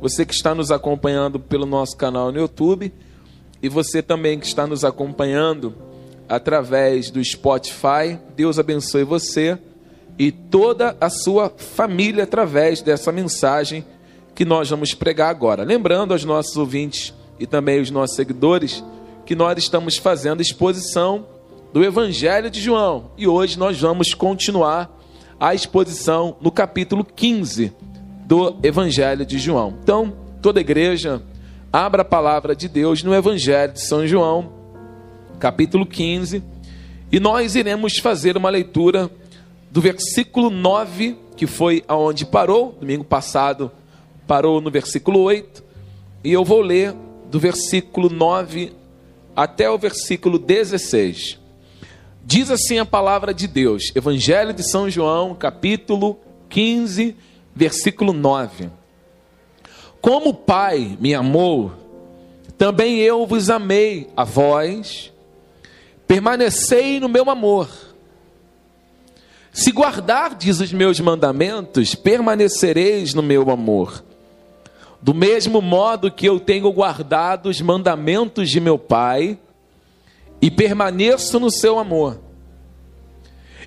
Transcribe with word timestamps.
você 0.00 0.24
que 0.24 0.32
está 0.32 0.54
nos 0.54 0.70
acompanhando 0.70 1.38
pelo 1.38 1.66
nosso 1.66 1.96
canal 1.96 2.32
no 2.32 2.38
YouTube 2.38 2.92
e 3.62 3.68
você 3.68 4.02
também 4.02 4.38
que 4.38 4.46
está 4.46 4.66
nos 4.66 4.84
acompanhando 4.84 5.74
através 6.28 7.10
do 7.10 7.22
Spotify. 7.22 8.18
Deus 8.34 8.58
abençoe 8.58 9.04
você 9.04 9.58
e 10.18 10.32
toda 10.32 10.96
a 11.00 11.10
sua 11.10 11.50
família 11.50 12.24
através 12.24 12.80
dessa 12.80 13.12
mensagem 13.12 13.84
que 14.34 14.44
nós 14.44 14.70
vamos 14.70 14.94
pregar 14.94 15.28
agora. 15.28 15.64
Lembrando 15.64 16.12
aos 16.12 16.24
nossos 16.24 16.56
ouvintes 16.56 17.12
e 17.38 17.46
também 17.46 17.78
aos 17.78 17.90
nossos 17.90 18.16
seguidores 18.16 18.82
que 19.26 19.34
nós 19.34 19.58
estamos 19.58 19.98
fazendo 19.98 20.40
exposição 20.40 21.26
do 21.74 21.84
Evangelho 21.84 22.50
de 22.50 22.60
João 22.60 23.10
e 23.18 23.28
hoje 23.28 23.58
nós 23.58 23.78
vamos 23.78 24.14
continuar 24.14 24.98
a 25.38 25.54
exposição 25.54 26.36
no 26.40 26.50
capítulo 26.50 27.04
15 27.04 27.89
do 28.30 28.56
Evangelho 28.62 29.26
de 29.26 29.40
João. 29.40 29.76
Então, 29.82 30.12
toda 30.40 30.60
igreja, 30.60 31.20
abra 31.72 32.02
a 32.02 32.04
palavra 32.04 32.54
de 32.54 32.68
Deus 32.68 33.02
no 33.02 33.12
Evangelho 33.12 33.72
de 33.72 33.84
São 33.84 34.06
João, 34.06 34.52
capítulo 35.40 35.84
15, 35.84 36.40
e 37.10 37.18
nós 37.18 37.56
iremos 37.56 37.98
fazer 37.98 38.36
uma 38.36 38.48
leitura 38.48 39.10
do 39.68 39.80
versículo 39.80 40.48
9, 40.48 41.18
que 41.36 41.44
foi 41.44 41.82
aonde 41.88 42.24
parou, 42.24 42.76
domingo 42.78 43.02
passado 43.02 43.68
parou 44.28 44.60
no 44.60 44.70
versículo 44.70 45.18
8, 45.22 45.64
e 46.22 46.32
eu 46.32 46.44
vou 46.44 46.60
ler 46.60 46.94
do 47.32 47.40
versículo 47.40 48.08
9 48.08 48.72
até 49.34 49.68
o 49.68 49.76
versículo 49.76 50.38
16. 50.38 51.36
Diz 52.24 52.48
assim 52.48 52.78
a 52.78 52.86
palavra 52.86 53.34
de 53.34 53.48
Deus, 53.48 53.90
Evangelho 53.92 54.54
de 54.54 54.62
São 54.62 54.88
João, 54.88 55.34
capítulo 55.34 56.16
15, 56.48 57.16
versículo 57.60 58.14
9. 58.14 58.70
Como 60.00 60.30
o 60.30 60.34
Pai 60.34 60.96
me 60.98 61.14
amou, 61.14 61.70
também 62.56 63.00
eu 63.00 63.26
vos 63.26 63.50
amei 63.50 64.08
a 64.16 64.24
vós, 64.24 65.12
permanecei 66.06 66.98
no 66.98 67.06
meu 67.06 67.28
amor. 67.28 67.68
Se 69.52 69.70
guardardes 69.72 70.58
os 70.60 70.72
meus 70.72 70.98
mandamentos, 71.00 71.94
permanecereis 71.94 73.12
no 73.12 73.22
meu 73.22 73.50
amor. 73.50 74.02
Do 75.02 75.12
mesmo 75.12 75.60
modo 75.60 76.10
que 76.10 76.24
eu 76.24 76.40
tenho 76.40 76.72
guardado 76.72 77.50
os 77.50 77.60
mandamentos 77.60 78.48
de 78.48 78.58
meu 78.58 78.78
Pai 78.78 79.38
e 80.40 80.50
permaneço 80.50 81.38
no 81.38 81.50
seu 81.50 81.78
amor. 81.78 82.18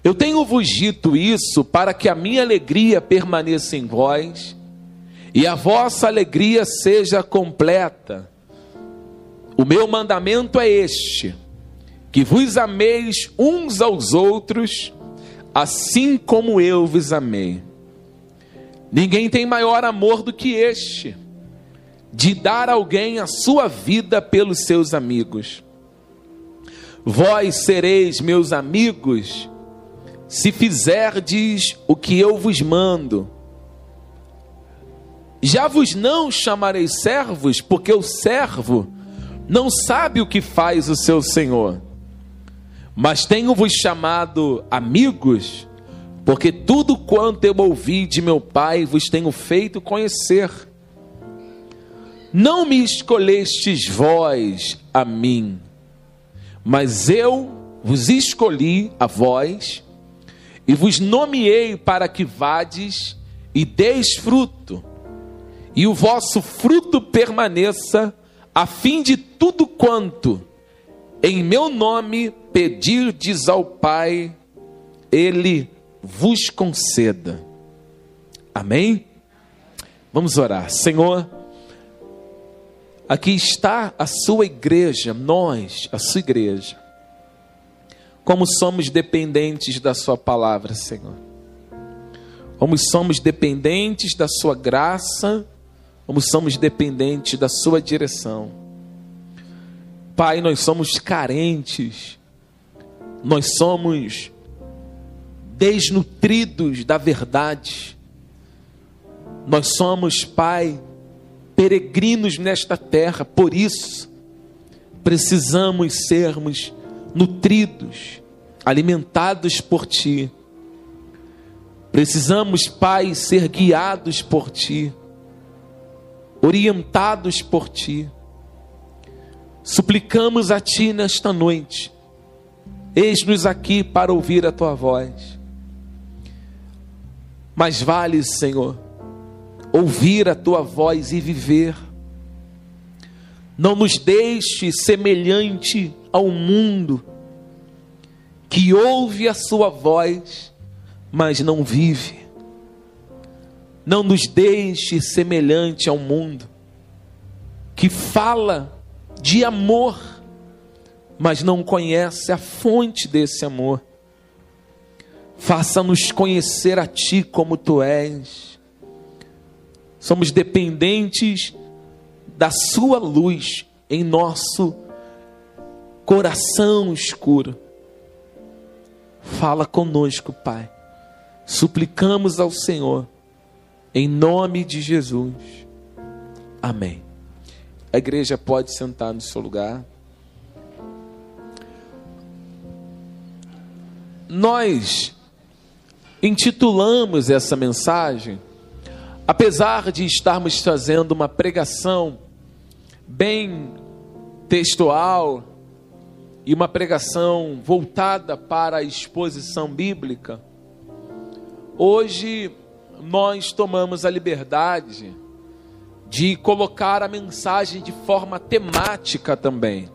Eu 0.04 0.14
tenho 0.14 0.44
vos 0.44 0.68
dito 0.68 1.16
isso 1.16 1.64
para 1.64 1.94
que 1.94 2.10
a 2.10 2.16
minha 2.16 2.42
alegria 2.42 3.00
permaneça 3.00 3.78
em 3.78 3.86
vós 3.86 4.54
e 5.34 5.48
a 5.48 5.56
vossa 5.56 6.08
alegria 6.08 6.66
seja 6.66 7.24
completa. 7.24 8.30
O 9.58 9.64
meu 9.64 9.88
mandamento 9.88 10.60
é 10.60 10.68
este: 10.68 11.34
que 12.12 12.24
vos 12.24 12.58
ameis 12.58 13.32
uns 13.40 13.80
aos 13.80 14.14
outros, 14.14 14.92
assim 15.56 16.18
como 16.18 16.60
eu 16.60 16.86
vos 16.86 17.14
amei. 17.14 17.64
Ninguém 18.92 19.30
tem 19.30 19.46
maior 19.46 19.86
amor 19.86 20.22
do 20.22 20.34
que 20.34 20.54
este, 20.54 21.16
de 22.12 22.36
dar 22.36 22.70
alguém 22.70 23.20
a 23.20 23.26
sua 23.26 23.70
vida 23.70 24.22
pelos 24.22 24.66
seus 24.66 24.94
amigos. 24.94 25.64
Vós 27.06 27.64
sereis 27.64 28.20
meus 28.20 28.52
amigos 28.52 29.50
se 30.34 30.52
fizerdes 30.52 31.78
o 31.88 31.96
que 31.96 32.20
eu 32.20 32.40
vos 32.40 32.60
mando. 32.60 33.30
Já 35.40 35.68
vos 35.68 35.94
não 35.94 36.32
chamarei 36.32 36.88
servos, 36.88 37.62
porque 37.62 37.94
o 37.94 38.02
servo 38.02 38.92
não 39.48 39.70
sabe 39.70 40.22
o 40.22 40.26
que 40.26 40.42
faz 40.42 40.90
o 40.90 40.96
seu 40.96 41.22
senhor. 41.22 41.80
Mas 42.96 43.28
tenho-vos 43.28 43.74
chamado 43.74 44.66
amigos, 44.72 45.68
porque 46.26 46.52
tudo 46.52 46.98
quanto 46.98 47.46
eu 47.46 47.54
ouvi 47.56 48.08
de 48.08 48.20
meu 48.20 48.42
Pai 48.42 48.86
vos 48.86 49.10
tenho 49.10 49.32
feito 49.32 49.80
conhecer. 49.80 50.50
Não 52.34 52.66
me 52.66 52.84
escolhestes 52.84 53.88
vós 53.88 54.80
a 54.92 55.06
mim, 55.06 55.60
mas 56.64 57.08
eu 57.08 57.52
vos 57.84 58.10
escolhi 58.10 58.92
a 59.00 59.06
vós 59.06 59.84
e 60.68 60.74
vos 60.74 61.00
nomeei 61.00 61.76
para 61.76 62.08
que 62.08 62.24
vades 62.24 63.18
e 63.54 63.66
deis 63.66 64.16
fruto, 64.16 64.84
e 65.76 65.86
o 65.86 65.94
vosso 65.94 66.42
fruto 66.42 67.02
permaneça, 67.02 68.14
a 68.54 68.66
fim 68.66 69.02
de 69.02 69.18
tudo 69.18 69.66
quanto 69.66 70.42
em 71.22 71.44
meu 71.44 71.70
nome 71.70 72.32
pedirdes 72.52 73.50
ao 73.50 73.64
Pai, 73.64 74.36
Ele 75.12 75.70
vos 76.02 76.50
conceda. 76.50 77.44
Amém? 78.54 79.06
Vamos 80.12 80.38
orar. 80.38 80.70
Senhor, 80.70 81.28
aqui 83.10 83.32
está 83.32 83.94
a 83.98 84.06
sua 84.06 84.46
igreja, 84.46 85.14
nós, 85.14 85.90
a 85.92 85.98
sua 85.98 86.20
igreja 86.20 86.83
como 88.24 88.46
somos 88.48 88.90
dependentes 88.90 89.80
da 89.80 89.94
Sua 89.94 90.18
palavra, 90.18 90.74
Senhor. 90.74 91.16
Como 92.58 92.78
somos 92.78 93.20
dependentes 93.20 94.16
da 94.16 94.28
Sua 94.28 94.56
graça, 94.56 95.46
como 96.08 96.22
somos 96.22 96.58
dependentes 96.58 97.38
da 97.38 97.50
Sua 97.50 97.82
direção. 97.82 98.52
Pai, 100.16 100.42
nós 100.42 100.60
somos 100.60 101.00
carentes, 101.00 102.20
nós 103.24 103.56
somos 103.56 104.32
desnutridos 105.58 106.86
da 106.86 106.98
verdade. 106.98 107.98
Nós 109.46 109.76
somos, 109.76 110.24
Pai, 110.24 110.80
peregrinos 111.56 112.38
nesta 112.38 112.78
terra, 112.78 113.26
por 113.26 113.54
isso 113.54 114.12
precisamos 115.04 116.08
sermos 116.08 116.74
nutridos, 117.14 118.22
alimentados 118.66 119.62
por 119.62 119.86
Ti. 119.86 120.32
Precisamos, 121.92 122.68
Pai, 122.68 123.14
ser 123.14 123.48
guiados 123.48 124.22
por 124.22 124.50
Ti, 124.50 124.92
orientados 126.42 127.42
por 127.42 127.70
Ti. 127.70 128.10
Suplicamos 129.64 130.52
a 130.52 130.60
Ti 130.60 130.92
nesta 130.92 131.32
noite, 131.32 131.92
eis-nos 132.96 133.46
aqui 133.46 133.84
para 133.84 134.12
ouvir 134.12 134.46
a 134.46 134.52
Tua 134.52 134.74
voz. 134.74 135.40
Mas 137.56 137.82
vale, 137.82 138.24
Senhor, 138.24 138.78
ouvir 139.72 140.28
a 140.28 140.36
Tua 140.36 140.62
voz 140.64 141.12
e 141.12 141.20
viver. 141.20 141.76
Não 143.58 143.76
nos 143.76 143.98
deixe 143.98 144.72
semelhante 144.72 145.94
ao 146.12 146.30
mundo 146.30 147.04
que 148.50 148.74
ouve 148.74 149.28
a 149.28 149.34
sua 149.34 149.70
voz, 149.70 150.54
mas 151.12 151.40
não 151.40 151.64
vive. 151.64 152.20
Não 153.86 154.04
nos 154.04 154.28
deixe 154.28 155.02
semelhante 155.02 155.90
ao 155.90 155.98
mundo 155.98 156.48
que 157.76 157.90
fala 157.90 158.82
de 159.22 159.44
amor, 159.44 160.00
mas 161.18 161.44
não 161.44 161.64
conhece 161.64 162.32
a 162.32 162.38
fonte 162.38 163.08
desse 163.08 163.46
amor. 163.46 163.82
Faça-nos 165.38 166.12
conhecer 166.12 166.80
a 166.80 166.88
Ti 166.88 167.24
como 167.24 167.58
Tu 167.58 167.82
és. 167.82 168.60
Somos 170.00 170.32
dependentes 170.32 171.54
da 172.38 172.50
Sua 172.52 172.98
luz 172.98 173.66
em 173.90 174.04
nosso 174.04 174.76
coração 176.06 176.94
escuro. 176.94 177.58
Fala 179.22 179.66
conosco, 179.66 180.34
Pai. 180.34 180.70
Suplicamos 181.46 182.40
ao 182.40 182.52
Senhor, 182.52 183.08
em 183.94 184.08
nome 184.08 184.64
de 184.64 184.82
Jesus. 184.82 185.34
Amém. 186.62 187.02
A 187.92 187.98
igreja 187.98 188.38
pode 188.38 188.74
sentar 188.74 189.14
no 189.14 189.22
seu 189.22 189.42
lugar. 189.42 189.84
Nós 194.28 195.16
intitulamos 196.22 197.30
essa 197.30 197.56
mensagem, 197.56 198.40
apesar 199.28 199.92
de 199.92 200.06
estarmos 200.06 200.60
fazendo 200.60 201.12
uma 201.12 201.30
pregação 201.30 202.18
bem 203.16 203.76
textual, 204.50 205.44
e 206.46 206.54
uma 206.54 206.68
pregação 206.68 207.62
voltada 207.64 208.36
para 208.36 208.78
a 208.78 208.84
exposição 208.84 209.70
bíblica, 209.70 210.42
hoje 211.78 212.52
nós 213.02 213.52
tomamos 213.52 214.04
a 214.04 214.10
liberdade 214.10 215.16
de 216.10 216.36
colocar 216.36 217.02
a 217.04 217.08
mensagem 217.08 217.82
de 217.82 217.92
forma 217.92 218.40
temática 218.40 219.38
também. 219.38 219.90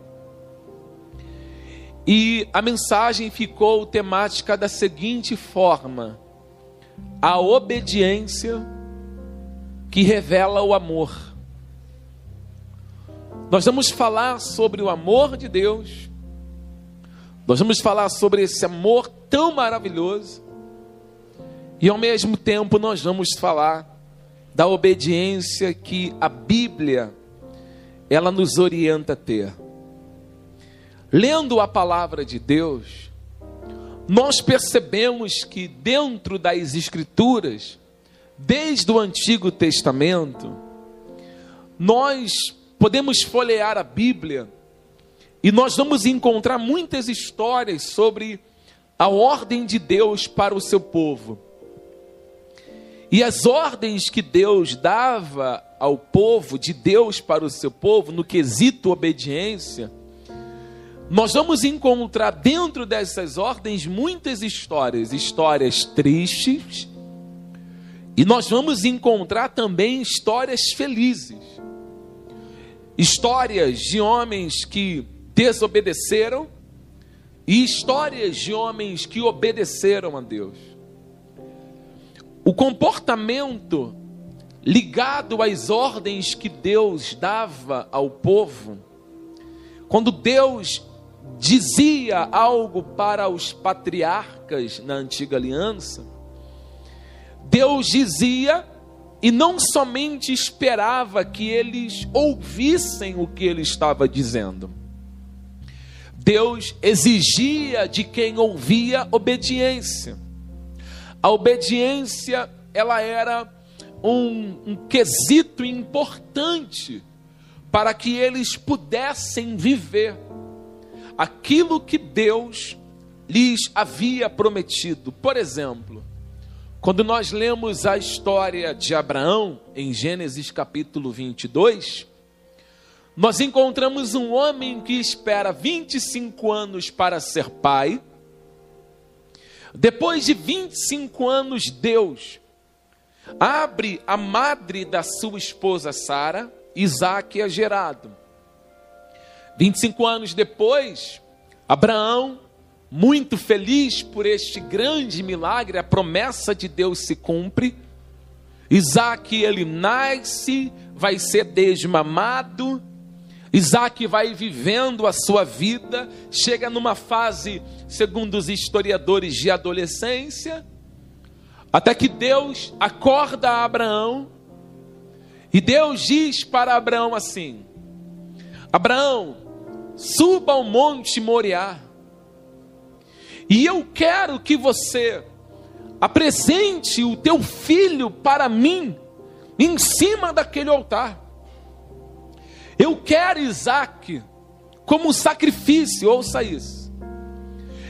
E 2.07 2.47
a 2.53 2.61
mensagem 2.61 3.29
ficou 3.29 3.85
temática 3.85 4.55
da 4.55 4.69
seguinte 4.69 5.35
forma: 5.35 6.17
a 7.21 7.39
obediência 7.39 8.65
que 9.91 10.03
revela 10.03 10.63
o 10.63 10.73
amor. 10.73 11.28
Nós 13.51 13.65
vamos 13.65 13.89
falar 13.89 14.39
sobre 14.39 14.79
o 14.79 14.89
amor 14.89 15.35
de 15.35 15.47
Deus, 15.47 16.07
nós 17.47 17.57
vamos 17.57 17.79
falar 17.79 18.07
sobre 18.09 18.43
esse 18.43 18.63
amor 18.63 19.07
tão 19.27 19.55
maravilhoso, 19.55 20.43
e 21.81 21.89
ao 21.89 21.97
mesmo 21.97 22.37
tempo 22.37 22.77
nós 22.77 23.01
vamos 23.01 23.29
falar 23.39 23.99
da 24.53 24.67
obediência 24.67 25.73
que 25.73 26.13
a 26.21 26.29
Bíblia 26.29 27.11
ela 28.07 28.29
nos 28.29 28.59
orienta 28.59 29.13
a 29.13 29.15
ter. 29.15 29.51
Lendo 31.11 31.59
a 31.59 31.67
palavra 31.67 32.23
de 32.23 32.37
Deus, 32.37 33.09
nós 34.07 34.41
percebemos 34.41 35.43
que 35.43 35.67
dentro 35.67 36.37
das 36.37 36.75
escrituras, 36.75 37.79
desde 38.37 38.91
o 38.91 38.99
Antigo 38.99 39.51
Testamento, 39.51 40.55
nós 41.79 42.58
podemos 42.79 43.21
folhear 43.21 43.77
a 43.77 43.83
Bíblia 43.83 44.47
e 45.43 45.51
nós 45.51 45.75
vamos 45.75 46.05
encontrar 46.05 46.57
muitas 46.57 47.09
histórias 47.09 47.83
sobre 47.83 48.39
a 48.97 49.09
ordem 49.09 49.65
de 49.65 49.77
Deus 49.77 50.27
para 50.27 50.55
o 50.55 50.61
seu 50.61 50.79
povo. 50.79 51.37
E 53.11 53.21
as 53.23 53.45
ordens 53.45 54.09
que 54.09 54.21
Deus 54.21 54.75
dava 54.75 55.63
ao 55.79 55.97
povo, 55.97 56.57
de 56.57 56.73
Deus 56.73 57.19
para 57.19 57.43
o 57.43 57.49
seu 57.49 57.71
povo, 57.71 58.11
no 58.11 58.23
quesito 58.23 58.91
obediência, 58.91 59.91
nós 61.09 61.33
vamos 61.33 61.63
encontrar 61.63 62.31
dentro 62.31 62.85
dessas 62.85 63.37
ordens 63.37 63.85
muitas 63.85 64.41
histórias, 64.41 65.11
histórias 65.11 65.83
tristes, 65.83 66.87
e 68.15 68.23
nós 68.23 68.47
vamos 68.49 68.85
encontrar 68.85 69.49
também 69.49 70.01
histórias 70.01 70.71
felizes. 70.75 71.39
Histórias 72.99 73.79
de 73.79 74.01
homens 74.01 74.65
que 74.65 75.07
desobedeceram 75.33 76.49
e 77.47 77.63
histórias 77.63 78.35
de 78.35 78.53
homens 78.53 79.05
que 79.05 79.21
obedeceram 79.21 80.17
a 80.17 80.21
Deus. 80.21 80.57
O 82.43 82.53
comportamento 82.53 83.95
ligado 84.61 85.41
às 85.41 85.69
ordens 85.69 86.35
que 86.35 86.49
Deus 86.49 87.15
dava 87.15 87.87
ao 87.89 88.09
povo, 88.09 88.77
quando 89.87 90.11
Deus 90.11 90.85
dizia 91.37 92.27
algo 92.29 92.83
para 92.83 93.29
os 93.29 93.53
patriarcas 93.53 94.79
na 94.79 94.95
antiga 94.95 95.37
aliança, 95.37 96.05
Deus 97.45 97.87
dizia 97.87 98.67
e 99.21 99.31
não 99.31 99.59
somente 99.59 100.31
esperava 100.31 101.25
que 101.25 101.49
eles 101.49 102.07
ouvissem 102.13 103.15
o 103.19 103.27
que 103.27 103.45
ele 103.45 103.61
estava 103.61 104.07
dizendo. 104.07 104.69
Deus 106.13 106.75
exigia 106.81 107.87
de 107.87 108.03
quem 108.03 108.37
ouvia 108.37 109.07
obediência. 109.11 110.17
A 111.21 111.29
obediência, 111.29 112.49
ela 112.73 113.01
era 113.01 113.51
um, 114.03 114.57
um 114.65 114.75
quesito 114.87 115.65
importante 115.65 117.03
para 117.71 117.93
que 117.93 118.15
eles 118.15 118.55
pudessem 118.55 119.55
viver 119.55 120.15
aquilo 121.17 121.81
que 121.81 121.97
Deus 121.97 122.77
lhes 123.27 123.69
havia 123.75 124.29
prometido. 124.29 125.11
Por 125.11 125.35
exemplo, 125.35 126.03
quando 126.81 127.03
nós 127.03 127.31
lemos 127.31 127.85
a 127.85 127.97
história 127.97 128.73
de 128.73 128.95
Abraão 128.95 129.59
em 129.75 129.93
Gênesis 129.93 130.51
capítulo 130.51 131.11
22, 131.11 132.07
nós 133.15 133.39
encontramos 133.39 134.15
um 134.15 134.31
homem 134.33 134.81
que 134.81 134.93
espera 134.93 135.51
25 135.51 136.51
anos 136.51 136.89
para 136.89 137.19
ser 137.19 137.49
pai 137.49 138.01
depois 139.73 140.25
de 140.25 140.33
25 140.33 141.27
anos, 141.27 141.69
Deus 141.69 142.39
abre 143.39 144.01
a 144.07 144.17
madre 144.17 144.83
da 144.83 145.03
sua 145.03 145.37
esposa 145.37 145.91
Sara, 145.91 146.51
Isaac 146.75 147.39
é 147.39 147.47
gerado. 147.47 148.15
25 149.57 150.05
anos 150.05 150.33
depois, 150.33 151.21
Abraão, 151.67 152.39
muito 152.91 153.37
feliz 153.37 154.01
por 154.01 154.25
este 154.25 154.59
grande 154.59 155.21
milagre, 155.21 155.77
a 155.77 155.83
promessa 155.83 156.55
de 156.55 156.67
Deus 156.67 157.05
se 157.05 157.15
cumpre. 157.15 157.75
Isaac, 158.69 159.35
ele 159.35 159.65
nasce, 159.65 160.71
vai 160.93 161.17
ser 161.19 161.45
desmamado, 161.45 162.81
Isaac 163.51 164.05
vai 164.05 164.33
vivendo 164.33 165.07
a 165.07 165.13
sua 165.13 165.43
vida, 165.43 166.07
chega 166.29 166.69
numa 166.69 166.93
fase, 166.93 167.61
segundo 167.87 168.37
os 168.37 168.47
historiadores, 168.47 169.35
de 169.35 169.49
adolescência, 169.49 170.65
até 171.73 171.95
que 171.95 172.07
Deus 172.07 172.73
acorda 172.79 173.63
Abraão, 173.63 174.31
e 175.51 175.59
Deus 175.59 176.01
diz 176.01 176.43
para 176.43 176.75
Abraão 176.75 177.15
assim: 177.15 177.65
Abraão, 178.71 179.37
suba 179.95 180.53
ao 180.53 180.63
monte 180.63 181.19
Moriá, 181.19 181.79
e 183.49 183.65
eu 183.65 183.85
quero 183.93 184.39
que 184.39 184.55
você 184.55 185.23
apresente 185.99 187.03
o 187.03 187.17
teu 187.17 187.41
filho 187.41 188.11
para 188.11 188.47
mim, 188.47 188.95
em 189.57 189.77
cima 189.77 190.31
daquele 190.31 190.69
altar. 190.69 191.19
Eu 192.77 192.95
quero 192.97 193.39
Isaac 193.39 194.23
como 194.85 195.11
sacrifício, 195.11 196.09
ouça 196.09 196.41
isso. 196.41 196.91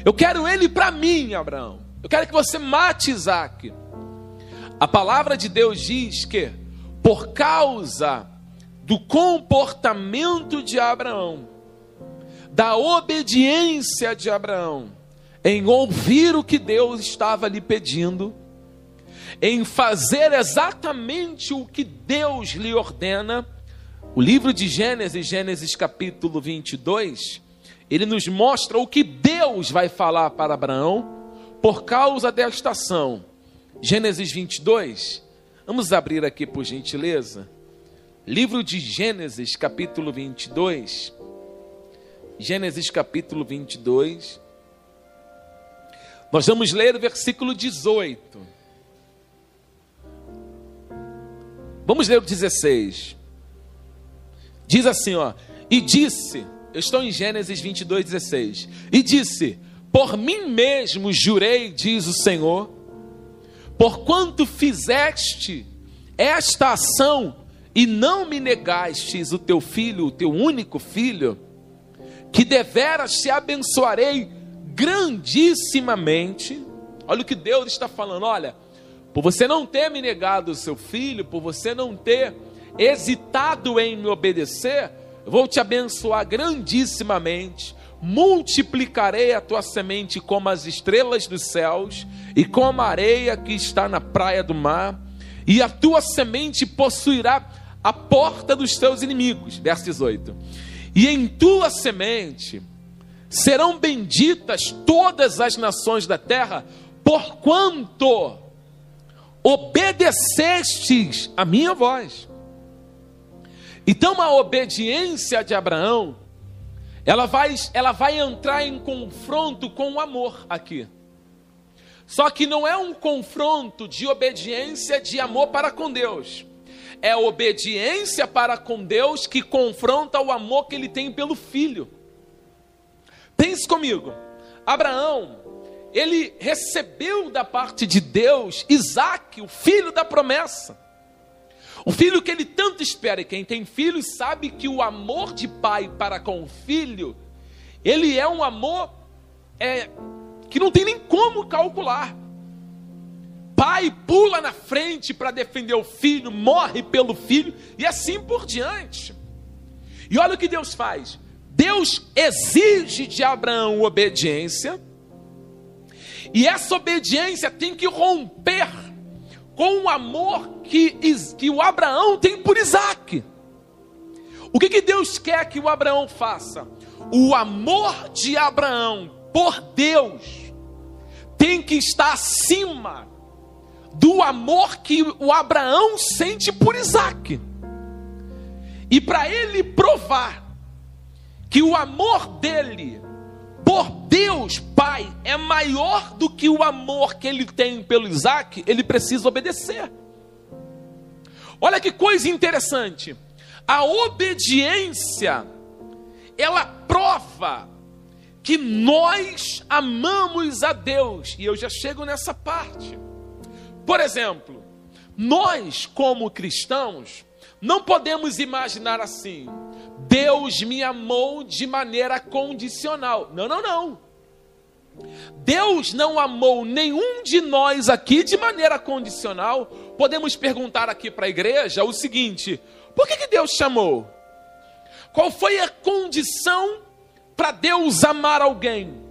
Eu 0.04 0.14
quero 0.14 0.48
ele 0.48 0.68
para 0.68 0.92
mim, 0.92 1.34
Abraão. 1.34 1.82
Eu 2.02 2.10
quero 2.10 2.26
que 2.26 2.34
você 2.34 2.58
mate 2.58 3.12
Isaac. 3.12 3.74
A 4.80 4.88
palavra 4.88 5.36
de 5.36 5.50
Deus 5.50 5.80
diz 5.82 6.24
que, 6.26 6.52
por 7.04 7.34
causa 7.34 8.28
do 8.84 9.00
comportamento 9.00 10.64
de 10.64 10.80
Abraão, 10.80 11.48
da 12.50 12.76
obediência 12.76 14.16
de 14.16 14.30
Abraão, 14.30 14.99
em 15.44 15.66
ouvir 15.66 16.36
o 16.36 16.44
que 16.44 16.60
Deus 16.60 17.00
estava 17.00 17.48
lhe 17.48 17.62
pedindo, 17.62 18.34
em 19.42 19.64
fazer 19.64 20.34
exatamente 20.34 21.54
o 21.54 21.66
que 21.66 21.84
Deus 21.84 22.50
lhe 22.50 22.74
ordena, 22.74 23.48
o 24.16 24.22
livro 24.22 24.52
de 24.52 24.68
Gênesis, 24.68 25.26
Gênesis 25.26 25.76
capítulo 25.76 26.42
22, 26.42 27.42
ele 27.90 28.06
nos 28.06 28.28
mostra 28.28 28.78
o 28.78 28.88
que 28.88 29.04
Deus 29.04 29.72
vai 29.72 29.88
falar 29.88 30.32
para 30.32 30.54
Abraão 30.54 31.34
por 31.62 31.84
causa 31.84 32.32
desta 32.32 32.72
ação. 32.72 33.26
Gênesis 33.82 34.32
22, 34.32 35.24
vamos 35.66 35.94
abrir 35.94 36.26
aqui 36.26 36.46
por 36.46 36.64
gentileza. 36.64 37.50
Livro 38.28 38.64
de 38.64 38.80
Gênesis, 38.80 39.56
capítulo 39.56 40.12
22. 40.12 41.14
Gênesis, 42.38 42.90
capítulo 42.90 43.44
22. 43.44 44.40
Nós 46.32 46.46
vamos 46.46 46.72
ler 46.72 46.96
o 46.96 47.00
versículo 47.00 47.56
18. 47.56 48.40
Vamos 51.86 52.08
ler 52.08 52.20
o 52.20 52.22
16. 52.22 53.16
Diz 54.68 54.86
assim, 54.86 55.16
ó, 55.16 55.34
e 55.72 55.82
disse, 55.82 56.46
eu 56.74 56.80
estou 56.80 57.02
em 57.02 57.12
Gênesis 57.12 57.60
22, 57.60 58.06
16, 58.06 58.70
e 58.92 59.02
disse: 59.02 59.58
Por 59.92 60.16
mim 60.16 60.48
mesmo 60.50 61.12
jurei, 61.12 61.72
diz 61.72 62.06
o 62.06 62.14
Senhor, 62.14 62.70
porquanto 63.78 64.46
fizeste 64.46 65.66
esta 66.16 66.74
ação 66.74 67.38
e 67.74 67.88
não 67.88 68.26
me 68.28 68.40
negastes 68.40 69.32
o 69.32 69.40
teu 69.40 69.60
filho, 69.60 70.06
o 70.06 70.12
teu 70.12 70.32
único 70.32 70.78
filho, 70.78 71.40
que 72.32 72.46
deveras 72.46 73.14
te 73.14 73.32
abençoarei 73.32 74.39
grandissimamente. 74.80 76.66
Olha 77.06 77.22
o 77.22 77.26
que 77.26 77.36
Deus 77.36 77.68
está 77.68 77.90
falando, 77.90 78.26
olha, 78.26 78.56
por 79.14 79.22
você 79.22 79.46
não 79.46 79.66
ter 79.66 79.90
me 79.90 80.02
negado 80.02 80.52
o 80.52 80.56
seu 80.56 80.78
filho, 80.78 81.26
por 81.26 81.42
você 81.42 81.76
não 81.76 81.98
ter 81.98 82.34
hesitado 82.78 83.78
em 83.78 83.98
me 83.98 84.08
obedecer, 84.08 84.90
vou 85.26 85.46
te 85.50 85.60
abençoar 85.60 86.26
grandissimamente, 86.26 87.76
multiplicarei 88.02 89.34
a 89.34 89.42
tua 89.42 89.62
semente 89.62 90.22
como 90.22 90.48
as 90.48 90.66
estrelas 90.66 91.28
dos 91.28 91.48
céus 91.48 92.08
e 92.34 92.46
como 92.46 92.82
a 92.82 92.88
areia 92.88 93.36
que 93.36 93.52
está 93.52 93.90
na 93.90 94.00
praia 94.00 94.42
do 94.42 94.56
mar, 94.56 94.98
e 95.46 95.62
a 95.62 95.68
tua 95.68 96.00
semente 96.00 96.66
possuirá 96.66 97.50
a 97.84 97.92
porta 97.92 98.56
dos 98.56 98.78
teus 98.78 99.02
inimigos. 99.02 99.58
Verso 99.58 99.84
18. 99.84 100.34
E 100.96 101.08
em 101.08 101.28
tua 101.28 101.70
semente 101.70 102.62
serão 103.30 103.78
benditas 103.78 104.72
todas 104.86 105.40
as 105.40 105.56
nações 105.56 106.08
da 106.08 106.18
terra, 106.18 106.66
porquanto 107.04 108.38
obedecestes 109.44 111.32
a 111.38 111.46
minha 111.46 111.74
voz. 111.74 112.28
Então 113.86 114.20
a 114.22 114.34
obediência 114.34 115.44
de 115.44 115.54
Abraão, 115.54 116.18
ela 117.06 117.26
vai, 117.26 117.56
ela 117.74 117.92
vai 117.92 118.20
entrar 118.20 118.66
em 118.66 118.80
confronto 118.80 119.70
com 119.70 119.94
o 119.94 120.00
amor 120.00 120.46
aqui. 120.50 120.88
Só 122.06 122.30
que 122.32 122.48
não 122.48 122.68
é 122.68 122.76
um 122.76 122.94
confronto 122.94 123.88
de 123.88 124.08
obediência 124.08 125.00
de 125.00 125.20
amor 125.20 125.48
para 125.48 125.72
com 125.72 125.92
Deus. 125.92 126.46
É 127.02 127.16
obediência 127.16 128.28
para 128.28 128.58
com 128.58 128.84
Deus 128.84 129.28
que 129.28 129.42
confronta 129.42 130.20
o 130.20 130.32
amor 130.32 130.68
que 130.68 130.76
ele 130.76 130.90
tem 130.90 131.12
pelo 131.12 131.36
filho. 131.36 131.88
Pense 133.40 133.66
comigo. 133.66 134.14
Abraão, 134.66 135.40
ele 135.94 136.36
recebeu 136.40 137.32
da 137.32 137.46
parte 137.46 137.88
de 137.88 138.02
Deus 138.02 138.66
Isaac, 138.68 139.42
o 139.42 139.48
filho 139.48 139.94
da 139.94 140.04
promessa. 140.04 140.78
O 141.86 141.92
filho 141.94 142.22
que 142.22 142.30
ele 142.30 142.44
tanto 142.44 142.84
espera, 142.84 143.22
e 143.22 143.26
quem 143.26 143.46
tem 143.46 143.64
filhos 143.64 144.18
sabe 144.18 144.50
que 144.50 144.68
o 144.68 144.82
amor 144.82 145.34
de 145.34 145.48
pai 145.48 145.90
para 145.98 146.20
com 146.20 146.44
o 146.44 146.50
filho, 146.50 147.16
ele 147.82 148.20
é 148.20 148.28
um 148.28 148.44
amor 148.44 148.92
é, 149.58 149.90
que 150.50 150.60
não 150.60 150.70
tem 150.70 150.84
nem 150.84 151.00
como 151.00 151.48
calcular. 151.48 152.14
Pai 153.56 153.90
pula 154.06 154.42
na 154.42 154.52
frente 154.52 155.14
para 155.14 155.32
defender 155.32 155.76
o 155.76 155.84
filho, 155.84 156.30
morre 156.30 156.84
pelo 156.84 157.16
filho, 157.16 157.54
e 157.78 157.86
assim 157.86 158.20
por 158.20 158.46
diante. 158.46 159.16
E 160.12 160.20
olha 160.20 160.36
o 160.36 160.38
que 160.38 160.50
Deus 160.50 160.74
faz: 160.74 161.18
Deus 161.60 162.10
exige 162.16 163.06
de 163.06 163.22
Abraão 163.22 163.82
obediência, 163.82 164.82
e 166.34 166.48
essa 166.48 166.74
obediência 166.74 167.52
tem 167.52 167.76
que 167.76 167.86
romper 167.86 168.70
com 169.58 169.84
o 169.84 169.90
amor 169.90 170.62
que, 170.64 170.92
que 171.38 171.50
o 171.50 171.62
Abraão 171.62 172.18
tem 172.18 172.42
por 172.42 172.56
Isaac. 172.56 173.26
O 174.54 174.58
que, 174.58 174.70
que 174.70 174.82
Deus 174.82 175.18
quer 175.18 175.50
que 175.50 175.60
o 175.60 175.68
Abraão 175.68 176.08
faça? 176.08 176.66
O 177.12 177.36
amor 177.36 178.08
de 178.14 178.38
Abraão 178.38 179.12
por 179.34 179.60
Deus 179.76 180.54
tem 181.38 181.62
que 181.62 181.76
estar 181.76 182.14
acima 182.14 183.06
do 183.96 184.22
amor 184.22 184.78
que 184.78 185.04
o 185.20 185.30
Abraão 185.30 185.98
sente 185.98 186.54
por 186.54 186.74
Isaac. 186.74 187.38
E 188.90 189.02
para 189.02 189.30
ele 189.30 189.62
provar 189.62 190.39
que 191.50 191.62
o 191.62 191.76
amor 191.76 192.40
dele 192.40 193.02
por 193.66 193.90
Deus 194.08 194.60
Pai 194.60 195.12
é 195.24 195.38
maior 195.38 196.14
do 196.16 196.30
que 196.30 196.50
o 196.50 196.64
amor 196.64 197.16
que 197.16 197.28
ele 197.28 197.46
tem 197.46 197.84
pelo 197.84 198.08
Isaac, 198.08 198.64
ele 198.66 198.84
precisa 198.84 199.28
obedecer. 199.28 199.92
Olha 201.62 201.80
que 201.80 201.92
coisa 201.92 202.30
interessante. 202.30 203.16
A 203.68 203.84
obediência, 203.84 205.46
ela 206.38 206.66
prova 206.66 207.70
que 208.42 208.58
nós 208.58 209.64
amamos 209.70 210.64
a 210.64 210.74
Deus. 210.74 211.36
E 211.38 211.46
eu 211.46 211.56
já 211.56 211.70
chego 211.70 212.06
nessa 212.06 212.34
parte. 212.34 212.98
Por 213.86 214.00
exemplo, 214.00 214.64
nós, 215.16 215.86
como 215.86 216.32
cristãos, 216.32 217.26
não 217.62 217.84
podemos 217.84 218.40
imaginar 218.40 219.02
assim: 219.02 219.48
Deus 220.10 220.64
me 220.64 220.82
amou 220.82 221.44
de 221.44 221.68
maneira 221.68 222.20
condicional. 222.20 223.30
Não, 223.32 223.48
não, 223.48 223.62
não. 223.62 224.00
Deus 225.46 225.94
não 225.94 226.20
amou 226.20 226.66
nenhum 226.66 227.22
de 227.22 227.40
nós 227.40 227.90
aqui 227.90 228.24
de 228.24 228.36
maneira 228.36 228.80
condicional. 228.80 229.68
Podemos 230.00 230.36
perguntar 230.36 230.90
aqui 230.90 231.12
para 231.12 231.28
a 231.28 231.30
igreja 231.30 231.84
o 231.84 231.94
seguinte: 231.94 232.60
por 232.96 233.08
que, 233.08 233.18
que 233.18 233.28
Deus 233.28 233.52
chamou? 233.52 234.10
Qual 235.14 235.30
foi 235.30 235.60
a 235.60 235.70
condição 235.70 236.82
para 237.38 237.52
Deus 237.52 238.04
amar 238.04 238.42
alguém? 238.42 239.04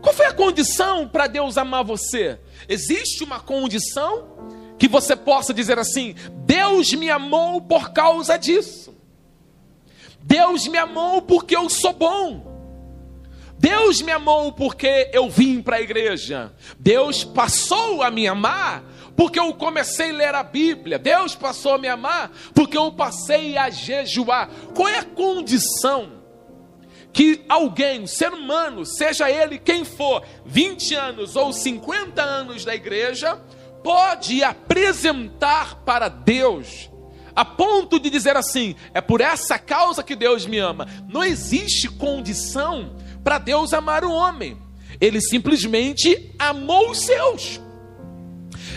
Qual 0.00 0.14
foi 0.14 0.24
a 0.24 0.32
condição 0.32 1.06
para 1.06 1.26
Deus 1.26 1.58
amar 1.58 1.84
você? 1.84 2.40
Existe 2.66 3.22
uma 3.22 3.40
condição 3.40 4.74
que 4.78 4.88
você 4.88 5.14
possa 5.14 5.52
dizer 5.52 5.78
assim: 5.78 6.14
Deus 6.46 6.94
me 6.94 7.10
amou 7.10 7.60
por 7.60 7.92
causa 7.92 8.38
disso. 8.38 8.93
Deus 10.26 10.66
me 10.66 10.78
amou 10.78 11.20
porque 11.20 11.54
eu 11.54 11.68
sou 11.68 11.92
bom. 11.92 12.54
Deus 13.58 14.00
me 14.00 14.10
amou 14.10 14.52
porque 14.52 15.10
eu 15.12 15.28
vim 15.28 15.60
para 15.60 15.76
a 15.76 15.80
igreja. 15.80 16.52
Deus 16.78 17.22
passou 17.22 18.02
a 18.02 18.10
me 18.10 18.26
amar 18.26 18.82
porque 19.14 19.38
eu 19.38 19.52
comecei 19.54 20.10
a 20.10 20.14
ler 20.14 20.34
a 20.34 20.42
Bíblia. 20.42 20.98
Deus 20.98 21.34
passou 21.34 21.74
a 21.74 21.78
me 21.78 21.88
amar 21.88 22.32
porque 22.54 22.76
eu 22.76 22.90
passei 22.90 23.56
a 23.56 23.68
jejuar. 23.68 24.48
Qual 24.74 24.88
é 24.88 24.98
a 24.98 25.04
condição 25.04 26.24
que 27.12 27.44
alguém, 27.48 28.06
ser 28.06 28.32
humano, 28.32 28.84
seja 28.84 29.30
ele 29.30 29.58
quem 29.58 29.84
for, 29.84 30.24
20 30.46 30.94
anos 30.94 31.36
ou 31.36 31.52
50 31.52 32.20
anos 32.20 32.64
da 32.64 32.74
igreja, 32.74 33.36
pode 33.84 34.42
apresentar 34.42 35.84
para 35.84 36.08
Deus 36.08 36.90
a 37.34 37.44
ponto 37.44 37.98
de 37.98 38.10
dizer 38.10 38.36
assim: 38.36 38.74
é 38.92 39.00
por 39.00 39.20
essa 39.20 39.58
causa 39.58 40.02
que 40.02 40.14
Deus 40.14 40.46
me 40.46 40.58
ama. 40.58 40.86
Não 41.08 41.24
existe 41.24 41.88
condição 41.88 42.94
para 43.22 43.38
Deus 43.38 43.72
amar 43.72 44.04
o 44.04 44.12
homem. 44.12 44.56
Ele 45.00 45.20
simplesmente 45.20 46.32
amou 46.38 46.90
os 46.90 47.00
seus. 47.00 47.60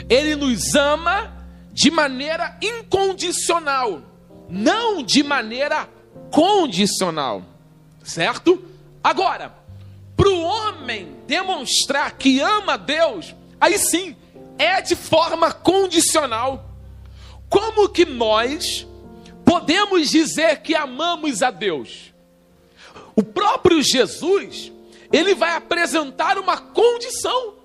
Ele 0.09 0.35
nos 0.35 0.73
ama 0.75 1.33
de 1.71 1.91
maneira 1.91 2.57
incondicional, 2.61 4.01
não 4.49 5.03
de 5.03 5.21
maneira 5.21 5.87
condicional, 6.31 7.43
certo? 8.03 8.63
Agora, 9.03 9.53
para 10.15 10.29
o 10.29 10.41
homem 10.41 11.15
demonstrar 11.27 12.13
que 12.13 12.39
ama 12.39 12.77
Deus, 12.77 13.35
aí 13.61 13.77
sim, 13.77 14.15
é 14.57 14.81
de 14.81 14.95
forma 14.95 15.51
condicional. 15.51 16.65
Como 17.49 17.89
que 17.89 18.05
nós 18.05 18.87
podemos 19.45 20.09
dizer 20.09 20.61
que 20.61 20.75
amamos 20.75 21.41
a 21.41 21.51
Deus? 21.51 22.13
O 23.15 23.23
próprio 23.23 23.81
Jesus, 23.81 24.71
ele 25.11 25.33
vai 25.33 25.55
apresentar 25.55 26.37
uma 26.37 26.57
condição. 26.57 27.55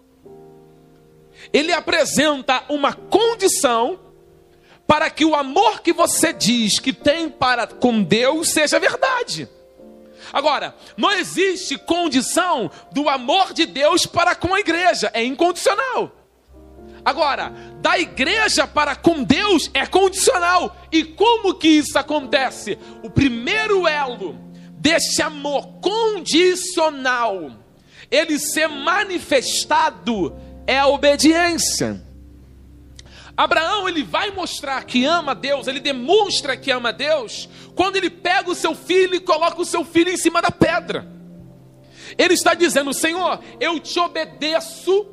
Ele 1.53 1.73
apresenta 1.73 2.65
uma 2.69 2.93
condição 2.93 4.01
para 4.87 5.11
que 5.11 5.25
o 5.25 5.35
amor 5.35 5.81
que 5.81 5.93
você 5.93 6.33
diz 6.33 6.79
que 6.79 6.93
tem 6.93 7.29
para 7.29 7.67
com 7.67 8.03
Deus 8.03 8.51
seja 8.51 8.79
verdade. 8.79 9.49
Agora, 10.33 10.75
não 10.97 11.11
existe 11.11 11.77
condição 11.77 12.71
do 12.93 13.09
amor 13.09 13.53
de 13.53 13.67
Deus 13.67 14.07
para 14.07 14.35
com 14.35 14.55
a 14.55 14.61
igreja, 14.61 15.11
é 15.13 15.23
incondicional. 15.23 16.22
Agora, 17.05 17.53
da 17.81 17.99
igreja 17.99 18.67
para 18.67 18.95
com 18.95 19.25
Deus 19.25 19.71
é 19.75 19.85
condicional. 19.87 20.77
E 20.91 21.05
como 21.05 21.55
que 21.55 21.69
isso 21.69 21.99
acontece? 21.99 22.79
O 23.03 23.11
primeiro 23.11 23.87
elo 23.89 24.39
desse 24.79 25.21
amor 25.21 25.81
condicional, 25.81 27.53
ele 28.11 28.39
ser 28.39 28.69
manifestado 28.69 30.37
é 30.67 30.79
a 30.79 30.87
obediência. 30.87 32.03
Abraão, 33.37 33.89
ele 33.89 34.05
vai 34.05 34.31
mostrar 34.31 34.85
que 34.85 35.05
ama 35.05 35.35
Deus, 35.35 35.67
ele 35.67 35.81
demonstra 35.81 36.57
que 36.57 36.71
ama 36.71 36.93
Deus, 36.93 37.49
quando 37.75 37.97
ele 37.97 38.11
pega 38.11 38.51
o 38.51 38.55
seu 38.55 38.75
filho 38.75 39.15
e 39.15 39.21
coloca 39.21 39.61
o 39.61 39.65
seu 39.65 39.85
filho 39.85 40.11
em 40.11 40.17
cima 40.17 40.43
da 40.43 40.51
pedra. 40.51 41.11
Ele 42.19 42.35
está 42.35 42.55
dizendo: 42.55 42.93
Senhor, 42.93 43.41
eu 43.59 43.81
te 43.81 43.99
obedeço 43.99 45.07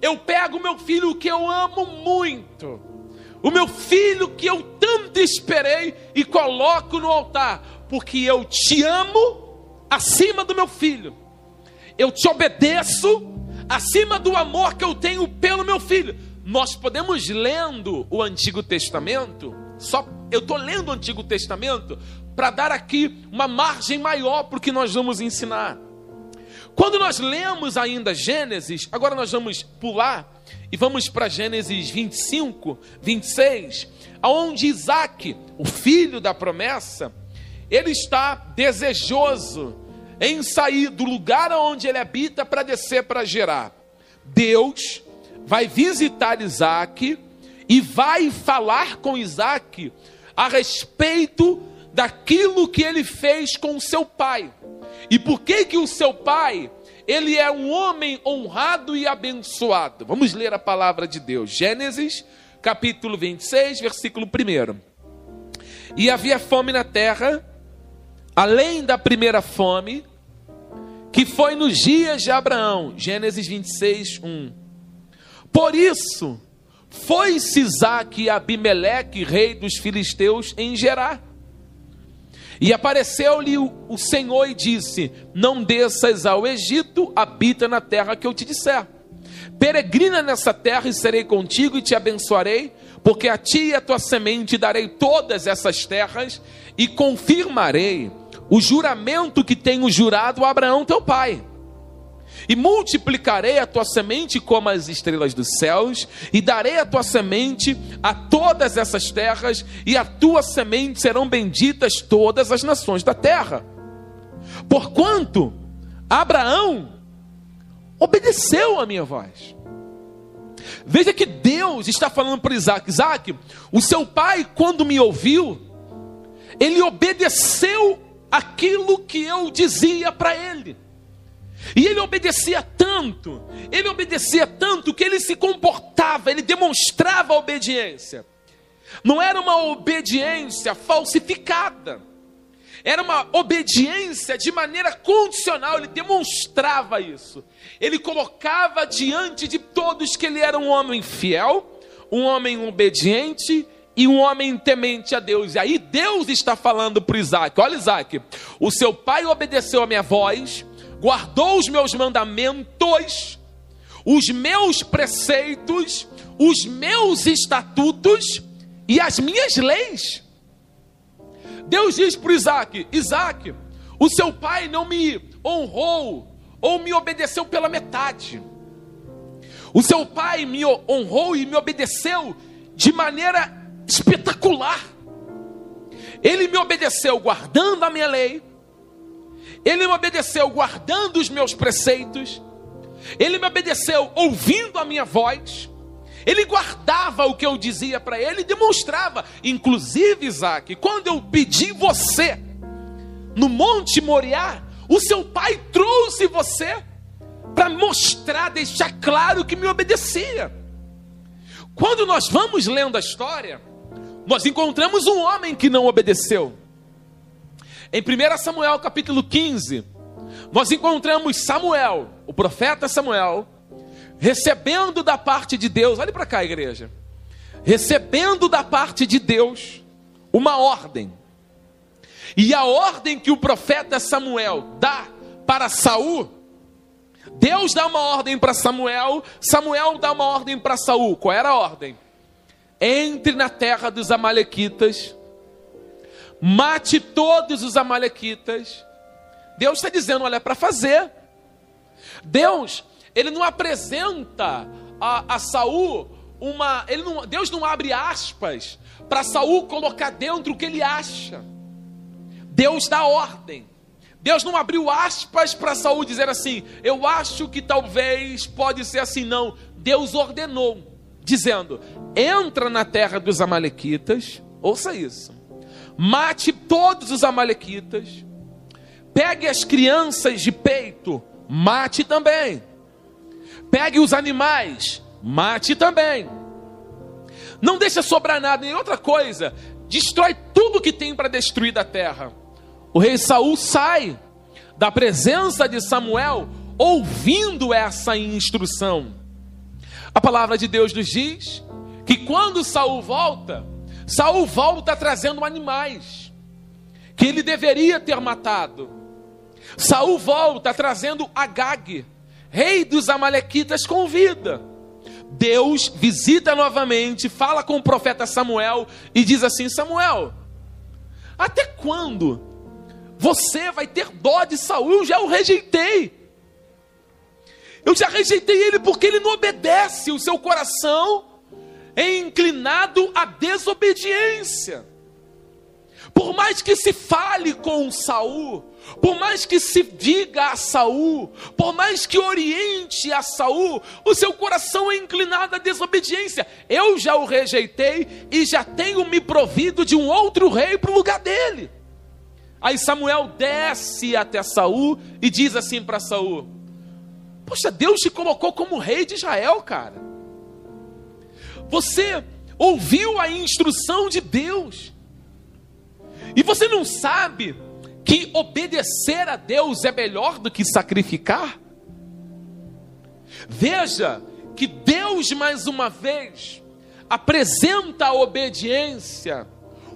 eu 0.00 0.18
pego 0.18 0.60
meu 0.60 0.78
filho 0.78 1.14
que 1.14 1.28
eu 1.28 1.50
amo 1.50 1.86
muito, 1.86 2.80
o 3.42 3.50
meu 3.50 3.68
filho 3.68 4.28
que 4.30 4.46
eu 4.46 4.62
tanto 4.78 5.20
esperei, 5.20 5.94
e 6.14 6.24
coloco 6.24 6.98
no 6.98 7.08
altar, 7.08 7.86
porque 7.88 8.18
eu 8.18 8.44
te 8.44 8.82
amo 8.82 9.86
acima 9.88 10.44
do 10.44 10.54
meu 10.54 10.66
filho, 10.66 11.16
eu 11.98 12.10
te 12.10 12.28
obedeço 12.28 13.34
acima 13.68 14.18
do 14.18 14.36
amor 14.36 14.74
que 14.74 14.84
eu 14.84 14.94
tenho 14.94 15.26
pelo 15.28 15.64
meu 15.64 15.80
filho. 15.80 16.16
Nós 16.44 16.76
podemos 16.76 17.28
lendo 17.28 18.06
o 18.08 18.22
Antigo 18.22 18.62
Testamento, 18.62 19.54
só 19.78 20.06
eu 20.30 20.40
estou 20.40 20.56
lendo 20.56 20.88
o 20.88 20.92
Antigo 20.92 21.24
Testamento 21.24 21.98
para 22.36 22.50
dar 22.50 22.70
aqui 22.70 23.24
uma 23.32 23.48
margem 23.48 23.98
maior 23.98 24.44
para 24.44 24.58
o 24.58 24.60
que 24.60 24.70
nós 24.70 24.94
vamos 24.94 25.20
ensinar. 25.20 25.78
Quando 26.76 26.98
nós 26.98 27.18
lemos 27.18 27.78
ainda 27.78 28.14
Gênesis, 28.14 28.86
agora 28.92 29.14
nós 29.14 29.32
vamos 29.32 29.62
pular 29.62 30.30
e 30.70 30.76
vamos 30.76 31.08
para 31.08 31.26
Gênesis 31.26 31.88
25, 31.88 32.78
26, 33.00 33.88
aonde 34.20 34.66
Isaac, 34.66 35.34
o 35.56 35.64
filho 35.64 36.20
da 36.20 36.34
promessa, 36.34 37.10
ele 37.70 37.92
está 37.92 38.34
desejoso 38.34 39.74
em 40.20 40.42
sair 40.42 40.90
do 40.90 41.04
lugar 41.04 41.50
onde 41.50 41.88
ele 41.88 41.98
habita 41.98 42.44
para 42.44 42.62
descer 42.62 43.04
para 43.04 43.24
Gerar. 43.24 43.72
Deus 44.22 45.02
vai 45.46 45.66
visitar 45.66 46.42
Isaac 46.42 47.18
e 47.66 47.80
vai 47.80 48.30
falar 48.30 48.96
com 48.96 49.16
Isaac 49.16 49.90
a 50.36 50.46
respeito 50.46 51.62
daquilo 51.94 52.68
que 52.68 52.82
ele 52.82 53.02
fez 53.02 53.56
com 53.56 53.80
seu 53.80 54.04
pai. 54.04 54.52
E 55.10 55.18
por 55.18 55.40
que 55.40 55.64
que 55.64 55.76
o 55.76 55.86
seu 55.86 56.12
pai, 56.12 56.70
ele 57.06 57.36
é 57.36 57.50
um 57.50 57.70
homem 57.70 58.20
honrado 58.24 58.96
e 58.96 59.06
abençoado? 59.06 60.04
Vamos 60.04 60.32
ler 60.32 60.52
a 60.52 60.58
palavra 60.58 61.06
de 61.06 61.20
Deus. 61.20 61.50
Gênesis, 61.50 62.24
capítulo 62.60 63.16
26, 63.16 63.80
versículo 63.80 64.26
1. 64.26 64.76
E 65.96 66.10
havia 66.10 66.38
fome 66.38 66.72
na 66.72 66.84
terra, 66.84 67.44
além 68.34 68.84
da 68.84 68.98
primeira 68.98 69.40
fome, 69.40 70.04
que 71.12 71.24
foi 71.24 71.54
nos 71.54 71.78
dias 71.78 72.22
de 72.22 72.30
Abraão. 72.30 72.94
Gênesis 72.96 73.46
26, 73.46 74.20
1. 74.22 74.52
Por 75.52 75.74
isso, 75.74 76.40
foi-se 76.90 77.60
Isaac 77.60 78.22
e 78.22 78.28
Abimeleque, 78.28 79.24
rei 79.24 79.54
dos 79.54 79.76
filisteus, 79.76 80.54
em 80.58 80.76
Gerar. 80.76 81.22
E 82.60 82.72
apareceu-lhe 82.72 83.58
o 83.58 83.96
Senhor 83.96 84.48
e 84.48 84.54
disse: 84.54 85.12
Não 85.34 85.62
desças 85.62 86.26
ao 86.26 86.46
Egito, 86.46 87.12
habita 87.14 87.68
na 87.68 87.80
terra 87.80 88.16
que 88.16 88.26
eu 88.26 88.34
te 88.34 88.44
disser. 88.44 88.86
Peregrina 89.58 90.22
nessa 90.22 90.52
terra 90.52 90.88
e 90.88 90.92
serei 90.92 91.24
contigo 91.24 91.78
e 91.78 91.82
te 91.82 91.94
abençoarei, 91.94 92.72
porque 93.02 93.28
a 93.28 93.38
ti 93.38 93.68
e 93.68 93.74
a 93.74 93.80
tua 93.80 93.98
semente 93.98 94.58
darei 94.58 94.88
todas 94.88 95.46
essas 95.46 95.86
terras 95.86 96.40
e 96.76 96.86
confirmarei 96.86 98.10
o 98.50 98.60
juramento 98.60 99.44
que 99.44 99.56
tenho 99.56 99.90
jurado 99.90 100.44
a 100.44 100.50
Abraão 100.50 100.84
teu 100.84 101.00
pai 101.00 101.42
e 102.48 102.56
multiplicarei 102.56 103.58
a 103.58 103.66
tua 103.66 103.84
semente 103.84 104.40
como 104.40 104.68
as 104.68 104.88
estrelas 104.88 105.34
dos 105.34 105.58
céus, 105.58 106.08
e 106.32 106.40
darei 106.40 106.78
a 106.78 106.86
tua 106.86 107.02
semente 107.02 107.76
a 108.02 108.14
todas 108.14 108.76
essas 108.76 109.10
terras, 109.10 109.64
e 109.84 109.96
a 109.96 110.04
tua 110.04 110.42
semente 110.42 111.00
serão 111.00 111.28
benditas 111.28 112.00
todas 112.00 112.52
as 112.52 112.62
nações 112.62 113.02
da 113.02 113.14
terra. 113.14 113.64
Porquanto 114.68 115.52
Abraão 116.08 116.92
obedeceu 117.98 118.80
a 118.80 118.86
minha 118.86 119.04
voz. 119.04 119.54
Veja 120.84 121.12
que 121.12 121.26
Deus 121.26 121.88
está 121.88 122.08
falando 122.10 122.40
para 122.40 122.54
Isaac: 122.54 122.88
Isaac, 122.88 123.34
o 123.72 123.80
seu 123.80 124.06
pai, 124.06 124.46
quando 124.54 124.84
me 124.84 124.98
ouviu, 124.98 125.60
ele 126.58 126.80
obedeceu 126.82 127.98
aquilo 128.30 128.98
que 128.98 129.22
eu 129.22 129.50
dizia 129.50 130.10
para 130.12 130.36
ele. 130.36 130.76
E 131.74 131.86
ele 131.86 132.00
obedecia 132.00 132.62
tanto, 132.62 133.42
ele 133.72 133.88
obedecia 133.88 134.46
tanto 134.46 134.94
que 134.94 135.04
ele 135.04 135.18
se 135.20 135.34
comportava, 135.34 136.30
ele 136.30 136.42
demonstrava 136.42 137.34
obediência. 137.34 138.24
Não 139.02 139.20
era 139.20 139.40
uma 139.40 139.64
obediência 139.64 140.74
falsificada, 140.74 142.00
era 142.84 143.02
uma 143.02 143.26
obediência 143.32 144.38
de 144.38 144.52
maneira 144.52 144.92
condicional, 144.92 145.78
ele 145.78 145.88
demonstrava 145.88 147.00
isso. 147.00 147.44
Ele 147.80 147.98
colocava 147.98 148.84
diante 148.84 149.48
de 149.48 149.58
todos 149.58 150.16
que 150.16 150.26
ele 150.26 150.40
era 150.40 150.58
um 150.58 150.68
homem 150.68 151.02
fiel, 151.02 151.80
um 152.12 152.22
homem 152.22 152.66
obediente 152.66 153.66
e 153.96 154.06
um 154.06 154.18
homem 154.18 154.56
temente 154.56 155.14
a 155.14 155.20
Deus. 155.20 155.54
E 155.54 155.58
aí 155.58 155.78
Deus 155.78 156.28
está 156.28 156.54
falando 156.54 157.02
para 157.02 157.18
Isaac: 157.18 157.60
olha, 157.60 157.74
Isaac, 157.74 158.20
o 158.60 158.70
seu 158.70 158.94
pai 158.94 159.24
obedeceu 159.24 159.82
a 159.82 159.86
minha 159.86 160.02
voz 160.02 160.64
guardou 161.00 161.58
os 161.58 161.68
meus 161.68 161.94
mandamentos, 161.94 163.38
os 164.04 164.28
meus 164.28 164.82
preceitos, 164.82 166.06
os 166.38 166.64
meus 166.64 167.26
estatutos 167.26 168.42
e 168.88 169.00
as 169.00 169.18
minhas 169.18 169.56
leis. 169.56 170.22
Deus 171.66 171.96
diz 171.96 172.14
para 172.14 172.32
Isaac: 172.32 172.86
Isaac, 172.92 173.54
o 173.98 174.08
seu 174.08 174.32
pai 174.32 174.68
não 174.68 174.84
me 174.84 175.20
honrou 175.44 176.36
ou 176.60 176.78
me 176.78 176.92
obedeceu 176.92 177.44
pela 177.44 177.68
metade. 177.68 178.42
O 179.72 179.82
seu 179.82 180.06
pai 180.06 180.46
me 180.46 180.64
honrou 180.64 181.36
e 181.36 181.44
me 181.44 181.54
obedeceu 181.56 182.34
de 182.74 182.92
maneira 182.92 183.52
espetacular. 183.86 184.80
Ele 186.22 186.48
me 186.48 186.56
obedeceu 186.56 187.18
guardando 187.18 187.84
a 187.84 187.90
minha 187.90 188.06
lei, 188.06 188.42
ele 189.66 189.88
me 189.88 189.92
obedeceu 189.92 190.48
guardando 190.48 191.16
os 191.16 191.28
meus 191.28 191.52
preceitos. 191.52 192.40
Ele 193.18 193.36
me 193.36 193.48
obedeceu 193.48 194.12
ouvindo 194.14 194.78
a 194.78 194.84
minha 194.84 195.04
voz. 195.04 195.68
Ele 196.24 196.44
guardava 196.44 197.26
o 197.26 197.34
que 197.34 197.44
eu 197.44 197.58
dizia 197.58 197.98
para 197.98 198.16
ele 198.16 198.42
e 198.42 198.44
demonstrava. 198.44 199.24
Inclusive, 199.42 200.24
Isaac, 200.24 200.76
quando 200.76 201.08
eu 201.08 201.20
pedi 201.20 201.72
você 201.72 202.38
no 203.34 203.48
Monte 203.48 204.00
Moriá, 204.00 204.62
o 204.88 205.00
seu 205.00 205.24
pai 205.24 205.60
trouxe 205.72 206.28
você 206.28 206.84
para 207.52 207.68
mostrar, 207.68 208.50
deixar 208.50 208.92
claro 209.00 209.44
que 209.44 209.56
me 209.56 209.66
obedecia. 209.66 210.52
Quando 211.74 212.06
nós 212.06 212.28
vamos 212.28 212.68
lendo 212.68 212.96
a 212.96 213.00
história, 213.00 213.60
nós 214.28 214.46
encontramos 214.46 215.08
um 215.08 215.18
homem 215.18 215.56
que 215.56 215.68
não 215.68 215.86
obedeceu. 215.86 216.56
Em 217.96 218.02
1 218.02 218.36
Samuel 218.36 218.78
capítulo 218.78 219.22
15, 219.22 219.82
nós 220.52 220.70
encontramos 220.70 221.38
Samuel, 221.38 222.10
o 222.26 222.32
profeta 222.34 222.88
Samuel, 222.88 223.48
recebendo 224.18 225.02
da 225.02 225.16
parte 225.16 225.56
de 225.56 225.66
Deus, 225.66 225.98
olhe 225.98 226.12
para 226.12 226.26
cá, 226.26 226.44
igreja, 226.44 226.90
recebendo 227.64 228.50
da 228.50 228.62
parte 228.62 229.06
de 229.06 229.18
Deus 229.18 229.82
uma 230.30 230.58
ordem. 230.58 231.10
E 232.36 232.52
a 232.52 232.64
ordem 232.66 233.18
que 233.18 233.30
o 233.30 233.36
profeta 233.38 233.98
Samuel 233.98 234.76
dá 234.78 235.08
para 235.46 235.70
Saul, 235.70 236.28
Deus 237.38 237.72
dá 237.72 237.86
uma 237.86 238.00
ordem 238.00 238.36
para 238.36 238.52
Samuel, 238.52 239.24
Samuel 239.40 239.96
dá 239.96 240.12
uma 240.12 240.24
ordem 240.24 240.58
para 240.58 240.76
Saul. 240.76 241.16
Qual 241.16 241.32
era 241.32 241.48
a 241.48 241.56
ordem? 241.56 241.96
Entre 242.78 243.32
na 243.32 243.48
terra 243.48 243.88
dos 243.88 244.10
amalequitas 244.10 245.15
mate 246.40 247.00
todos 247.00 247.62
os 247.62 247.76
amalequitas. 247.76 248.84
Deus 249.58 249.78
está 249.78 249.88
dizendo, 249.88 250.24
olha, 250.24 250.40
para 250.40 250.54
fazer. 250.54 251.10
Deus, 252.24 252.84
ele 253.14 253.30
não 253.30 253.42
apresenta 253.42 254.68
a, 255.00 255.34
a 255.34 255.38
Saul 255.38 256.14
uma, 256.40 256.84
ele 256.88 257.02
não, 257.02 257.26
Deus 257.26 257.50
não 257.50 257.64
abre 257.64 257.92
aspas 257.92 258.78
para 259.08 259.22
Saul 259.22 259.66
colocar 259.66 260.10
dentro 260.10 260.52
o 260.52 260.56
que 260.56 260.66
ele 260.66 260.82
acha. 260.82 261.42
Deus 262.44 262.88
dá 262.88 263.04
ordem. 263.04 263.66
Deus 264.20 264.42
não 264.42 264.56
abriu 264.56 264.90
aspas 264.90 265.54
para 265.54 265.74
Saul 265.74 266.04
dizer 266.04 266.28
assim: 266.28 266.64
"Eu 266.82 267.06
acho 267.06 267.48
que 267.48 267.62
talvez 267.62 268.46
pode 268.46 268.84
ser 268.84 268.98
assim 268.98 269.24
não". 269.24 269.56
Deus 269.76 270.14
ordenou, 270.14 270.98
dizendo: 271.22 271.80
"Entra 272.14 272.68
na 272.68 272.84
terra 272.84 273.18
dos 273.18 273.40
amalequitas". 273.40 274.42
Ouça 274.60 274.94
isso 274.94 275.45
mate 275.96 276.52
todos 276.52 277.10
os 277.10 277.24
amalequitas, 277.24 278.24
pegue 279.14 279.46
as 279.46 279.64
crianças 279.64 280.40
de 280.40 280.52
peito, 280.52 281.22
mate 281.48 282.04
também, 282.04 282.62
pegue 283.70 283.98
os 283.98 284.12
animais, 284.12 285.02
mate 285.22 285.74
também. 285.74 286.28
Não 287.60 287.78
deixa 287.78 288.02
sobrar 288.02 288.40
nada. 288.40 288.66
E 288.66 288.74
outra 288.74 288.98
coisa, 288.98 289.54
destrói 289.88 290.36
tudo 290.52 290.80
que 290.80 290.92
tem 290.92 291.14
para 291.14 291.28
destruir 291.28 291.72
da 291.72 291.84
terra. 291.84 292.32
O 292.92 292.98
rei 292.98 293.16
Saul 293.18 293.56
sai 293.56 294.18
da 294.76 294.90
presença 294.90 295.68
de 295.68 295.80
Samuel 295.80 296.48
ouvindo 296.78 297.72
essa 297.72 298.16
instrução. 298.16 299.14
A 300.14 300.20
palavra 300.20 300.56
de 300.56 300.68
Deus 300.68 300.92
nos 300.92 301.06
diz 301.06 301.62
que 302.04 302.16
quando 302.18 302.64
Saul 302.64 303.02
volta, 303.02 303.66
Saul 304.06 304.46
volta 304.46 304.94
trazendo 304.94 305.44
animais 305.44 306.32
que 307.16 307.26
ele 307.26 307.42
deveria 307.42 307.98
ter 307.98 308.20
matado. 308.20 308.88
Saul 309.76 310.18
volta 310.18 310.72
trazendo 310.72 311.28
Agag, 311.34 312.06
rei 312.50 312.84
dos 312.84 313.08
amalequitas 313.08 313.84
com 313.84 314.06
vida. 314.06 314.62
Deus 315.32 315.88
visita 315.88 316.54
novamente, 316.54 317.28
fala 317.28 317.62
com 317.62 317.76
o 317.76 317.82
profeta 317.82 318.26
Samuel 318.26 318.86
e 319.14 319.24
diz 319.24 319.42
assim: 319.42 319.68
Samuel, 319.68 320.32
até 321.36 321.64
quando 321.66 322.40
você 323.18 323.72
vai 323.72 323.86
ter 323.86 324.08
dó 324.10 324.44
de 324.44 324.56
Saul? 324.56 324.92
Eu 324.92 325.04
já 325.04 325.18
o 325.20 325.26
rejeitei. 325.26 326.14
Eu 327.84 327.94
já 327.94 328.08
rejeitei 328.08 328.62
ele 328.64 328.78
porque 328.78 329.06
ele 329.06 329.20
não 329.20 329.34
obedece, 329.34 330.10
o 330.10 330.18
seu 330.18 330.38
coração 330.38 331.35
é 331.96 332.18
inclinado 332.18 333.10
à 333.14 333.24
desobediência. 333.24 334.84
Por 336.12 336.34
mais 336.34 336.62
que 336.62 336.76
se 336.76 336.92
fale 336.92 337.52
com 337.54 337.90
Saul, 337.90 338.62
por 339.02 339.18
mais 339.18 339.44
que 339.44 339.58
se 339.58 339.82
diga 339.82 340.48
a 340.48 340.56
Saul, 340.56 341.28
por 341.56 341.74
mais 341.74 342.06
que 342.06 342.18
oriente 342.18 343.12
a 343.12 343.22
Saul, 343.22 343.82
o 344.04 344.14
seu 344.14 344.32
coração 344.32 344.90
é 344.90 344.96
inclinado 344.96 345.56
à 345.56 345.58
desobediência. 345.58 346.46
Eu 346.68 346.98
já 346.98 347.16
o 347.16 347.24
rejeitei 347.24 348.26
e 348.30 348.44
já 348.44 348.62
tenho 348.62 349.04
me 349.04 349.20
provido 349.20 349.84
de 349.84 349.96
um 349.96 350.06
outro 350.06 350.48
rei 350.48 350.78
para 350.78 350.90
o 350.90 350.94
lugar 350.94 351.18
dele. 351.18 351.70
Aí 352.60 352.78
Samuel 352.78 353.32
desce 353.36 354.16
até 354.16 354.42
Saul 354.42 354.98
e 355.20 355.28
diz 355.28 355.56
assim 355.56 355.82
para 355.82 356.00
Saul: 356.00 356.48
Poxa, 357.44 357.70
Deus 357.70 358.00
te 358.00 358.10
colocou 358.10 358.52
como 358.52 358.78
rei 358.78 359.04
de 359.04 359.14
Israel, 359.14 359.60
cara. 359.62 360.15
Você 361.68 362.24
ouviu 362.58 363.18
a 363.18 363.30
instrução 363.30 364.08
de 364.08 364.20
Deus. 364.20 364.92
E 366.34 366.42
você 366.42 366.68
não 366.68 366.84
sabe 366.84 367.56
que 368.04 368.30
obedecer 368.34 369.28
a 369.28 369.36
Deus 369.36 369.84
é 369.84 369.92
melhor 369.92 370.38
do 370.38 370.50
que 370.50 370.64
sacrificar? 370.64 371.58
Veja 373.48 374.22
que 374.54 374.66
Deus, 374.66 375.30
mais 375.32 375.66
uma 375.66 375.90
vez, 375.90 376.62
apresenta 377.08 378.06
a 378.06 378.14
obediência 378.14 379.46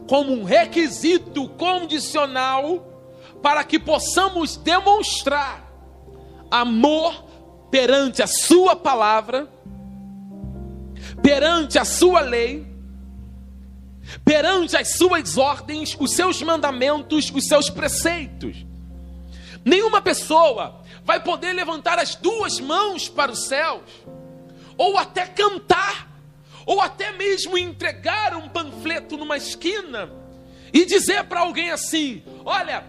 como 0.06 0.32
um 0.32 0.44
requisito 0.44 1.48
condicional 1.50 2.86
para 3.42 3.64
que 3.64 3.78
possamos 3.78 4.56
demonstrar 4.56 5.70
amor 6.50 7.24
perante 7.70 8.22
a 8.22 8.26
Sua 8.26 8.74
palavra, 8.74 9.48
perante 11.22 11.78
a 11.78 11.84
Sua 11.84 12.20
lei, 12.20 12.66
perante 14.24 14.76
as 14.76 14.96
Suas 14.96 15.36
ordens, 15.36 15.96
os 15.98 16.12
Seus 16.12 16.42
mandamentos, 16.42 17.30
os 17.34 17.46
Seus 17.46 17.70
preceitos. 17.70 18.64
Nenhuma 19.64 20.00
pessoa 20.00 20.82
vai 21.04 21.20
poder 21.20 21.52
levantar 21.52 21.98
as 21.98 22.14
duas 22.14 22.58
mãos 22.60 23.08
para 23.08 23.30
os 23.30 23.44
céus, 23.46 23.82
ou 24.76 24.96
até 24.96 25.26
cantar 25.26 26.10
ou 26.66 26.80
até 26.80 27.10
mesmo 27.12 27.58
entregar 27.58 28.36
um 28.36 28.48
panfleto 28.48 29.16
numa 29.16 29.36
esquina 29.36 30.08
e 30.72 30.84
dizer 30.84 31.24
para 31.24 31.40
alguém 31.40 31.70
assim: 31.70 32.22
Olha, 32.44 32.84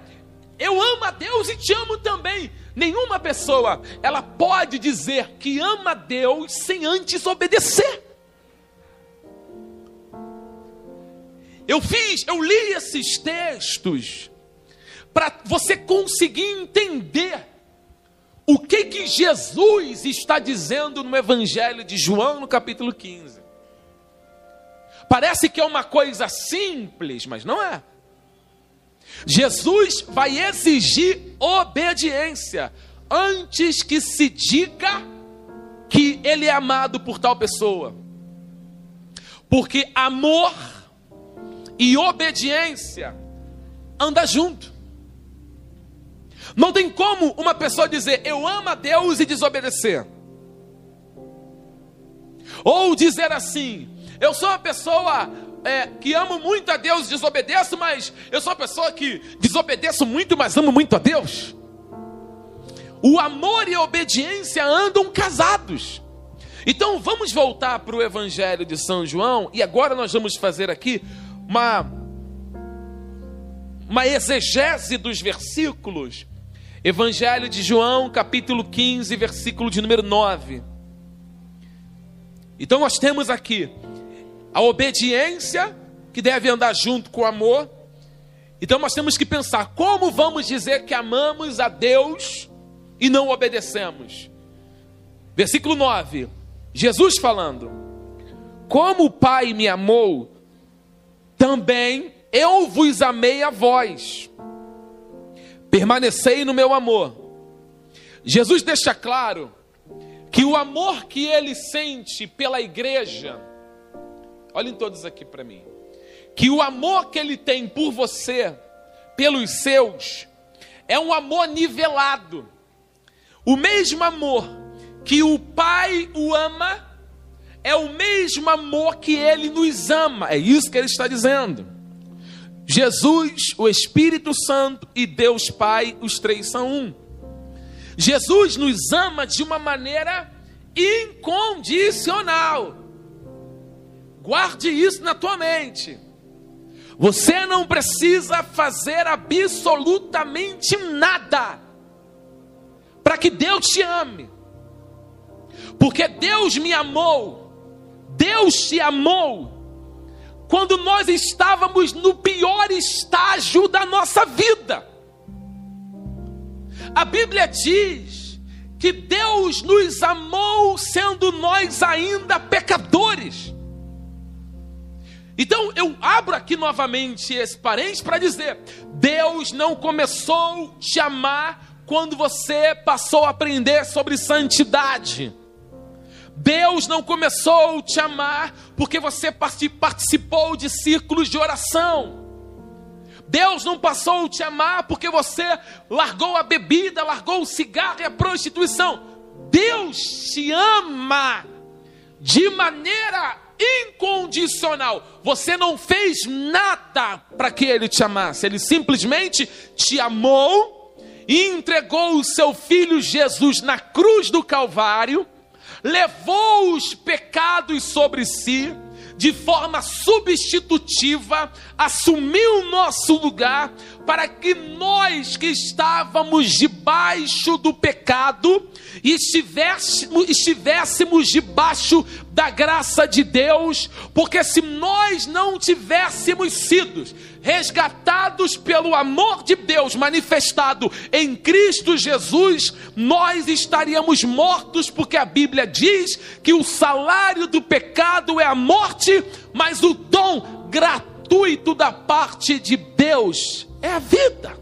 eu 0.60 0.80
amo 0.80 1.04
a 1.04 1.12
Deus 1.12 1.50
e 1.50 1.58
te 1.58 1.74
amo 1.74 1.98
também. 1.98 2.52
Nenhuma 2.76 3.20
pessoa 3.20 3.82
ela 4.04 4.22
pode 4.22 4.78
dizer 4.78 5.32
que 5.40 5.60
ama 5.60 5.92
a 5.92 5.96
Deus 5.96 6.52
sem 6.52 6.86
antes 6.86 7.26
obedecer. 7.26 8.11
Eu 11.68 11.82
fiz, 11.82 12.26
eu 12.28 12.42
li 12.42 12.74
esses 12.74 13.18
textos 13.18 14.30
para 15.14 15.40
você 15.46 15.76
conseguir 15.76 16.44
entender 16.44 17.46
o 18.46 18.60
que 18.60 18.86
que 18.86 19.08
Jesus 19.08 20.06
está 20.06 20.40
dizendo 20.40 21.04
no 21.04 21.16
Evangelho 21.16 21.84
de 21.84 21.98
João, 21.98 22.40
no 22.40 22.48
capítulo 22.48 22.94
15. 22.94 23.40
Parece 25.10 25.50
que 25.50 25.60
é 25.60 25.66
uma 25.66 25.84
coisa 25.84 26.28
simples, 26.30 27.26
mas 27.26 27.44
não 27.46 27.62
é. 27.62 27.84
Jesus 29.26 30.02
vai 30.02 30.40
exigir 30.40 31.36
obediência 31.40 32.72
antes 33.10 33.84
que 33.84 34.00
se 34.00 34.30
diga 34.30 35.02
que 35.90 36.20
ele 36.24 36.46
é 36.46 36.52
amado 36.52 37.00
por 37.00 37.20
tal 37.20 37.36
pessoa. 37.36 37.94
Porque 39.50 39.92
amor 39.94 40.54
e 41.82 41.98
obediência 41.98 43.16
anda 44.00 44.24
junto. 44.24 44.72
Não 46.56 46.72
tem 46.72 46.92
como 46.92 47.32
uma 47.32 47.56
pessoa 47.56 47.90
dizer 47.90 48.22
eu 48.24 48.48
amo 48.48 48.70
a 48.70 48.76
Deus 48.76 49.20
e 49.20 49.26
desobedecer. 49.26 50.06
Ou 52.64 52.96
dizer 52.96 53.32
assim, 53.32 53.90
eu 54.20 54.32
sou 54.32 54.48
uma 54.50 54.60
pessoa 54.60 55.28
é, 55.64 55.88
que 55.88 56.14
amo 56.14 56.38
muito 56.38 56.70
a 56.70 56.78
Deus, 56.78 57.10
desobedeço, 57.10 57.76
mas 57.76 58.14
eu 58.32 58.40
sou 58.40 58.52
uma 58.52 58.58
pessoa 58.60 58.92
que 58.92 59.20
desobedeço 59.40 60.06
muito, 60.06 60.38
mas 60.38 60.56
amo 60.56 60.72
muito 60.72 60.96
a 60.96 61.00
Deus. 61.00 61.56
O 63.02 63.20
amor 63.20 63.68
e 63.68 63.74
a 63.74 63.82
obediência 63.82 64.64
andam 64.64 65.10
casados. 65.10 66.00
Então 66.64 67.00
vamos 67.00 67.32
voltar 67.32 67.80
para 67.80 67.96
o 67.96 68.04
Evangelho 68.04 68.68
de 68.68 68.78
São 68.78 69.04
João 69.04 69.50
e 69.52 69.64
agora 69.64 69.96
nós 69.96 70.14
vamos 70.14 70.36
fazer 70.36 70.70
aqui 70.70 71.02
uma 71.52 71.86
uma 73.90 74.08
exegese 74.08 74.98
dos 74.98 75.20
versículos. 75.20 76.26
Evangelho 76.82 77.50
de 77.50 77.62
João, 77.62 78.10
capítulo 78.10 78.64
15, 78.64 79.14
versículo 79.18 79.70
de 79.70 79.82
número 79.82 80.02
9. 80.02 80.64
Então 82.58 82.80
nós 82.80 82.98
temos 82.98 83.30
aqui 83.30 83.70
a 84.54 84.62
obediência 84.62 85.76
que 86.14 86.22
deve 86.22 86.48
andar 86.48 86.74
junto 86.74 87.10
com 87.10 87.22
o 87.22 87.26
amor. 87.26 87.70
Então 88.62 88.80
nós 88.80 88.94
temos 88.94 89.18
que 89.18 89.26
pensar 89.26 89.74
como 89.76 90.10
vamos 90.10 90.48
dizer 90.48 90.86
que 90.86 90.94
amamos 90.94 91.60
a 91.60 91.68
Deus 91.68 92.50
e 92.98 93.10
não 93.10 93.28
obedecemos. 93.28 94.32
Versículo 95.36 95.76
9. 95.76 96.30
Jesus 96.74 97.18
falando: 97.18 97.70
Como 98.70 99.04
o 99.04 99.12
Pai 99.12 99.52
me 99.52 99.68
amou, 99.68 100.31
também 101.42 102.14
eu 102.32 102.68
vos 102.68 103.02
amei 103.02 103.42
a 103.42 103.50
vós. 103.50 104.30
Permanecei 105.72 106.46
no 106.46 106.54
meu 106.54 106.72
amor. 106.72 107.16
Jesus 108.24 108.62
deixa 108.62 108.94
claro 108.94 109.52
que 110.32 110.46
o 110.46 110.56
amor 110.56 111.06
que 111.06 111.26
ele 111.26 111.56
sente 111.56 112.28
pela 112.28 112.62
igreja 112.62 113.42
olhem 114.54 114.76
todos 114.76 115.04
aqui 115.04 115.26
para 115.26 115.44
mim, 115.44 115.64
que 116.36 116.48
o 116.48 116.62
amor 116.62 117.10
que 117.10 117.18
ele 117.18 117.36
tem 117.36 117.68
por 117.68 117.92
você, 117.92 118.56
pelos 119.18 119.64
seus, 119.64 120.28
é 120.88 121.00
um 121.00 121.12
amor 121.12 121.48
nivelado. 121.48 122.48
O 123.44 123.58
mesmo 123.58 124.04
amor 124.04 124.48
que 125.04 125.24
o 125.24 125.40
Pai 125.40 126.08
o 126.14 126.36
ama, 126.36 126.91
é 127.64 127.76
o 127.76 127.94
mesmo 127.94 128.50
amor 128.50 128.98
que 128.98 129.16
ele 129.16 129.50
nos 129.50 129.90
ama. 129.90 130.30
É 130.30 130.38
isso 130.38 130.72
que 130.72 130.78
ele 130.78 130.88
está 130.88 131.08
dizendo. 131.08 131.66
Jesus, 132.66 133.54
o 133.58 133.68
Espírito 133.68 134.34
Santo 134.34 134.88
e 134.96 135.06
Deus 135.06 135.50
Pai, 135.50 135.98
os 136.02 136.20
três 136.20 136.48
são 136.48 136.72
um. 136.72 136.94
Jesus 137.98 138.56
nos 138.56 138.92
ama 138.92 139.28
de 139.28 139.44
uma 139.44 139.60
maneira 139.60 140.32
incondicional. 140.76 142.78
Guarde 144.22 144.70
isso 144.70 145.04
na 145.04 145.14
tua 145.14 145.38
mente. 145.38 146.00
Você 146.98 147.46
não 147.46 147.66
precisa 147.66 148.44
fazer 148.44 149.08
absolutamente 149.08 150.78
nada 150.78 151.60
para 153.04 153.18
que 153.18 153.30
Deus 153.30 153.68
te 153.68 153.82
ame. 153.82 154.30
Porque 155.80 156.08
Deus 156.08 156.58
me 156.58 156.72
amou. 156.72 157.41
Deus 158.16 158.70
te 158.70 158.80
amou 158.80 159.62
quando 160.50 160.78
nós 160.78 161.08
estávamos 161.08 161.94
no 161.94 162.16
pior 162.16 162.70
estágio 162.72 163.68
da 163.68 163.86
nossa 163.86 164.26
vida. 164.26 164.86
A 166.94 167.06
Bíblia 167.06 167.48
diz 167.48 168.40
que 168.78 168.92
Deus 168.92 169.62
nos 169.62 170.02
amou 170.04 170.78
sendo 170.78 171.32
nós 171.32 171.82
ainda 171.82 172.40
pecadores. 172.40 173.54
Então 175.38 175.72
eu 175.76 175.96
abro 176.02 176.36
aqui 176.36 176.58
novamente 176.58 177.34
esse 177.34 177.58
parênteses 177.58 178.02
para 178.02 178.18
dizer: 178.18 178.60
Deus 178.96 179.52
não 179.52 179.76
começou 179.76 180.76
a 180.76 180.80
te 180.80 181.00
amar 181.00 181.84
quando 181.86 182.16
você 182.16 182.76
passou 182.76 183.24
a 183.24 183.30
aprender 183.30 183.86
sobre 183.86 184.18
santidade. 184.18 185.34
Deus 186.42 186.88
não 186.88 187.04
começou 187.04 187.78
a 187.78 187.82
te 187.84 188.00
amar 188.00 188.52
porque 188.76 189.00
você 189.00 189.32
participou 189.32 190.56
de 190.56 190.70
círculos 190.70 191.30
de 191.30 191.38
oração. 191.38 192.20
Deus 193.28 193.64
não 193.64 193.78
passou 193.78 194.26
a 194.26 194.30
te 194.30 194.42
amar 194.42 194.88
porque 194.88 195.08
você 195.10 195.44
largou 195.88 196.36
a 196.36 196.42
bebida, 196.42 197.04
largou 197.04 197.42
o 197.42 197.46
cigarro 197.46 198.02
e 198.02 198.04
a 198.04 198.10
prostituição. 198.10 199.04
Deus 199.52 200.32
te 200.34 200.52
ama 200.52 201.46
de 202.20 202.50
maneira 202.50 203.38
incondicional. 203.60 205.22
Você 205.24 205.56
não 205.56 205.78
fez 205.78 206.26
nada 206.26 207.20
para 207.38 207.52
que 207.52 207.66
ele 207.66 207.88
te 207.88 208.04
amasse, 208.04 208.48
ele 208.48 208.58
simplesmente 208.58 209.48
te 209.76 210.00
amou 210.00 210.98
e 211.28 211.46
entregou 211.50 212.16
o 212.16 212.24
seu 212.24 212.52
filho 212.52 213.00
Jesus 213.00 213.62
na 213.62 213.80
cruz 213.80 214.32
do 214.32 214.44
Calvário, 214.44 215.28
levou 215.84 216.74
os 216.74 216.94
pecados 216.94 217.84
sobre 217.84 218.26
si, 218.26 218.74
de 219.18 219.34
forma 219.34 219.82
substitutiva, 219.82 221.52
assumiu 221.78 222.62
o 222.62 222.72
nosso 222.72 223.14
lugar, 223.14 223.72
para 224.06 224.28
que 224.28 224.56
nós 224.56 225.38
que 225.38 225.48
estávamos 225.48 226.52
debaixo 226.54 227.56
do 227.58 227.72
pecado 227.72 228.68
e 229.04 229.12
estivéssemos, 229.12 230.28
estivéssemos 230.28 231.28
debaixo 231.28 232.04
da 232.32 232.50
graça 232.50 233.06
de 233.06 233.24
Deus, 233.24 233.90
porque 234.14 234.44
se 234.44 234.62
nós 234.62 235.28
não 235.28 235.60
tivéssemos 235.60 236.54
sido 236.54 237.06
resgatados 237.42 238.56
pelo 238.56 238.94
amor 238.94 239.44
de 239.44 239.56
Deus 239.56 239.96
manifestado 239.96 240.92
em 241.12 241.36
Cristo 241.36 241.98
Jesus, 241.98 242.74
nós 242.96 243.48
estaríamos 243.48 244.24
mortos, 244.24 244.90
porque 244.90 245.18
a 245.18 245.26
Bíblia 245.26 245.66
diz 245.66 246.18
que 246.44 246.54
o 246.54 246.64
salário 246.64 247.48
do 247.48 247.62
pecado 247.62 248.40
é 248.40 248.46
a 248.46 248.56
morte, 248.56 249.24
mas 249.54 249.84
o 249.84 249.94
dom 249.94 250.68
gratuito 250.70 251.74
da 251.74 251.92
parte 251.92 252.60
de 252.60 252.78
Deus 252.78 253.68
é 253.82 253.90
a 253.90 254.00
vida. 254.00 254.60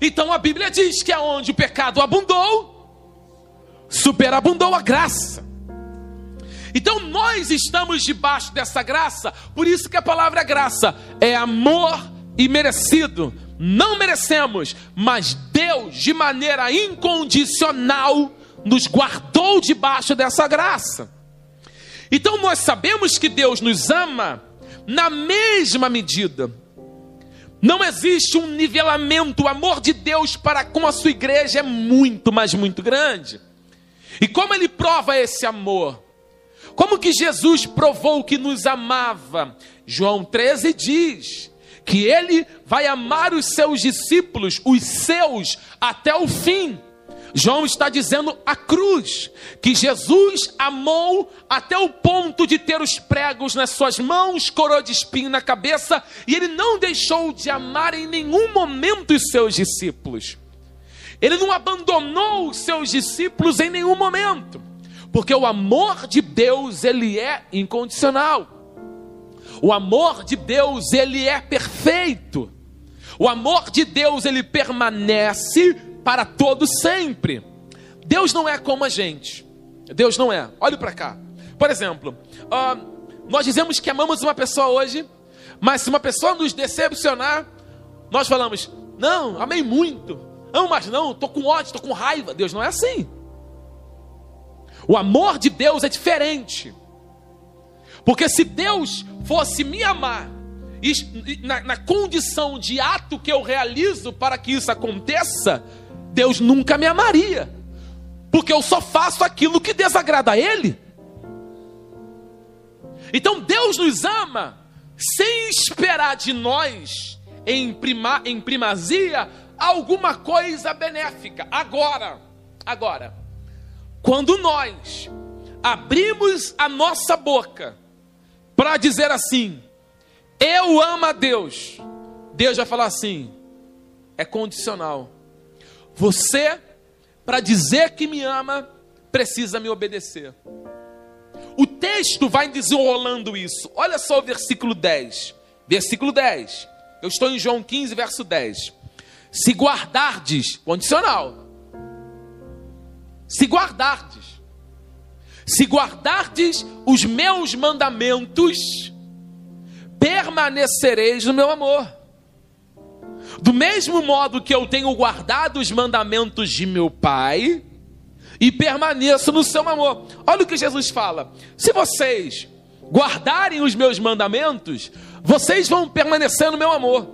Então 0.00 0.32
a 0.32 0.38
Bíblia 0.38 0.70
diz 0.70 1.02
que 1.02 1.12
aonde 1.12 1.50
o 1.52 1.54
pecado 1.54 2.00
abundou, 2.00 2.74
superabundou 3.88 4.74
a 4.74 4.82
graça. 4.82 5.53
Então 6.74 6.98
nós 7.00 7.50
estamos 7.50 8.02
debaixo 8.02 8.52
dessa 8.52 8.82
graça, 8.82 9.32
por 9.54 9.66
isso 9.66 9.88
que 9.88 9.96
a 9.96 10.02
palavra 10.02 10.42
graça 10.42 10.94
é 11.20 11.36
amor 11.36 12.12
imerecido. 12.36 13.32
Não 13.58 13.96
merecemos, 13.96 14.74
mas 14.96 15.34
Deus, 15.52 15.94
de 15.94 16.12
maneira 16.12 16.72
incondicional, 16.72 18.32
nos 18.64 18.88
guardou 18.88 19.60
debaixo 19.60 20.16
dessa 20.16 20.48
graça. 20.48 21.08
Então 22.10 22.38
nós 22.38 22.58
sabemos 22.58 23.18
que 23.18 23.28
Deus 23.28 23.60
nos 23.60 23.90
ama 23.90 24.42
na 24.86 25.08
mesma 25.08 25.88
medida. 25.88 26.50
Não 27.62 27.82
existe 27.82 28.36
um 28.36 28.46
nivelamento, 28.48 29.44
o 29.44 29.48
amor 29.48 29.80
de 29.80 29.92
Deus 29.92 30.36
para 30.36 30.64
com 30.64 30.86
a 30.86 30.92
sua 30.92 31.10
igreja 31.10 31.60
é 31.60 31.62
muito, 31.62 32.32
mas 32.32 32.52
muito 32.52 32.82
grande. 32.82 33.40
E 34.20 34.28
como 34.28 34.52
ele 34.52 34.68
prova 34.68 35.16
esse 35.16 35.46
amor? 35.46 36.02
Como 36.74 36.98
que 36.98 37.12
Jesus 37.12 37.66
provou 37.66 38.24
que 38.24 38.36
nos 38.36 38.66
amava? 38.66 39.56
João 39.86 40.24
13 40.24 40.72
diz 40.72 41.50
que 41.84 42.04
ele 42.04 42.46
vai 42.64 42.86
amar 42.86 43.34
os 43.34 43.54
seus 43.54 43.80
discípulos, 43.80 44.60
os 44.64 44.82
seus, 44.82 45.58
até 45.80 46.14
o 46.14 46.26
fim. 46.26 46.78
João 47.34 47.66
está 47.66 47.88
dizendo 47.88 48.36
a 48.46 48.54
cruz, 48.54 49.30
que 49.60 49.74
Jesus 49.74 50.54
amou 50.58 51.32
até 51.48 51.76
o 51.76 51.88
ponto 51.88 52.46
de 52.46 52.58
ter 52.58 52.80
os 52.80 52.98
pregos 52.98 53.54
nas 53.54 53.70
suas 53.70 53.98
mãos, 53.98 54.48
coroa 54.48 54.82
de 54.82 54.92
espinho 54.92 55.28
na 55.28 55.40
cabeça, 55.40 56.02
e 56.26 56.34
ele 56.34 56.48
não 56.48 56.78
deixou 56.78 57.32
de 57.32 57.50
amar 57.50 57.92
em 57.92 58.06
nenhum 58.06 58.52
momento 58.52 59.12
os 59.12 59.30
seus 59.30 59.54
discípulos. 59.54 60.38
Ele 61.20 61.36
não 61.36 61.50
abandonou 61.50 62.48
os 62.48 62.58
seus 62.58 62.90
discípulos 62.90 63.58
em 63.58 63.68
nenhum 63.68 63.96
momento 63.96 64.73
porque 65.14 65.32
o 65.32 65.46
amor 65.46 66.08
de 66.08 66.20
Deus, 66.20 66.82
ele 66.82 67.20
é 67.20 67.44
incondicional. 67.52 68.48
O 69.62 69.72
amor 69.72 70.24
de 70.24 70.34
Deus, 70.34 70.92
ele 70.92 71.28
é 71.28 71.40
perfeito. 71.40 72.50
O 73.16 73.28
amor 73.28 73.70
de 73.70 73.84
Deus, 73.84 74.24
ele 74.24 74.42
permanece 74.42 75.74
para 76.02 76.24
todo 76.24 76.66
sempre. 76.66 77.46
Deus 78.04 78.32
não 78.32 78.48
é 78.48 78.58
como 78.58 78.82
a 78.82 78.88
gente. 78.88 79.46
Deus 79.94 80.18
não 80.18 80.32
é. 80.32 80.50
Olhe 80.60 80.76
para 80.76 80.92
cá. 80.92 81.16
Por 81.56 81.70
exemplo, 81.70 82.18
uh, 82.46 83.24
nós 83.30 83.44
dizemos 83.44 83.78
que 83.78 83.88
amamos 83.88 84.20
uma 84.20 84.34
pessoa 84.34 84.66
hoje, 84.66 85.08
mas 85.60 85.82
se 85.82 85.90
uma 85.90 86.00
pessoa 86.00 86.34
nos 86.34 86.52
decepcionar, 86.52 87.46
nós 88.10 88.26
falamos: 88.26 88.68
Não, 88.98 89.40
amei 89.40 89.62
muito. 89.62 90.18
Amo, 90.52 90.70
mas 90.70 90.88
não, 90.88 91.12
estou 91.12 91.28
com 91.28 91.44
ódio, 91.44 91.66
estou 91.72 91.80
com 91.80 91.92
raiva. 91.92 92.34
Deus 92.34 92.52
não 92.52 92.60
é 92.60 92.66
assim. 92.66 93.08
O 94.86 94.96
amor 94.96 95.38
de 95.38 95.50
Deus 95.50 95.82
é 95.84 95.88
diferente. 95.88 96.74
Porque 98.04 98.28
se 98.28 98.44
Deus 98.44 99.04
fosse 99.24 99.64
me 99.64 99.82
amar, 99.82 100.28
na, 101.42 101.60
na, 101.62 101.76
condição 101.76 102.58
de 102.58 102.78
ato 102.78 103.18
que 103.18 103.32
eu 103.32 103.40
realizo 103.40 104.12
para 104.12 104.36
que 104.36 104.52
isso 104.52 104.70
aconteça, 104.70 105.64
Deus 106.12 106.40
nunca 106.40 106.76
me 106.76 106.86
amaria. 106.86 107.48
Porque 108.30 108.52
eu 108.52 108.60
só 108.60 108.80
faço 108.80 109.24
aquilo 109.24 109.60
que 109.60 109.72
desagrada 109.72 110.32
a 110.32 110.38
Ele. 110.38 110.78
Então 113.12 113.40
Deus 113.40 113.78
nos 113.78 114.04
ama 114.04 114.58
sem 114.96 115.48
esperar 115.48 116.16
de 116.16 116.32
nós, 116.32 117.18
em, 117.46 117.72
prima, 117.72 118.20
em 118.24 118.40
primazia, 118.40 119.28
alguma 119.56 120.14
coisa 120.14 120.74
benéfica. 120.74 121.46
Agora, 121.50 122.20
agora. 122.66 123.23
Quando 124.04 124.36
nós 124.36 125.08
abrimos 125.62 126.54
a 126.58 126.68
nossa 126.68 127.16
boca 127.16 127.74
para 128.54 128.76
dizer 128.76 129.10
assim, 129.10 129.62
eu 130.38 130.78
amo 130.78 131.06
a 131.06 131.12
Deus, 131.12 131.78
Deus 132.34 132.58
vai 132.58 132.66
falar 132.66 132.84
assim, 132.84 133.32
é 134.18 134.22
condicional. 134.22 135.10
Você, 135.94 136.60
para 137.24 137.40
dizer 137.40 137.92
que 137.94 138.06
me 138.06 138.20
ama, 138.20 138.68
precisa 139.10 139.58
me 139.58 139.70
obedecer. 139.70 140.34
O 141.56 141.66
texto 141.66 142.28
vai 142.28 142.48
desenrolando 142.48 143.34
isso. 143.34 143.70
Olha 143.74 143.96
só 143.96 144.18
o 144.18 144.22
versículo 144.22 144.74
10. 144.74 145.34
Versículo 145.66 146.12
10. 146.12 146.68
Eu 147.00 147.08
estou 147.08 147.30
em 147.30 147.38
João 147.38 147.62
15, 147.62 147.94
verso 147.94 148.22
10. 148.22 148.70
Se 149.32 149.52
guardardes, 149.52 150.58
condicional 150.58 151.43
se 153.28 153.46
guardardes, 153.46 154.40
se 155.46 155.64
guardardes 155.64 156.64
os 156.86 157.04
meus 157.04 157.54
mandamentos, 157.54 158.92
permanecereis 159.98 161.24
no 161.24 161.32
meu 161.32 161.50
amor. 161.50 161.86
Do 163.42 163.52
mesmo 163.52 164.02
modo 164.02 164.42
que 164.42 164.54
eu 164.54 164.66
tenho 164.66 164.94
guardado 164.94 165.58
os 165.58 165.70
mandamentos 165.70 166.50
de 166.50 166.66
meu 166.66 166.90
Pai 166.90 167.62
e 168.40 168.52
permaneço 168.52 169.32
no 169.32 169.42
seu 169.42 169.68
amor. 169.68 170.06
Olha 170.26 170.42
o 170.42 170.46
que 170.46 170.56
Jesus 170.56 170.90
fala: 170.90 171.32
se 171.56 171.72
vocês 171.72 172.48
guardarem 172.90 173.62
os 173.62 173.74
meus 173.74 173.98
mandamentos, 173.98 174.90
vocês 175.22 175.68
vão 175.68 175.88
permanecer 175.88 176.50
no 176.50 176.58
meu 176.58 176.70
amor. 176.70 177.13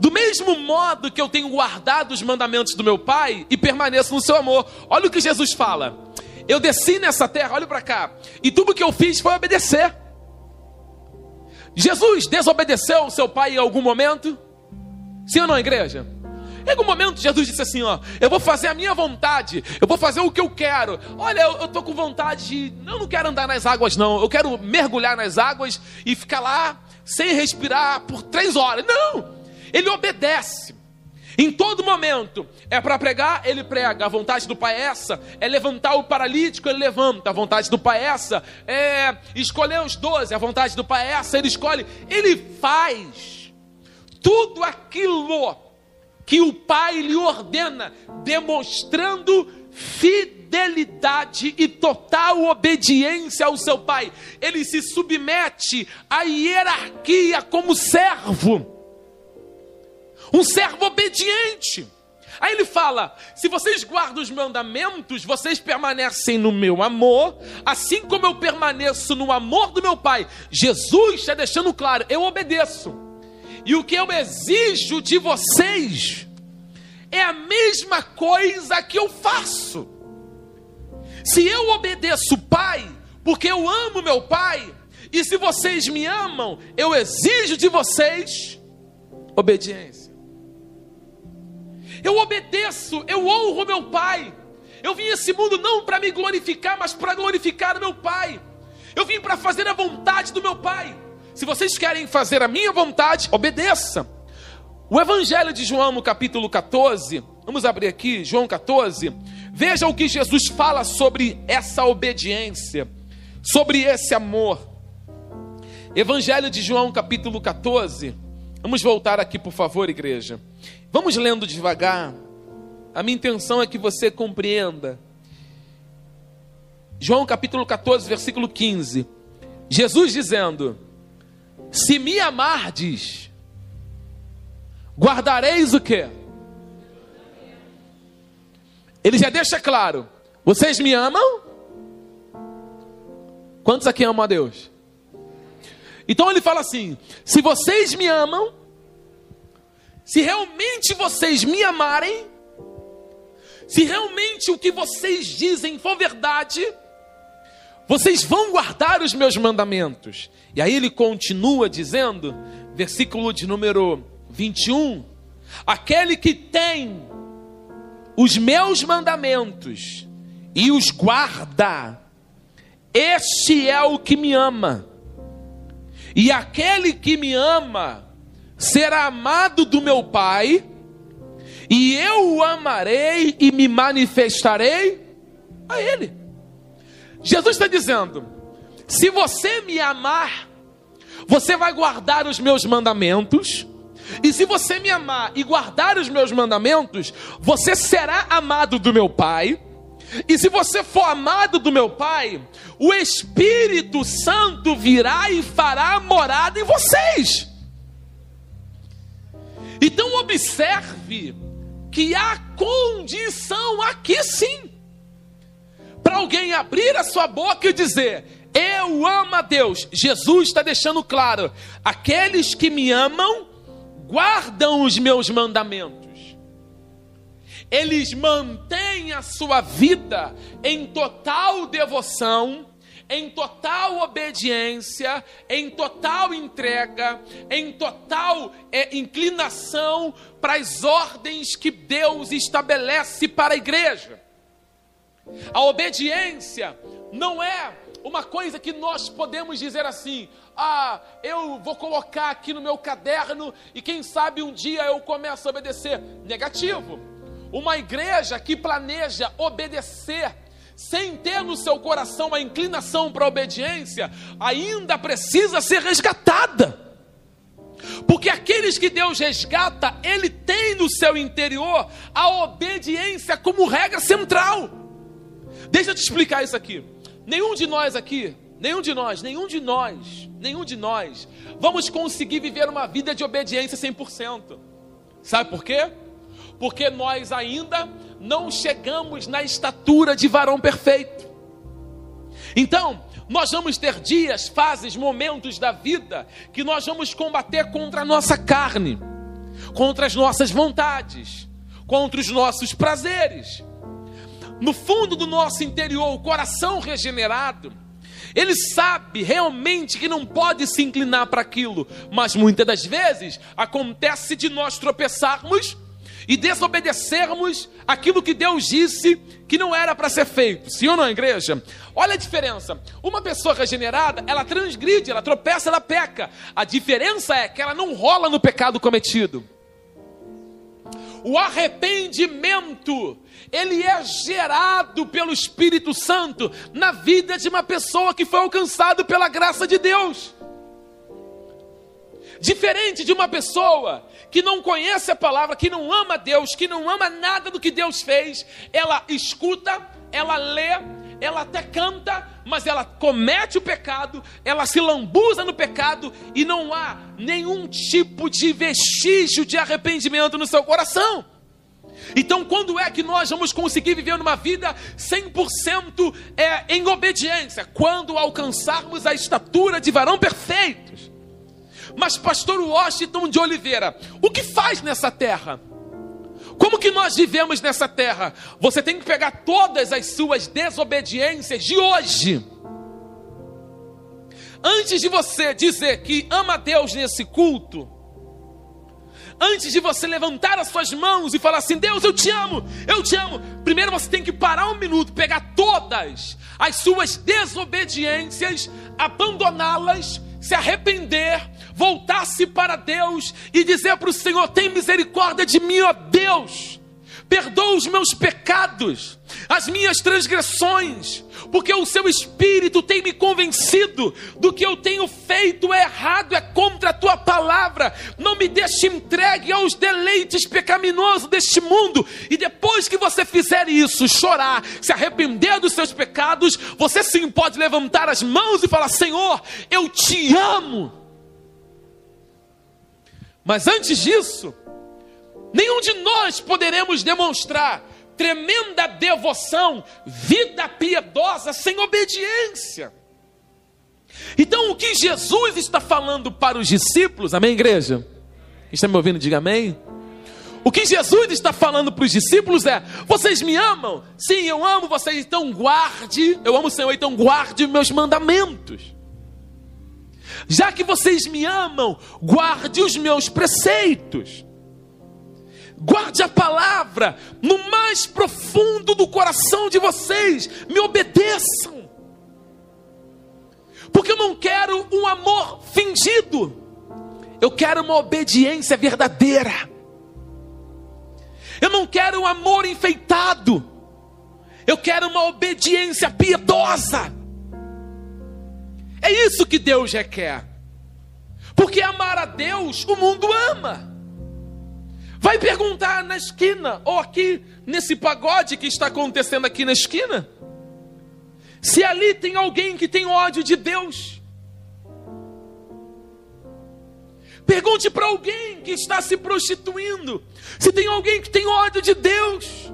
Do 0.00 0.10
mesmo 0.10 0.58
modo 0.60 1.10
que 1.10 1.20
eu 1.20 1.28
tenho 1.28 1.48
guardado 1.48 2.12
os 2.12 2.22
mandamentos 2.22 2.74
do 2.74 2.84
meu 2.84 2.98
Pai 2.98 3.46
e 3.50 3.56
permaneço 3.56 4.14
no 4.14 4.20
seu 4.20 4.36
amor. 4.36 4.66
Olha 4.88 5.06
o 5.06 5.10
que 5.10 5.20
Jesus 5.20 5.52
fala. 5.52 6.08
Eu 6.48 6.58
desci 6.58 6.98
nessa 6.98 7.28
terra, 7.28 7.54
olha 7.54 7.66
para 7.66 7.82
cá, 7.82 8.10
e 8.42 8.50
tudo 8.50 8.72
que 8.74 8.82
eu 8.82 8.90
fiz 8.90 9.20
foi 9.20 9.34
obedecer. 9.34 9.94
Jesus 11.76 12.26
desobedeceu 12.26 13.04
o 13.04 13.10
seu 13.10 13.28
pai 13.28 13.54
em 13.54 13.58
algum 13.58 13.82
momento? 13.82 14.36
Sim 15.26 15.42
ou 15.42 15.46
não, 15.46 15.58
igreja? 15.58 16.06
Em 16.66 16.70
algum 16.70 16.84
momento 16.84 17.20
Jesus 17.20 17.46
disse 17.46 17.62
assim: 17.62 17.82
Ó, 17.82 18.00
eu 18.20 18.28
vou 18.28 18.40
fazer 18.40 18.66
a 18.66 18.74
minha 18.74 18.94
vontade, 18.94 19.62
eu 19.80 19.86
vou 19.86 19.96
fazer 19.96 20.20
o 20.20 20.30
que 20.30 20.40
eu 20.40 20.50
quero. 20.50 20.98
Olha, 21.16 21.42
eu, 21.42 21.66
estou 21.66 21.82
com 21.82 21.94
vontade 21.94 22.48
de. 22.48 22.72
Eu 22.86 22.98
não 22.98 23.06
quero 23.06 23.28
andar 23.28 23.46
nas 23.46 23.64
águas, 23.64 23.96
não. 23.96 24.20
Eu 24.20 24.28
quero 24.28 24.58
mergulhar 24.58 25.16
nas 25.16 25.38
águas 25.38 25.80
e 26.04 26.16
ficar 26.16 26.40
lá 26.40 26.80
sem 27.04 27.32
respirar 27.34 28.00
por 28.00 28.22
três 28.22 28.56
horas. 28.56 28.84
Não! 28.86 29.37
Ele 29.72 29.88
obedece. 29.88 30.78
Em 31.40 31.52
todo 31.52 31.84
momento, 31.84 32.44
é 32.68 32.80
para 32.80 32.98
pregar, 32.98 33.42
ele 33.44 33.62
prega. 33.62 34.06
A 34.06 34.08
vontade 34.08 34.48
do 34.48 34.56
pai 34.56 34.74
é 34.74 34.80
essa. 34.86 35.20
É 35.40 35.46
levantar 35.46 35.94
o 35.94 36.02
paralítico, 36.02 36.68
ele 36.68 36.80
levanta. 36.80 37.30
A 37.30 37.32
vontade 37.32 37.70
do 37.70 37.78
pai 37.78 38.00
é 38.00 38.06
essa. 38.06 38.42
É 38.66 39.16
escolher 39.36 39.80
os 39.82 39.94
doze. 39.94 40.34
A 40.34 40.38
vontade 40.38 40.74
do 40.74 40.82
pai 40.82 41.06
é 41.06 41.12
essa. 41.12 41.38
Ele 41.38 41.46
escolhe. 41.46 41.86
Ele 42.10 42.36
faz 42.60 43.52
tudo 44.20 44.64
aquilo 44.64 45.56
que 46.26 46.40
o 46.40 46.52
pai 46.52 47.00
lhe 47.00 47.14
ordena, 47.14 47.92
demonstrando 48.24 49.48
fidelidade 49.70 51.54
e 51.56 51.68
total 51.68 52.46
obediência 52.46 53.46
ao 53.46 53.56
seu 53.56 53.78
pai. 53.78 54.12
Ele 54.40 54.64
se 54.64 54.82
submete 54.82 55.86
à 56.10 56.22
hierarquia 56.22 57.42
como 57.42 57.76
servo 57.76 58.77
um 60.32 60.42
servo 60.42 60.86
obediente. 60.86 61.86
Aí 62.40 62.54
ele 62.54 62.64
fala: 62.64 63.16
se 63.34 63.48
vocês 63.48 63.84
guardam 63.84 64.22
os 64.22 64.30
mandamentos, 64.30 65.24
vocês 65.24 65.58
permanecem 65.58 66.38
no 66.38 66.52
meu 66.52 66.82
amor, 66.82 67.36
assim 67.64 68.02
como 68.02 68.26
eu 68.26 68.34
permaneço 68.36 69.14
no 69.14 69.32
amor 69.32 69.72
do 69.72 69.82
meu 69.82 69.96
Pai. 69.96 70.26
Jesus 70.50 71.20
está 71.20 71.34
deixando 71.34 71.74
claro: 71.74 72.04
eu 72.08 72.22
obedeço. 72.22 72.94
E 73.64 73.74
o 73.74 73.84
que 73.84 73.96
eu 73.96 74.10
exijo 74.10 75.02
de 75.02 75.18
vocês 75.18 76.26
é 77.10 77.20
a 77.20 77.32
mesma 77.32 78.02
coisa 78.02 78.82
que 78.82 78.98
eu 78.98 79.08
faço. 79.08 79.88
Se 81.24 81.46
eu 81.46 81.70
obedeço 81.70 82.34
o 82.34 82.38
Pai, 82.38 82.88
porque 83.24 83.48
eu 83.48 83.68
amo 83.68 84.00
meu 84.00 84.22
Pai, 84.22 84.74
e 85.12 85.24
se 85.24 85.36
vocês 85.36 85.88
me 85.88 86.06
amam, 86.06 86.58
eu 86.76 86.94
exijo 86.94 87.56
de 87.56 87.68
vocês 87.68 88.58
obediência. 89.36 90.07
Eu 92.02 92.16
obedeço, 92.18 93.04
eu 93.06 93.26
honro 93.26 93.66
meu 93.66 93.84
Pai. 93.84 94.32
Eu 94.82 94.94
vim 94.94 95.08
a 95.08 95.14
esse 95.14 95.32
mundo 95.32 95.58
não 95.58 95.84
para 95.84 95.98
me 95.98 96.10
glorificar, 96.10 96.76
mas 96.78 96.92
para 96.92 97.14
glorificar 97.14 97.78
meu 97.80 97.94
Pai. 97.94 98.40
Eu 98.94 99.04
vim 99.04 99.20
para 99.20 99.36
fazer 99.36 99.66
a 99.66 99.72
vontade 99.72 100.32
do 100.32 100.42
meu 100.42 100.56
Pai. 100.56 100.96
Se 101.34 101.44
vocês 101.44 101.78
querem 101.78 102.06
fazer 102.06 102.42
a 102.42 102.48
minha 102.48 102.72
vontade, 102.72 103.28
obedeça. 103.30 104.08
O 104.90 105.00
Evangelho 105.00 105.52
de 105.52 105.64
João, 105.64 105.92
no 105.92 106.02
capítulo 106.02 106.48
14, 106.48 107.22
vamos 107.44 107.64
abrir 107.64 107.88
aqui, 107.88 108.24
João 108.24 108.48
14. 108.48 109.14
Veja 109.52 109.86
o 109.86 109.94
que 109.94 110.08
Jesus 110.08 110.46
fala 110.46 110.82
sobre 110.82 111.38
essa 111.46 111.84
obediência, 111.84 112.88
sobre 113.42 113.82
esse 113.82 114.14
amor. 114.14 114.66
Evangelho 115.94 116.48
de 116.48 116.62
João, 116.62 116.90
capítulo 116.90 117.40
14. 117.40 118.14
Vamos 118.60 118.82
voltar 118.82 119.20
aqui, 119.20 119.38
por 119.38 119.52
favor, 119.52 119.88
igreja. 119.88 120.40
Vamos 120.90 121.16
lendo 121.16 121.46
devagar. 121.46 122.14
A 122.94 123.02
minha 123.02 123.14
intenção 123.14 123.62
é 123.62 123.66
que 123.66 123.78
você 123.78 124.10
compreenda. 124.10 124.98
João 126.98 127.24
capítulo 127.24 127.64
14, 127.64 128.08
versículo 128.08 128.48
15. 128.48 129.06
Jesus 129.68 130.12
dizendo: 130.12 130.76
Se 131.70 131.98
me 131.98 132.18
amardes, 132.18 133.30
guardareis 134.98 135.74
o 135.74 135.80
quê? 135.80 136.08
Ele 139.04 139.18
já 139.18 139.30
deixa 139.30 139.60
claro: 139.60 140.08
Vocês 140.44 140.80
me 140.80 140.92
amam? 140.92 141.40
Quantos 143.62 143.86
aqui 143.86 144.02
amam 144.02 144.24
a 144.24 144.26
Deus? 144.26 144.70
Então 146.08 146.30
ele 146.30 146.40
fala 146.40 146.60
assim: 146.60 146.96
Se 147.24 147.42
vocês 147.42 147.94
me 147.94 148.06
amam, 148.08 148.54
se 150.04 150.22
realmente 150.22 150.94
vocês 150.94 151.44
me 151.44 151.62
amarem, 151.62 152.26
se 153.68 153.84
realmente 153.84 154.50
o 154.50 154.58
que 154.58 154.72
vocês 154.72 155.26
dizem 155.26 155.78
for 155.78 155.96
verdade, 155.98 156.66
vocês 157.86 158.22
vão 158.22 158.50
guardar 158.52 159.02
os 159.02 159.12
meus 159.12 159.36
mandamentos. 159.36 160.30
E 160.56 160.62
aí 160.62 160.74
ele 160.74 160.88
continua 160.88 161.68
dizendo, 161.68 162.34
versículo 162.74 163.32
de 163.32 163.46
número 163.46 164.02
21, 164.30 165.04
aquele 165.66 166.16
que 166.16 166.32
tem 166.32 167.02
os 168.16 168.38
meus 168.38 168.82
mandamentos 168.82 170.08
e 170.54 170.70
os 170.72 170.90
guarda, 170.90 172.00
este 172.92 173.68
é 173.68 173.82
o 173.82 173.98
que 173.98 174.16
me 174.16 174.32
ama. 174.32 174.86
E 176.14 176.30
aquele 176.30 176.92
que 176.92 177.16
me 177.16 177.34
ama 177.34 178.06
será 178.56 179.06
amado 179.06 179.64
do 179.64 179.80
meu 179.80 180.02
Pai 180.04 180.64
e 181.70 181.94
eu 181.96 182.36
o 182.36 182.42
amarei 182.42 183.36
e 183.38 183.52
me 183.52 183.68
manifestarei 183.68 185.06
a 185.68 185.80
Ele. 185.80 186.12
Jesus 187.22 187.56
está 187.56 187.66
dizendo: 187.66 188.26
se 188.86 189.10
você 189.10 189.60
me 189.62 189.78
amar, 189.78 190.48
você 191.26 191.56
vai 191.56 191.72
guardar 191.72 192.26
os 192.26 192.38
meus 192.38 192.64
mandamentos. 192.64 193.66
E 194.22 194.32
se 194.32 194.46
você 194.46 194.78
me 194.78 194.88
amar 194.88 195.32
e 195.34 195.42
guardar 195.42 195.98
os 195.98 196.08
meus 196.08 196.32
mandamentos, 196.32 197.12
você 197.38 197.76
será 197.76 198.26
amado 198.30 198.78
do 198.78 198.92
meu 198.92 199.08
Pai. 199.08 199.60
E 200.28 200.38
se 200.38 200.48
você 200.48 200.82
for 200.82 201.04
amado 201.04 201.58
do 201.58 201.72
meu 201.72 201.90
Pai, 201.90 202.40
o 202.78 202.92
Espírito 202.94 204.04
Santo 204.04 204.74
virá 204.74 205.30
e 205.30 205.42
fará 205.42 206.00
morada 206.00 206.58
em 206.58 206.64
vocês. 206.64 207.48
Então 209.80 210.14
observe 210.20 211.34
que 211.90 212.14
há 212.14 212.38
condição 212.56 213.82
aqui 213.82 214.22
sim 214.22 214.70
para 216.02 216.16
alguém 216.16 216.52
abrir 216.52 216.96
a 216.96 217.04
sua 217.04 217.26
boca 217.26 217.68
e 217.68 217.72
dizer: 217.72 218.48
Eu 218.54 219.06
amo 219.06 219.34
a 219.34 219.42
Deus. 219.42 219.86
Jesus 219.92 220.48
está 220.48 220.62
deixando 220.62 221.04
claro: 221.04 221.52
aqueles 221.84 222.54
que 222.54 222.70
me 222.70 222.90
amam 222.90 223.46
guardam 224.06 224.82
os 224.82 224.98
meus 224.98 225.28
mandamentos. 225.28 226.07
Eles 227.70 228.14
mantêm 228.14 229.12
a 229.12 229.22
sua 229.22 229.60
vida 229.60 230.34
em 230.62 230.86
total 230.86 231.66
devoção 231.66 232.66
em 233.08 233.30
total 233.30 234.00
obediência, 234.00 235.24
em 235.48 235.70
total 235.70 236.34
entrega, 236.34 237.20
em 237.50 237.72
total 237.72 238.52
é, 238.70 238.94
inclinação 238.96 240.12
para 240.40 240.56
as 240.56 240.84
ordens 240.84 241.56
que 241.56 241.70
Deus 241.70 242.30
estabelece 242.32 243.26
para 243.26 243.54
a 243.54 243.56
igreja. 243.56 244.20
A 245.52 245.62
obediência 245.62 246.78
não 247.12 247.42
é 247.42 247.74
uma 248.04 248.22
coisa 248.22 248.58
que 248.58 248.72
nós 248.72 249.08
podemos 249.08 249.58
dizer 249.58 249.86
assim: 249.86 250.28
ah, 250.56 251.00
eu 251.22 251.58
vou 251.60 251.76
colocar 251.76 252.30
aqui 252.30 252.52
no 252.52 252.60
meu 252.60 252.76
caderno 252.76 253.54
e 253.74 253.80
quem 253.80 254.02
sabe 254.02 254.42
um 254.42 254.52
dia 254.52 254.84
eu 254.84 255.00
começo 255.00 255.48
a 255.48 255.50
obedecer. 255.50 255.98
Negativo. 256.24 257.17
Uma 257.52 257.78
igreja 257.78 258.38
que 258.38 258.56
planeja 258.56 259.32
obedecer 259.38 260.34
sem 260.78 261.16
ter 261.16 261.42
no 261.42 261.56
seu 261.56 261.80
coração 261.80 262.32
a 262.32 262.40
inclinação 262.40 263.10
para 263.10 263.24
a 263.24 263.28
obediência, 263.28 264.12
ainda 264.38 264.96
precisa 264.96 265.60
ser 265.60 265.82
resgatada. 265.82 266.78
Porque 268.06 268.28
aqueles 268.28 268.78
que 268.78 268.88
Deus 268.88 269.18
resgata, 269.18 269.96
Ele 270.04 270.30
tem 270.30 270.76
no 270.76 270.88
seu 270.88 271.16
interior 271.16 271.90
a 272.14 272.44
obediência 272.44 273.36
como 273.36 273.66
regra 273.66 273.98
central. 273.98 274.70
Deixa 275.68 275.90
eu 275.90 275.94
te 275.96 276.02
explicar 276.02 276.44
isso 276.44 276.56
aqui. 276.56 276.84
Nenhum 277.26 277.56
de 277.56 277.66
nós 277.66 277.96
aqui, 277.96 278.36
nenhum 278.60 278.80
de 278.80 278.94
nós, 278.94 279.20
nenhum 279.20 279.48
de 279.48 279.60
nós, 279.60 280.30
nenhum 280.38 280.64
de 280.64 280.76
nós, 280.76 281.26
vamos 281.58 281.90
conseguir 281.90 282.38
viver 282.38 282.68
uma 282.68 282.86
vida 282.86 283.16
de 283.16 283.24
obediência 283.24 283.76
100%. 283.76 284.58
Sabe 285.22 285.50
por 285.50 285.64
quê? 285.64 285.90
Porque 286.58 286.90
nós 286.90 287.32
ainda 287.32 287.88
não 288.20 288.50
chegamos 288.50 289.26
na 289.26 289.42
estatura 289.42 290.16
de 290.16 290.26
varão 290.26 290.58
perfeito. 290.58 291.28
Então, 292.56 293.00
nós 293.28 293.50
vamos 293.50 293.76
ter 293.76 294.00
dias, 294.00 294.48
fases, 294.48 294.96
momentos 294.96 295.58
da 295.58 295.70
vida 295.70 296.26
que 296.52 296.64
nós 296.64 296.86
vamos 296.86 297.12
combater 297.12 297.70
contra 297.70 298.00
a 298.00 298.04
nossa 298.04 298.38
carne, 298.38 298.98
contra 299.74 300.06
as 300.06 300.14
nossas 300.14 300.50
vontades, 300.50 301.48
contra 301.86 302.20
os 302.20 302.28
nossos 302.28 302.72
prazeres. 302.72 303.62
No 304.60 304.72
fundo 304.72 305.14
do 305.14 305.26
nosso 305.26 305.62
interior, 305.62 306.12
o 306.12 306.18
coração 306.18 306.80
regenerado, 306.80 307.72
ele 308.34 308.54
sabe 308.54 309.22
realmente 309.22 309.98
que 309.98 310.08
não 310.08 310.24
pode 310.24 310.66
se 310.66 310.82
inclinar 310.82 311.26
para 311.26 311.42
aquilo, 311.42 311.86
mas 312.10 312.34
muitas 312.34 312.66
das 312.66 312.84
vezes 312.84 313.38
acontece 313.56 314.34
de 314.34 314.48
nós 314.48 314.78
tropeçarmos 314.78 315.76
e 316.26 316.36
desobedecermos 316.36 317.68
aquilo 317.86 318.22
que 318.22 318.34
Deus 318.34 318.66
disse 318.66 319.16
que 319.46 319.58
não 319.58 319.74
era 319.74 319.94
para 319.94 320.08
ser 320.08 320.24
feito. 320.24 320.70
Sim 320.70 320.88
ou 320.88 320.96
não, 320.96 321.08
igreja? 321.08 321.62
Olha 321.94 322.14
a 322.14 322.18
diferença. 322.18 322.80
Uma 323.02 323.22
pessoa 323.22 323.54
regenerada, 323.54 324.22
ela 324.26 324.44
transgride, 324.44 325.10
ela 325.10 325.22
tropeça, 325.22 325.68
ela 325.68 325.80
peca. 325.80 326.30
A 326.54 326.64
diferença 326.64 327.34
é 327.34 327.48
que 327.48 327.62
ela 327.62 327.74
não 327.74 327.94
rola 327.94 328.28
no 328.28 328.40
pecado 328.40 328.80
cometido. 328.80 329.44
O 331.24 331.36
arrependimento, 331.36 333.18
ele 333.50 333.82
é 333.82 334.04
gerado 334.04 335.06
pelo 335.06 335.32
Espírito 335.32 335.92
Santo 335.92 336.50
na 336.72 336.92
vida 336.92 337.36
de 337.36 337.48
uma 337.48 337.62
pessoa 337.62 338.14
que 338.14 338.24
foi 338.24 338.40
alcançado 338.40 339.04
pela 339.04 339.28
graça 339.28 339.66
de 339.66 339.78
Deus. 339.78 340.34
Diferente 342.40 343.04
de 343.04 343.12
uma 343.12 343.26
pessoa 343.26 344.06
que 344.30 344.42
não 344.42 344.62
conhece 344.62 345.10
a 345.10 345.16
palavra, 345.16 345.56
que 345.56 345.70
não 345.70 345.92
ama 345.92 346.18
Deus, 346.18 346.54
que 346.54 346.68
não 346.68 346.88
ama 346.88 347.08
nada 347.08 347.50
do 347.50 347.60
que 347.60 347.70
Deus 347.70 348.02
fez, 348.02 348.44
ela 348.72 349.02
escuta, 349.08 349.86
ela 350.12 350.36
lê, 350.36 350.78
ela 351.20 351.42
até 351.42 351.62
canta, 351.62 352.28
mas 352.44 352.66
ela 352.66 352.84
comete 352.84 353.58
o 353.58 353.60
pecado, 353.60 354.22
ela 354.44 354.66
se 354.66 354.80
lambuza 354.80 355.44
no 355.44 355.54
pecado 355.54 356.12
e 356.34 356.44
não 356.44 356.72
há 356.72 356.98
nenhum 357.18 357.66
tipo 357.66 358.30
de 358.30 358.52
vestígio 358.52 359.44
de 359.44 359.56
arrependimento 359.56 360.38
no 360.38 360.46
seu 360.46 360.62
coração. 360.62 361.24
Então, 362.14 362.44
quando 362.44 362.78
é 362.78 362.90
que 362.90 363.02
nós 363.02 363.30
vamos 363.30 363.52
conseguir 363.52 363.94
viver 363.94 364.16
numa 364.16 364.36
vida 364.36 364.74
100% 364.96 366.14
é, 366.36 366.74
em 366.74 366.86
obediência? 366.86 367.64
Quando 367.64 368.16
alcançarmos 368.16 369.06
a 369.06 369.12
estatura 369.12 369.80
de 369.80 369.90
varão 369.90 370.18
perfeitos. 370.18 370.97
Mas, 371.98 372.16
pastor 372.16 372.60
Washington 372.60 373.28
de 373.28 373.40
Oliveira, 373.40 373.98
o 374.22 374.30
que 374.30 374.42
faz 374.42 374.80
nessa 374.80 375.10
terra? 375.10 375.60
Como 376.56 376.78
que 376.78 376.92
nós 376.92 377.16
vivemos 377.16 377.60
nessa 377.60 377.88
terra? 377.88 378.32
Você 378.60 378.80
tem 378.80 378.98
que 378.98 379.04
pegar 379.04 379.42
todas 379.44 379.92
as 379.92 380.06
suas 380.06 380.46
desobediências 380.46 381.64
de 381.64 381.76
hoje. 381.76 382.46
Antes 384.62 385.00
de 385.00 385.08
você 385.08 385.52
dizer 385.52 386.02
que 386.02 386.26
ama 386.30 386.54
a 386.54 386.56
Deus 386.56 386.94
nesse 386.94 387.24
culto, 387.24 387.88
antes 389.40 389.72
de 389.72 389.80
você 389.80 390.06
levantar 390.06 390.58
as 390.58 390.68
suas 390.68 390.92
mãos 390.92 391.34
e 391.34 391.38
falar 391.38 391.58
assim: 391.58 391.78
Deus, 391.78 392.04
eu 392.04 392.12
te 392.12 392.30
amo, 392.30 392.64
eu 392.86 393.02
te 393.02 393.16
amo. 393.16 393.40
Primeiro 393.64 393.90
você 393.90 394.08
tem 394.08 394.22
que 394.22 394.32
parar 394.32 394.70
um 394.70 394.78
minuto, 394.78 395.12
pegar 395.12 395.54
todas 395.56 396.36
as 396.58 396.76
suas 396.76 397.16
desobediências, 397.16 398.70
abandoná-las, 398.96 400.20
se 400.40 400.54
arrepender, 400.54 401.57
voltar-se 401.78 402.44
para 402.44 402.74
Deus 402.74 403.32
e 403.54 403.62
dizer 403.62 403.96
para 403.96 404.10
o 404.10 404.12
Senhor: 404.12 404.48
Tem 404.48 404.68
misericórdia 404.68 405.46
de 405.46 405.60
mim, 405.60 405.80
ó 405.80 405.92
Deus 405.92 406.78
perdoa 407.28 407.76
os 407.76 407.86
meus 407.86 408.14
pecados, 408.14 409.18
as 409.48 409.68
minhas 409.68 409.98
transgressões, 409.98 411.22
porque 411.52 411.72
o 411.74 411.84
seu 411.84 412.08
espírito 412.08 412.82
tem 412.82 413.02
me 413.02 413.12
convencido 413.12 414.14
do 414.38 414.52
que 414.52 414.64
eu 414.64 414.76
tenho 414.76 415.06
feito 415.06 415.72
é 415.72 415.82
errado, 415.82 416.34
é 416.34 416.40
contra 416.40 416.90
a 416.90 416.94
tua 416.94 417.16
palavra. 417.16 417.94
Não 418.16 418.34
me 418.34 418.48
deixe 418.48 418.86
entregue 418.86 419.52
aos 419.52 419.74
deleites 419.74 420.46
pecaminosos 420.46 421.28
deste 421.28 421.60
mundo. 421.60 422.04
E 422.30 422.36
depois 422.36 422.88
que 422.88 422.96
você 422.96 423.24
fizer 423.24 423.68
isso, 423.68 424.08
chorar, 424.08 424.64
se 424.80 424.92
arrepender 424.92 425.60
dos 425.60 425.74
seus 425.74 425.92
pecados, 425.92 426.58
você 426.78 427.02
sim 427.02 427.30
pode 427.30 427.58
levantar 427.58 428.08
as 428.08 428.22
mãos 428.22 428.62
e 428.62 428.68
falar: 428.68 428.88
Senhor, 428.88 429.42
eu 429.70 429.88
te 429.88 430.34
amo. 430.34 430.97
Mas 433.44 433.66
antes 433.66 433.98
disso, 433.98 434.54
Nenhum 435.52 435.80
de 435.80 435.94
nós 435.94 436.40
poderemos 436.40 437.02
demonstrar 437.02 437.82
tremenda 438.16 438.86
devoção, 438.86 439.84
vida 440.04 440.68
piedosa 440.68 441.52
sem 441.52 441.78
obediência. 441.78 442.92
Então, 444.36 444.70
o 444.70 444.76
que 444.76 444.94
Jesus 444.94 445.56
está 445.56 445.80
falando 445.80 446.32
para 446.32 446.58
os 446.58 446.66
discípulos, 446.66 447.32
amém, 447.32 447.52
igreja? 447.52 448.06
Está 448.72 448.88
me 448.88 448.96
ouvindo? 448.96 449.18
Diga 449.18 449.38
amém. 449.38 449.78
O 450.64 450.72
que 450.72 450.84
Jesus 450.84 451.30
está 451.30 451.52
falando 451.52 451.92
para 451.92 452.04
os 452.04 452.10
discípulos 452.10 452.66
é: 452.66 452.82
vocês 453.06 453.40
me 453.40 453.56
amam? 453.56 454.04
Sim, 454.18 454.42
eu 454.42 454.64
amo 454.64 454.88
vocês, 454.88 455.24
então 455.24 455.52
guarde, 455.52 456.38
eu 456.44 456.56
amo 456.56 456.66
o 456.66 456.70
Senhor, 456.70 456.92
então 456.92 457.14
guarde 457.14 457.66
meus 457.66 457.90
mandamentos. 457.90 458.94
Já 460.48 460.72
que 460.72 460.82
vocês 460.82 461.26
me 461.26 461.44
amam, 461.44 461.98
guarde 462.22 462.80
os 462.80 462.96
meus 462.96 463.28
preceitos. 463.28 464.46
Guarde 465.76 466.22
a 466.22 466.28
palavra 466.28 467.16
no 467.42 467.70
mais 467.70 468.06
profundo 468.06 468.94
do 468.94 469.06
coração 469.06 469.68
de 469.68 469.78
vocês. 469.78 470.48
Me 470.68 470.80
obedeçam. 470.80 471.88
Porque 473.92 474.10
eu 474.10 474.16
não 474.16 474.34
quero 474.34 474.86
um 474.90 475.06
amor 475.06 475.60
fingido. 475.72 476.56
Eu 477.40 477.50
quero 477.50 477.82
uma 477.82 477.96
obediência 477.96 478.76
verdadeira. 478.76 479.68
Eu 481.60 481.70
não 481.70 481.86
quero 481.86 482.20
um 482.20 482.26
amor 482.26 482.64
enfeitado. 482.64 483.64
Eu 484.66 484.78
quero 484.78 485.08
uma 485.08 485.26
obediência 485.26 486.10
piedosa. 486.10 487.17
É 489.00 489.10
isso 489.26 489.46
que 489.46 489.58
Deus 489.58 489.92
requer. 489.92 490.44
Porque 491.54 491.80
amar 491.80 492.18
a 492.18 492.24
Deus, 492.24 492.84
o 492.84 492.96
mundo 492.96 493.28
ama. 493.50 493.88
Vai 495.18 495.38
perguntar 495.38 496.04
na 496.04 496.16
esquina, 496.16 496.80
ou 496.84 496.98
aqui 496.98 497.44
nesse 497.66 497.96
pagode 497.96 498.56
que 498.56 498.66
está 498.66 498.86
acontecendo 498.86 499.46
aqui 499.46 499.64
na 499.64 499.72
esquina, 499.72 500.28
se 501.60 501.82
ali 501.82 502.14
tem 502.14 502.36
alguém 502.36 502.76
que 502.76 502.86
tem 502.86 503.04
ódio 503.04 503.42
de 503.42 503.56
Deus. 503.56 504.22
Pergunte 507.44 507.90
para 507.90 508.06
alguém 508.06 508.60
que 508.62 508.70
está 508.72 509.00
se 509.00 509.16
prostituindo, 509.16 510.22
se 510.58 510.70
tem 510.70 510.86
alguém 510.86 511.20
que 511.20 511.30
tem 511.30 511.46
ódio 511.46 511.82
de 511.82 511.94
Deus. 511.94 512.70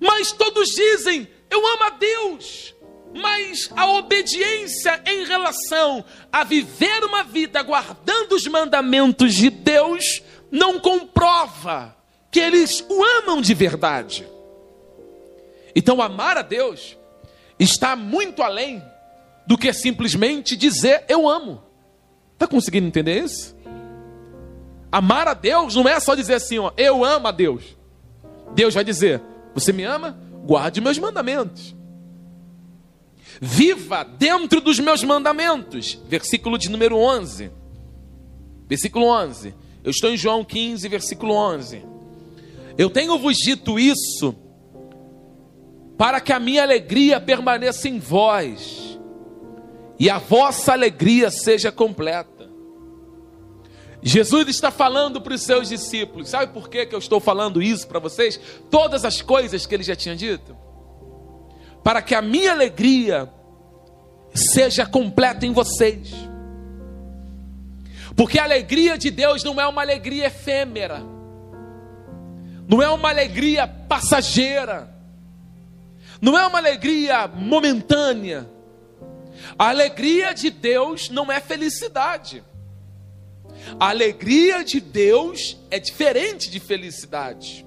Mas 0.00 0.32
todos 0.32 0.68
dizem: 0.70 1.28
Eu 1.50 1.58
amo 1.66 1.82
a 1.84 1.90
Deus. 1.90 2.71
Mas 3.14 3.70
a 3.76 3.86
obediência 3.92 5.02
em 5.06 5.24
relação 5.24 6.04
a 6.32 6.44
viver 6.44 7.04
uma 7.04 7.22
vida 7.22 7.62
guardando 7.62 8.32
os 8.32 8.46
mandamentos 8.46 9.34
de 9.34 9.50
Deus 9.50 10.22
não 10.50 10.78
comprova 10.78 11.94
que 12.30 12.40
eles 12.40 12.84
o 12.88 13.04
amam 13.20 13.42
de 13.42 13.52
verdade. 13.52 14.26
Então, 15.74 16.00
amar 16.00 16.38
a 16.38 16.42
Deus 16.42 16.96
está 17.58 17.94
muito 17.94 18.42
além 18.42 18.82
do 19.46 19.58
que 19.58 19.72
simplesmente 19.72 20.56
dizer 20.56 21.04
eu 21.08 21.28
amo. 21.28 21.62
Está 22.32 22.46
conseguindo 22.46 22.86
entender 22.86 23.22
isso? 23.22 23.56
Amar 24.90 25.28
a 25.28 25.34
Deus 25.34 25.74
não 25.74 25.88
é 25.88 25.98
só 26.00 26.14
dizer 26.14 26.34
assim, 26.34 26.58
ó, 26.58 26.72
eu 26.76 27.04
amo 27.04 27.28
a 27.28 27.30
Deus. 27.30 27.76
Deus 28.54 28.74
vai 28.74 28.84
dizer: 28.84 29.22
Você 29.54 29.72
me 29.72 29.84
ama? 29.84 30.18
Guarde 30.44 30.80
meus 30.80 30.98
mandamentos. 30.98 31.74
Viva 33.40 34.04
dentro 34.04 34.60
dos 34.60 34.78
meus 34.78 35.02
mandamentos. 35.02 35.98
Versículo 36.08 36.58
de 36.58 36.70
número 36.70 36.96
11. 36.96 37.50
Versículo 38.68 39.06
11. 39.06 39.54
Eu 39.84 39.90
estou 39.90 40.10
em 40.10 40.16
João 40.16 40.44
15, 40.44 40.88
versículo 40.88 41.34
11. 41.34 41.84
Eu 42.78 42.88
tenho 42.88 43.18
vos 43.18 43.36
dito 43.36 43.78
isso 43.78 44.34
para 45.98 46.20
que 46.20 46.32
a 46.32 46.40
minha 46.40 46.62
alegria 46.62 47.20
permaneça 47.20 47.88
em 47.88 47.98
vós 47.98 48.98
e 49.98 50.08
a 50.08 50.18
vossa 50.18 50.72
alegria 50.72 51.30
seja 51.30 51.70
completa. 51.70 52.50
Jesus 54.02 54.48
está 54.48 54.70
falando 54.70 55.20
para 55.20 55.34
os 55.34 55.42
seus 55.42 55.68
discípulos. 55.68 56.28
Sabe 56.28 56.52
por 56.52 56.68
que, 56.68 56.86
que 56.86 56.94
eu 56.94 56.98
estou 56.98 57.20
falando 57.20 57.62
isso 57.62 57.86
para 57.86 58.00
vocês? 58.00 58.40
Todas 58.68 59.04
as 59.04 59.22
coisas 59.22 59.64
que 59.64 59.74
ele 59.74 59.84
já 59.84 59.94
tinha 59.94 60.16
dito 60.16 60.56
para 61.82 62.00
que 62.00 62.14
a 62.14 62.22
minha 62.22 62.52
alegria 62.52 63.28
seja 64.34 64.86
completa 64.86 65.44
em 65.44 65.52
vocês. 65.52 66.12
Porque 68.16 68.38
a 68.38 68.44
alegria 68.44 68.96
de 68.98 69.10
Deus 69.10 69.42
não 69.42 69.60
é 69.60 69.66
uma 69.66 69.82
alegria 69.82 70.26
efêmera, 70.26 71.02
não 72.68 72.82
é 72.82 72.88
uma 72.88 73.08
alegria 73.08 73.66
passageira, 73.66 74.94
não 76.20 76.38
é 76.38 76.46
uma 76.46 76.58
alegria 76.58 77.26
momentânea. 77.26 78.48
A 79.58 79.70
alegria 79.70 80.32
de 80.32 80.50
Deus 80.50 81.10
não 81.10 81.32
é 81.32 81.40
felicidade. 81.40 82.44
A 83.78 83.88
alegria 83.88 84.64
de 84.64 84.80
Deus 84.80 85.58
é 85.70 85.78
diferente 85.78 86.50
de 86.50 86.60
felicidade. 86.60 87.66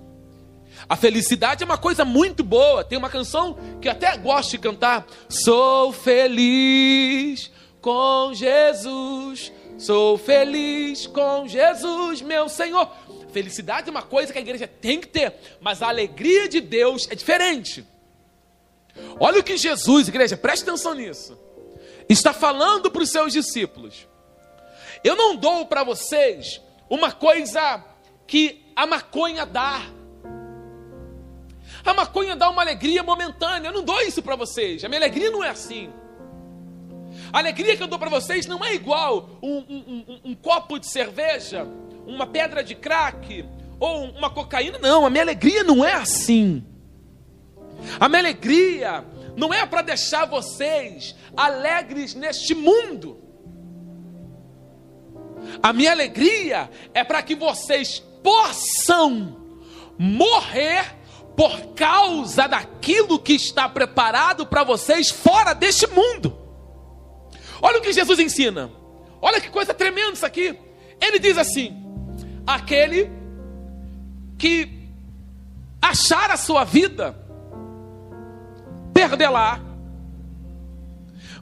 A 0.87 0.95
felicidade 0.95 1.63
é 1.63 1.65
uma 1.65 1.77
coisa 1.77 2.05
muito 2.05 2.43
boa. 2.43 2.83
Tem 2.83 2.97
uma 2.97 3.09
canção 3.09 3.57
que 3.81 3.89
até 3.89 4.15
gosto 4.17 4.51
de 4.51 4.57
cantar. 4.59 5.05
Sou 5.27 5.91
feliz 5.91 7.51
com 7.81 8.33
Jesus. 8.33 9.51
Sou 9.77 10.17
feliz 10.17 11.07
com 11.07 11.47
Jesus, 11.47 12.21
meu 12.21 12.47
Senhor. 12.47 12.89
Felicidade 13.31 13.89
é 13.89 13.91
uma 13.91 14.01
coisa 14.01 14.31
que 14.31 14.39
a 14.39 14.41
igreja 14.41 14.65
tem 14.67 15.01
que 15.01 15.07
ter, 15.07 15.33
mas 15.59 15.81
a 15.81 15.89
alegria 15.89 16.47
de 16.47 16.61
Deus 16.61 17.05
é 17.11 17.15
diferente. 17.15 17.85
Olha 19.19 19.41
o 19.41 19.43
que 19.43 19.57
Jesus, 19.57 20.07
igreja, 20.07 20.37
preste 20.37 20.63
atenção 20.63 20.93
nisso. 20.93 21.37
Está 22.07 22.31
falando 22.31 22.89
para 22.89 23.03
os 23.03 23.09
seus 23.09 23.33
discípulos. 23.33 24.07
Eu 25.03 25.15
não 25.15 25.35
dou 25.35 25.65
para 25.65 25.83
vocês 25.83 26.61
uma 26.89 27.11
coisa 27.11 27.83
que 28.25 28.63
a 28.75 28.87
maconha 28.87 29.45
dá. 29.45 29.81
A 31.85 31.93
maconha 31.93 32.35
dá 32.35 32.49
uma 32.49 32.63
alegria 32.63 33.03
momentânea. 33.03 33.69
Eu 33.69 33.73
não 33.73 33.83
dou 33.83 34.01
isso 34.01 34.23
para 34.23 34.35
vocês. 34.35 34.83
A 34.83 34.89
minha 34.89 34.99
alegria 34.99 35.29
não 35.29 35.43
é 35.43 35.49
assim. 35.49 35.93
A 37.31 37.39
alegria 37.39 37.77
que 37.77 37.83
eu 37.83 37.87
dou 37.87 37.99
para 37.99 38.09
vocês 38.09 38.47
não 38.47 38.63
é 38.63 38.73
igual 38.73 39.29
um, 39.41 39.57
um, 39.57 40.05
um, 40.07 40.19
um, 40.31 40.35
copo 40.35 40.79
de 40.79 40.87
cerveja, 40.87 41.65
uma 42.05 42.27
pedra 42.27 42.63
de 42.63 42.75
crack 42.75 43.45
ou 43.79 44.05
uma 44.05 44.29
cocaína. 44.29 44.79
Não, 44.79 45.05
a 45.05 45.09
minha 45.09 45.23
alegria 45.23 45.63
não 45.63 45.85
é 45.85 45.93
assim. 45.93 46.65
A 47.99 48.09
minha 48.09 48.21
alegria 48.21 49.05
não 49.35 49.53
é 49.53 49.65
para 49.65 49.81
deixar 49.81 50.25
vocês 50.25 51.15
alegres 51.37 52.15
neste 52.15 52.55
mundo. 52.55 53.19
A 55.61 55.71
minha 55.71 55.91
alegria 55.91 56.69
é 56.93 57.03
para 57.03 57.21
que 57.21 57.35
vocês 57.35 57.99
possam 58.23 59.37
morrer 59.97 60.95
por 61.35 61.73
causa 61.73 62.47
daquilo 62.47 63.19
que 63.19 63.33
está 63.33 63.67
preparado 63.67 64.45
para 64.45 64.63
vocês 64.63 65.09
fora 65.09 65.53
deste 65.53 65.85
mundo. 65.87 66.37
Olha 67.61 67.79
o 67.79 67.81
que 67.81 67.91
Jesus 67.91 68.19
ensina. 68.19 68.71
Olha 69.21 69.41
que 69.41 69.49
coisa 69.49 69.73
tremenda 69.73 70.13
isso 70.13 70.25
aqui. 70.25 70.57
Ele 71.01 71.19
diz 71.19 71.37
assim: 71.37 71.75
aquele 72.45 73.11
que 74.37 74.69
achar 75.81 76.29
a 76.31 76.37
sua 76.37 76.63
vida, 76.63 77.17
perdê-la. 78.93 79.59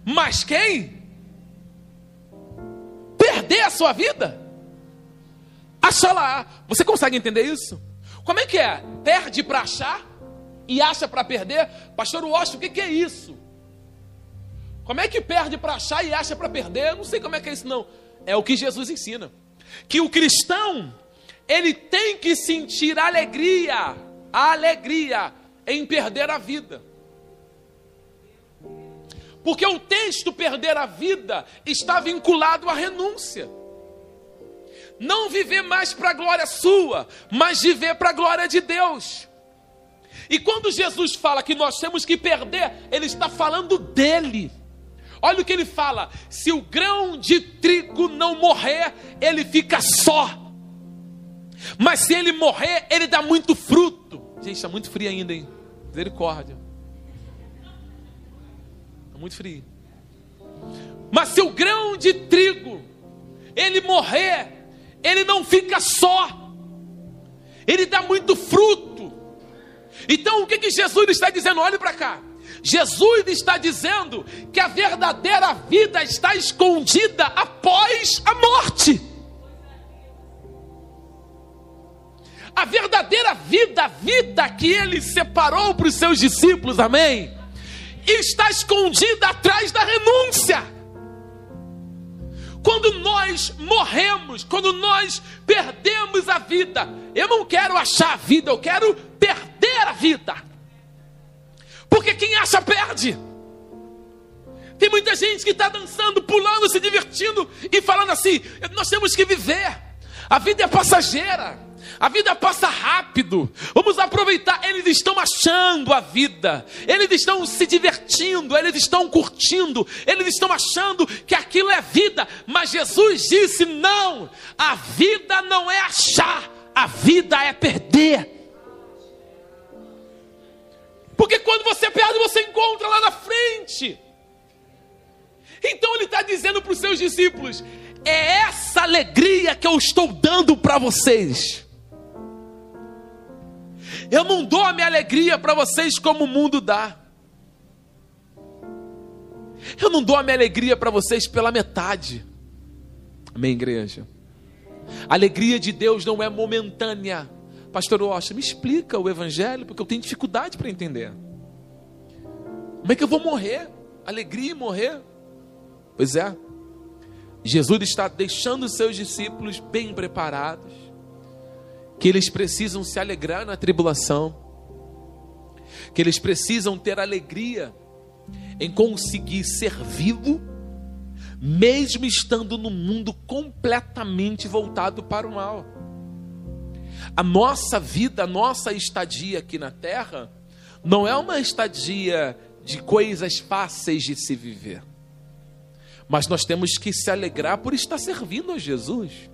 Mas 0.05 0.43
quem 0.43 1.03
perder 3.17 3.61
a 3.61 3.69
sua 3.69 3.93
vida, 3.93 4.39
achará. 5.81 6.45
Você 6.67 6.83
consegue 6.83 7.17
entender 7.17 7.43
isso? 7.43 7.81
Como 8.23 8.39
é 8.39 8.45
que 8.45 8.57
é? 8.57 8.81
Perde 9.03 9.43
para 9.43 9.61
achar 9.61 10.01
e 10.67 10.81
acha 10.81 11.07
para 11.07 11.23
perder? 11.23 11.67
Pastor 11.95 12.23
Washington, 12.23 12.57
o 12.57 12.61
que, 12.61 12.69
que 12.69 12.81
é 12.81 12.89
isso? 12.89 13.37
Como 14.83 14.99
é 14.99 15.07
que 15.07 15.21
perde 15.21 15.57
para 15.57 15.75
achar 15.75 16.03
e 16.05 16.13
acha 16.13 16.35
para 16.35 16.49
perder? 16.49 16.91
Eu 16.91 16.95
não 16.97 17.03
sei 17.03 17.19
como 17.19 17.35
é 17.35 17.41
que 17.41 17.49
é 17.49 17.53
isso, 17.53 17.67
não. 17.67 17.85
É 18.25 18.35
o 18.35 18.43
que 18.43 18.55
Jesus 18.55 18.89
ensina. 18.89 19.31
Que 19.87 20.01
o 20.01 20.09
cristão, 20.09 20.93
ele 21.47 21.73
tem 21.73 22.17
que 22.17 22.35
sentir 22.35 22.97
alegria, 22.99 23.95
alegria 24.31 25.33
em 25.65 25.85
perder 25.85 26.29
a 26.29 26.37
vida. 26.37 26.81
Porque 29.43 29.65
o 29.65 29.79
texto 29.79 30.31
perder 30.31 30.77
a 30.77 30.85
vida 30.85 31.45
está 31.65 31.99
vinculado 31.99 32.69
à 32.69 32.73
renúncia. 32.73 33.49
Não 35.03 35.29
viver 35.29 35.61
mais 35.61 35.93
para 35.93 36.11
a 36.11 36.13
glória 36.13 36.45
sua, 36.45 37.05
mas 37.29 37.61
viver 37.61 37.95
para 37.95 38.11
a 38.11 38.13
glória 38.13 38.47
de 38.47 38.61
Deus. 38.61 39.27
E 40.29 40.39
quando 40.39 40.71
Jesus 40.71 41.13
fala 41.13 41.43
que 41.43 41.53
nós 41.53 41.77
temos 41.77 42.05
que 42.05 42.15
perder, 42.15 42.71
ele 42.89 43.05
está 43.05 43.27
falando 43.27 43.77
dele. 43.77 44.49
Olha 45.21 45.41
o 45.41 45.45
que 45.45 45.51
ele 45.51 45.65
fala: 45.65 46.09
se 46.29 46.53
o 46.53 46.61
grão 46.61 47.17
de 47.17 47.41
trigo 47.41 48.07
não 48.07 48.39
morrer, 48.39 48.93
ele 49.19 49.43
fica 49.43 49.81
só. 49.81 50.29
Mas 51.77 52.01
se 52.01 52.13
ele 52.13 52.31
morrer, 52.31 52.87
ele 52.89 53.05
dá 53.05 53.21
muito 53.21 53.55
fruto. 53.55 54.21
Gente, 54.41 54.55
está 54.55 54.69
muito 54.69 54.89
frio 54.89 55.09
ainda, 55.09 55.33
hein? 55.33 55.47
Misericórdia. 55.89 56.57
Está 59.07 59.17
muito 59.19 59.35
frio. 59.35 59.65
Mas 61.11 61.29
se 61.29 61.41
o 61.41 61.49
grão 61.51 61.97
de 61.97 62.13
trigo 62.13 62.81
ele 63.55 63.81
morrer, 63.81 64.62
ele 65.03 65.23
não 65.23 65.43
fica 65.43 65.79
só. 65.79 66.29
Ele 67.67 67.85
dá 67.85 68.01
muito 68.01 68.35
fruto. 68.35 69.11
Então 70.07 70.43
o 70.43 70.47
que, 70.47 70.57
que 70.57 70.69
Jesus 70.69 71.09
está 71.09 71.29
dizendo? 71.29 71.61
Olhe 71.61 71.77
para 71.77 71.93
cá. 71.93 72.19
Jesus 72.61 73.25
está 73.27 73.57
dizendo 73.57 74.25
que 74.51 74.59
a 74.59 74.67
verdadeira 74.67 75.53
vida 75.53 76.01
está 76.01 76.33
escondida 76.35 77.25
após 77.25 78.21
a 78.25 78.35
morte. 78.35 79.01
A 82.55 82.65
verdadeira 82.65 83.33
vida, 83.33 83.83
a 83.83 83.87
vida 83.87 84.47
que 84.49 84.71
ele 84.71 85.01
separou 85.01 85.73
para 85.73 85.87
os 85.87 85.95
seus 85.95 86.19
discípulos, 86.19 86.79
amém? 86.79 87.35
Está 88.05 88.49
escondida 88.49 89.27
atrás 89.27 89.71
da 89.71 89.83
renúncia. 89.83 90.63
Quando 92.63 92.99
nós 92.99 93.53
morremos, 93.59 94.43
quando 94.43 94.71
nós 94.73 95.21
perdemos 95.45 96.29
a 96.29 96.39
vida, 96.39 96.87
eu 97.13 97.27
não 97.27 97.45
quero 97.45 97.75
achar 97.75 98.13
a 98.13 98.15
vida, 98.15 98.49
eu 98.49 98.57
quero 98.57 98.95
perder 99.19 99.87
a 99.87 99.91
vida. 99.91 100.35
Porque 101.89 102.15
quem 102.15 102.33
acha, 102.35 102.61
perde. 102.61 103.17
Tem 104.79 104.89
muita 104.89 105.15
gente 105.15 105.43
que 105.43 105.51
está 105.51 105.69
dançando, 105.69 106.23
pulando, 106.23 106.69
se 106.69 106.79
divertindo 106.79 107.49
e 107.71 107.81
falando 107.81 108.11
assim: 108.11 108.41
nós 108.73 108.89
temos 108.89 109.15
que 109.15 109.25
viver. 109.25 109.77
A 110.29 110.39
vida 110.39 110.63
é 110.63 110.67
passageira. 110.67 111.59
A 111.99 112.09
vida 112.09 112.35
passa 112.35 112.67
rápido. 112.67 113.51
Vamos 113.73 113.99
aproveitar. 113.99 114.61
Eles 114.67 114.85
estão 114.87 115.17
achando 115.19 115.93
a 115.93 115.99
vida. 115.99 116.65
Eles 116.87 117.11
estão 117.11 117.45
se 117.45 117.65
divertindo. 117.65 118.57
Eles 118.57 118.75
estão 118.75 119.09
curtindo. 119.09 119.87
Eles 120.05 120.27
estão 120.27 120.51
achando 120.51 121.05
que 121.07 121.35
aquilo 121.35 121.69
é 121.69 121.81
vida. 121.81 122.27
Mas 122.45 122.71
Jesus 122.71 123.27
disse: 123.29 123.65
não. 123.65 124.29
A 124.57 124.75
vida 124.75 125.41
não 125.43 125.69
é 125.69 125.79
achar. 125.79 126.49
A 126.75 126.87
vida 126.87 127.43
é 127.43 127.53
perder. 127.53 128.29
Porque 131.15 131.39
quando 131.39 131.63
você 131.63 131.89
perde, 131.89 132.17
você 132.19 132.41
encontra 132.41 132.87
lá 132.87 132.99
na 133.01 133.11
frente. 133.11 133.99
Então 135.63 135.95
ele 135.95 136.05
está 136.05 136.21
dizendo 136.21 136.61
para 136.61 136.71
os 136.71 136.79
seus 136.79 136.99
discípulos: 136.99 137.63
é 138.03 138.39
essa 138.41 138.81
alegria 138.81 139.55
que 139.55 139.65
eu 139.65 139.77
estou 139.77 140.07
dando 140.07 140.57
para 140.57 140.77
vocês. 140.77 141.62
Eu 144.09 144.23
não 144.23 144.43
dou 144.43 144.63
a 144.63 144.73
minha 144.73 144.87
alegria 144.87 145.37
para 145.37 145.53
vocês 145.53 145.97
como 145.99 146.25
o 146.25 146.27
mundo 146.27 146.59
dá. 146.61 146.99
Eu 149.81 149.89
não 149.89 150.03
dou 150.03 150.15
a 150.15 150.23
minha 150.23 150.35
alegria 150.35 150.75
para 150.75 150.89
vocês 150.89 151.27
pela 151.27 151.51
metade. 151.51 152.25
Amém, 153.33 153.53
igreja? 153.53 154.07
A 155.07 155.13
alegria 155.13 155.59
de 155.59 155.71
Deus 155.71 156.05
não 156.05 156.21
é 156.21 156.29
momentânea. 156.29 157.29
Pastor 157.71 158.01
Rocha, 158.01 158.33
me 158.33 158.39
explica 158.39 158.99
o 158.99 159.09
evangelho, 159.09 159.65
porque 159.65 159.81
eu 159.81 159.85
tenho 159.85 160.01
dificuldade 160.01 160.57
para 160.57 160.69
entender. 160.69 161.11
Como 162.81 162.91
é 162.91 162.95
que 162.95 163.03
eu 163.03 163.07
vou 163.07 163.19
morrer? 163.19 163.69
Alegria 164.05 164.51
e 164.51 164.53
morrer? 164.53 165.01
Pois 165.95 166.15
é. 166.15 166.35
Jesus 167.43 167.81
está 167.81 168.07
deixando 168.07 168.63
os 168.63 168.75
seus 168.75 168.95
discípulos 168.95 169.59
bem 169.59 169.93
preparados, 169.93 170.71
que 171.99 172.07
eles 172.07 172.29
precisam 172.29 172.83
se 172.83 172.99
alegrar 172.99 173.45
na 173.45 173.55
tribulação, 173.55 174.35
que 175.93 176.01
eles 176.01 176.19
precisam 176.19 176.77
ter 176.77 176.99
alegria 176.99 177.73
em 178.59 178.71
conseguir 178.71 179.43
ser 179.43 179.73
vivo, 179.75 180.41
mesmo 181.39 182.05
estando 182.05 182.57
no 182.57 182.69
mundo 182.69 183.13
completamente 183.13 184.47
voltado 184.47 185.03
para 185.03 185.27
o 185.27 185.31
mal 185.31 185.73
a 187.15 187.23
nossa 187.23 187.79
vida, 187.79 188.23
a 188.23 188.27
nossa 188.27 188.71
estadia 188.71 189.39
aqui 189.39 189.57
na 189.57 189.71
terra, 189.71 190.31
não 190.83 191.07
é 191.07 191.15
uma 191.15 191.39
estadia 191.39 192.37
de 192.63 192.81
coisas 192.81 193.39
fáceis 193.39 194.03
de 194.03 194.15
se 194.15 194.35
viver. 194.35 194.83
Mas 196.07 196.27
nós 196.27 196.43
temos 196.43 196.77
que 196.77 196.93
se 196.93 197.09
alegrar 197.09 197.59
por 197.59 197.73
estar 197.73 197.97
servindo 197.97 198.51
a 198.51 198.57
Jesus. 198.57 199.29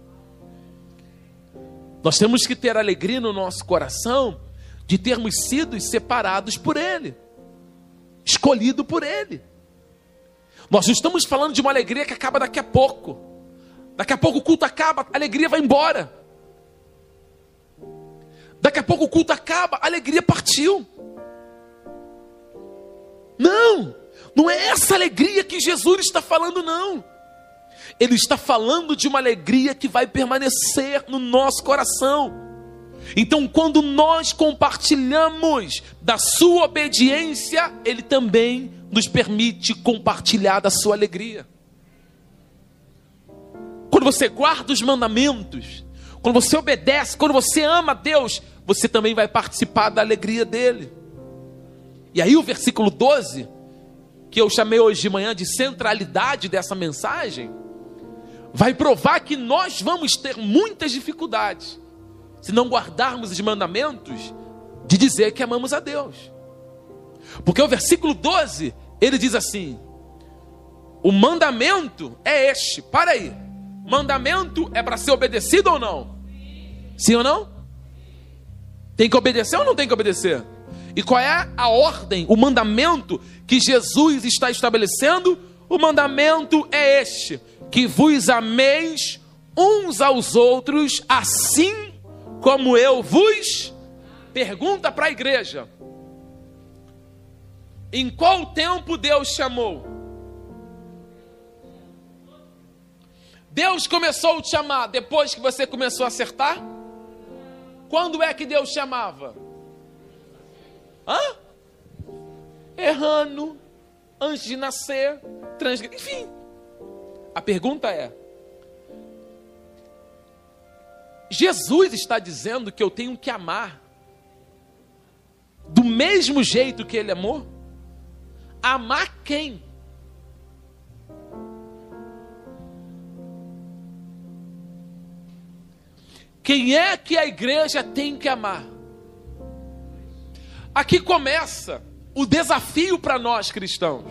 Nós 2.03 2.17
temos 2.17 2.45
que 2.47 2.55
ter 2.55 2.77
alegria 2.77 3.19
no 3.19 3.33
nosso 3.33 3.65
coração 3.65 4.39
de 4.85 4.97
termos 4.97 5.35
sido 5.47 5.79
separados 5.79 6.57
por 6.57 6.77
Ele, 6.77 7.15
escolhido 8.23 8.83
por 8.83 9.03
Ele. 9.03 9.41
Nós 10.69 10.87
estamos 10.87 11.25
falando 11.25 11.53
de 11.53 11.61
uma 11.61 11.71
alegria 11.71 12.05
que 12.05 12.13
acaba 12.13 12.39
daqui 12.39 12.59
a 12.59 12.63
pouco. 12.63 13.17
Daqui 13.95 14.13
a 14.13 14.17
pouco 14.17 14.37
o 14.37 14.41
culto 14.41 14.65
acaba, 14.65 15.01
a 15.11 15.17
alegria 15.17 15.49
vai 15.49 15.59
embora. 15.59 16.13
Daqui 18.61 18.79
a 18.79 18.83
pouco 18.83 19.05
o 19.05 19.09
culto 19.09 19.33
acaba, 19.33 19.77
a 19.77 19.85
alegria 19.87 20.21
partiu. 20.21 20.85
Não, 23.37 23.95
não 24.35 24.49
é 24.49 24.67
essa 24.67 24.95
alegria 24.95 25.43
que 25.43 25.59
Jesus 25.59 26.01
está 26.01 26.21
falando, 26.21 26.61
não. 26.61 27.03
Ele 27.99 28.15
está 28.15 28.37
falando 28.37 28.95
de 28.95 29.07
uma 29.07 29.19
alegria 29.19 29.75
que 29.75 29.87
vai 29.87 30.07
permanecer 30.07 31.05
no 31.07 31.19
nosso 31.19 31.63
coração. 31.63 32.33
Então, 33.15 33.47
quando 33.47 33.81
nós 33.81 34.31
compartilhamos 34.31 35.83
da 36.01 36.17
sua 36.17 36.65
obediência, 36.65 37.71
Ele 37.83 38.01
também 38.01 38.71
nos 38.91 39.07
permite 39.07 39.73
compartilhar 39.73 40.59
da 40.59 40.69
sua 40.69 40.95
alegria. 40.95 41.45
Quando 43.89 44.03
você 44.03 44.29
guarda 44.29 44.71
os 44.71 44.81
mandamentos, 44.81 45.83
quando 46.21 46.39
você 46.39 46.55
obedece, 46.55 47.17
quando 47.17 47.33
você 47.33 47.63
ama 47.63 47.93
Deus, 47.93 48.41
você 48.65 48.87
também 48.87 49.13
vai 49.13 49.27
participar 49.27 49.89
da 49.89 50.01
alegria 50.01 50.45
dele. 50.45 50.91
E 52.13 52.21
aí 52.21 52.37
o 52.37 52.43
versículo 52.43 52.89
12, 52.89 53.47
que 54.31 54.39
eu 54.39 54.49
chamei 54.49 54.79
hoje 54.79 55.01
de 55.01 55.09
manhã 55.09 55.35
de 55.35 55.45
centralidade 55.45 56.47
dessa 56.47 56.75
mensagem, 56.75 57.51
vai 58.53 58.73
provar 58.73 59.19
que 59.19 59.35
nós 59.35 59.81
vamos 59.81 60.15
ter 60.15 60.37
muitas 60.37 60.91
dificuldades 60.91 61.79
se 62.41 62.51
não 62.51 62.67
guardarmos 62.67 63.31
os 63.31 63.39
mandamentos 63.39 64.33
de 64.85 64.97
dizer 64.97 65.31
que 65.31 65.43
amamos 65.43 65.73
a 65.73 65.79
Deus. 65.79 66.15
Porque 67.45 67.61
o 67.61 67.67
versículo 67.67 68.13
12, 68.13 68.73
ele 68.99 69.17
diz 69.17 69.35
assim: 69.35 69.79
O 71.03 71.11
mandamento 71.11 72.17
é 72.23 72.49
este. 72.49 72.81
Para 72.81 73.11
aí. 73.11 73.33
Mandamento 73.85 74.69
é 74.73 74.83
para 74.83 74.97
ser 74.97 75.11
obedecido 75.11 75.71
ou 75.71 75.79
não? 75.79 76.19
Sim 76.97 77.15
ou 77.15 77.23
não? 77.23 77.49
Tem 78.95 79.09
que 79.09 79.17
obedecer 79.17 79.57
ou 79.57 79.65
não 79.65 79.75
tem 79.75 79.87
que 79.87 79.93
obedecer? 79.93 80.43
E 80.95 81.01
qual 81.01 81.19
é 81.19 81.49
a 81.55 81.69
ordem, 81.69 82.25
o 82.27 82.35
mandamento 82.35 83.21
que 83.47 83.59
Jesus 83.59 84.25
está 84.25 84.51
estabelecendo? 84.51 85.37
O 85.69 85.77
mandamento 85.77 86.67
é 86.71 87.01
este: 87.01 87.39
que 87.71 87.85
vos 87.85 88.27
ameis 88.27 89.19
uns 89.55 90.01
aos 90.01 90.35
outros, 90.35 91.03
assim 91.07 91.93
como 92.41 92.75
eu 92.77 93.03
vos 93.03 93.73
pergunta 94.33 94.91
para 94.91 95.07
a 95.07 95.11
igreja. 95.11 95.67
Em 97.91 98.09
qual 98.09 98.47
tempo 98.47 98.97
Deus 98.97 99.29
chamou? 99.29 99.85
Deus 103.51 103.87
começou 103.87 104.37
a 104.37 104.41
te 104.41 104.51
chamar 104.51 104.87
depois 104.87 105.33
que 105.33 105.41
você 105.41 105.65
começou 105.65 106.05
a 106.05 106.07
acertar? 106.07 106.57
Quando 107.89 108.21
é 108.21 108.33
que 108.33 108.45
Deus 108.45 108.69
chamava? 108.69 109.35
Hã? 111.07 111.35
Errando, 112.77 113.59
antes 114.19 114.43
de 114.43 114.55
nascer, 114.55 115.19
transgredindo, 115.57 116.01
enfim. 116.01 116.27
A 117.33 117.41
pergunta 117.41 117.89
é: 117.89 118.11
Jesus 121.29 121.93
está 121.93 122.19
dizendo 122.19 122.71
que 122.71 122.81
eu 122.81 122.89
tenho 122.89 123.17
que 123.17 123.29
amar 123.29 123.81
do 125.69 125.83
mesmo 125.83 126.43
jeito 126.43 126.85
que 126.85 126.97
ele 126.97 127.11
amou? 127.11 127.47
Amar 128.61 129.23
quem? 129.23 129.63
Quem 136.41 136.75
é 136.75 136.97
que 136.97 137.15
a 137.15 137.27
igreja 137.27 137.83
tem 137.83 138.17
que 138.17 138.27
amar? 138.27 138.65
Aqui 140.73 140.99
começa 140.99 141.83
o 142.19 142.25
desafio 142.25 142.99
para 142.99 143.17
nós 143.17 143.49
cristãos. 143.49 144.03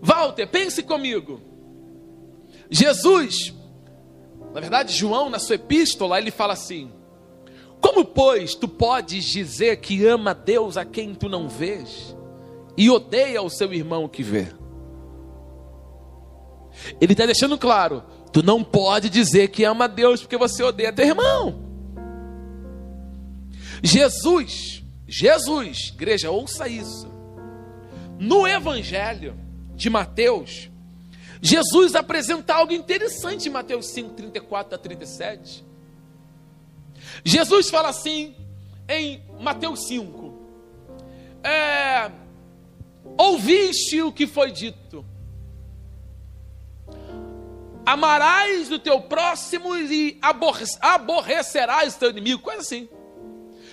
Walter, 0.00 0.46
pense 0.46 0.80
comigo. 0.80 1.40
Jesus, 2.70 3.52
na 4.54 4.60
verdade, 4.60 4.94
João, 4.94 5.28
na 5.28 5.40
sua 5.40 5.56
epístola, 5.56 6.18
ele 6.18 6.30
fala 6.30 6.52
assim: 6.52 6.92
Como, 7.80 8.04
pois, 8.04 8.54
tu 8.54 8.68
podes 8.68 9.24
dizer 9.24 9.78
que 9.78 10.06
ama 10.06 10.32
Deus 10.32 10.76
a 10.76 10.84
quem 10.84 11.12
tu 11.16 11.28
não 11.28 11.48
vês 11.48 12.16
e 12.76 12.88
odeia 12.88 13.42
o 13.42 13.50
seu 13.50 13.74
irmão 13.74 14.06
que 14.06 14.22
vê? 14.22 14.46
Ele 17.00 17.12
está 17.12 17.26
deixando 17.26 17.58
claro: 17.58 18.04
tu 18.32 18.40
não 18.40 18.62
pode 18.62 19.10
dizer 19.10 19.48
que 19.48 19.64
ama 19.64 19.88
Deus 19.88 20.20
porque 20.20 20.36
você 20.36 20.62
odeia 20.62 20.92
teu 20.92 21.06
irmão. 21.06 21.66
Jesus, 23.82 24.84
Jesus, 25.08 25.88
igreja, 25.94 26.30
ouça 26.30 26.68
isso. 26.68 27.10
No 28.18 28.46
Evangelho 28.46 29.34
de 29.74 29.88
Mateus, 29.88 30.70
Jesus 31.40 31.94
apresenta 31.94 32.54
algo 32.54 32.74
interessante 32.74 33.48
em 33.48 33.50
Mateus 33.50 33.86
5, 33.86 34.14
34 34.14 34.74
a 34.74 34.78
37. 34.78 35.64
Jesus 37.24 37.70
fala 37.70 37.88
assim 37.88 38.36
em 38.86 39.22
Mateus 39.40 39.86
5: 39.86 40.38
é, 41.42 42.10
Ouviste 43.16 44.02
o 44.02 44.12
que 44.12 44.26
foi 44.26 44.50
dito, 44.50 45.06
amarás 47.86 48.70
o 48.70 48.78
teu 48.78 49.00
próximo 49.00 49.74
e 49.74 50.20
aborrecerás 50.82 51.94
o 51.94 51.98
teu 51.98 52.10
inimigo, 52.10 52.42
coisa 52.42 52.60
assim. 52.60 52.90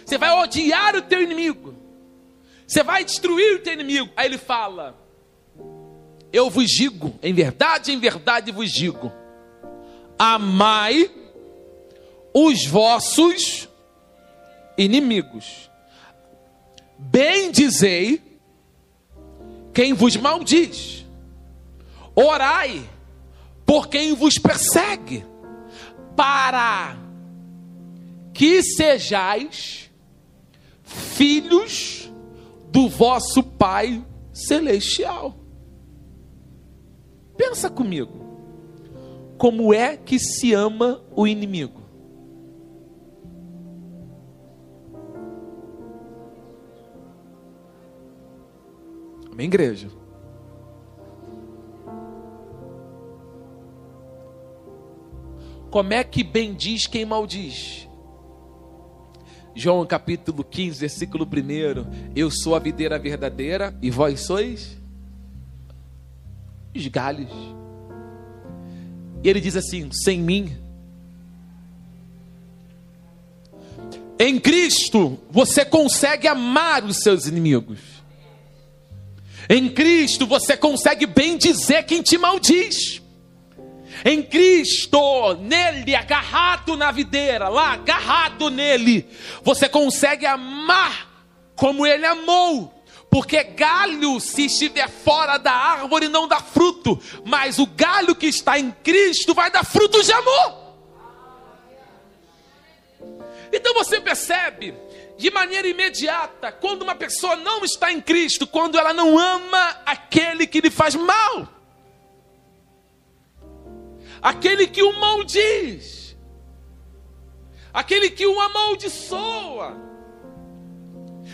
Você 0.06 0.20
vai 0.20 0.32
odiar 0.32 0.96
o 0.96 1.02
teu 1.02 1.22
inimigo, 1.22 1.76
você 2.68 2.84
vai 2.84 3.04
destruir 3.04 3.56
o 3.56 3.60
teu 3.60 3.74
inimigo. 3.74 4.12
Aí 4.16 4.28
ele 4.28 4.38
fala: 4.38 4.96
eu 6.32 6.50
vos 6.50 6.70
digo, 6.70 7.18
em 7.24 7.34
verdade, 7.34 7.92
em 7.92 8.00
verdade 8.00 8.52
vos 8.52 8.72
digo: 8.72 9.12
amai 10.20 11.10
os 12.34 12.68
vossos 12.68 13.68
inimigos, 14.78 15.72
bendizei 17.00 18.22
quem 19.74 19.94
vos 19.94 20.16
maldiz, 20.18 21.06
orai 22.14 22.88
por 23.66 23.88
quem 23.88 24.14
vos 24.14 24.38
persegue, 24.38 25.26
para 26.16 26.96
que 28.34 28.62
sejais 28.62 29.85
filhos 30.86 32.12
do 32.72 32.88
vosso 32.88 33.44
Pai 33.44 34.06
celestial. 34.32 35.36
Pensa 37.36 37.70
comigo. 37.70 38.24
Como 39.38 39.74
é 39.74 39.98
que 39.98 40.18
se 40.18 40.54
ama 40.54 41.04
o 41.14 41.28
inimigo? 41.28 41.82
Amém, 49.32 49.48
igreja? 49.48 49.90
Como 55.70 55.94
é 55.94 56.06
que 56.06 56.24
bendiz 56.24 56.88
quem 56.88 57.04
maldiz? 57.04 57.86
João 59.56 59.86
capítulo 59.86 60.44
15, 60.44 60.80
versículo 60.82 61.26
1. 61.26 62.12
Eu 62.14 62.30
sou 62.30 62.56
a 62.56 62.60
videira 62.60 63.00
verdadeira 63.00 63.74
e 63.82 63.90
vós 63.90 64.26
sois 64.26 64.78
os 66.76 66.88
galhos. 66.88 67.32
E 69.24 69.30
ele 69.30 69.40
diz 69.40 69.56
assim: 69.56 69.90
sem 69.94 70.20
mim. 70.20 70.58
Em 74.20 74.40
Cristo 74.40 75.18
você 75.32 75.64
consegue 75.64 76.28
amar 76.28 76.84
os 76.84 76.98
seus 76.98 77.26
inimigos. 77.26 77.80
Em 79.50 79.70
Cristo 79.70 80.28
você 80.28 80.58
consegue 80.58 81.06
bem 81.06 81.38
dizer 81.38 81.84
quem 81.84 82.02
te 82.02 82.18
maldiz. 82.18 83.02
Em 84.04 84.22
Cristo, 84.22 85.36
nele, 85.36 85.96
agarrado 85.96 86.76
na 86.76 86.92
videira, 86.92 87.48
lá, 87.48 87.74
agarrado 87.74 88.50
nele, 88.50 89.08
você 89.44 89.70
consegue 89.70 90.26
amar 90.26 91.10
como 91.56 91.86
ele 91.86 92.06
amou. 92.06 92.74
Porque 93.10 93.44
galho, 93.44 94.20
se 94.20 94.46
estiver 94.46 94.90
fora 94.90 95.38
da 95.38 95.54
árvore, 95.54 96.10
não 96.10 96.28
dá 96.28 96.40
fruto, 96.40 97.02
mas 97.24 97.60
o 97.60 97.66
galho 97.66 98.14
que 98.14 98.26
está 98.26 98.60
em 98.60 98.72
Cristo 98.72 99.34
vai 99.34 99.50
dar 99.50 99.64
fruto 99.64 100.04
de 100.04 100.12
amor. 100.12 100.66
Então 103.54 103.74
você 103.74 104.02
percebe, 104.02 104.76
de 105.18 105.32
maneira 105.32 105.66
imediata, 105.66 106.52
quando 106.52 106.82
uma 106.82 106.96
pessoa 106.96 107.38
não 107.38 107.64
está 107.64 107.90
em 107.92 108.02
Cristo, 108.02 108.46
quando 108.46 108.78
ela 108.78 108.94
não 108.94 109.18
ama 109.18 109.78
aquele 109.86 110.46
que 110.46 110.60
lhe 110.60 110.70
faz 110.70 110.94
mal, 110.94 111.48
aquele 114.22 114.68
que 114.68 114.84
o 114.84 115.00
maldiz, 115.00 116.18
aquele 117.74 118.10
que 118.10 118.26
o 118.26 118.40
amaldiçoa. 118.40 119.86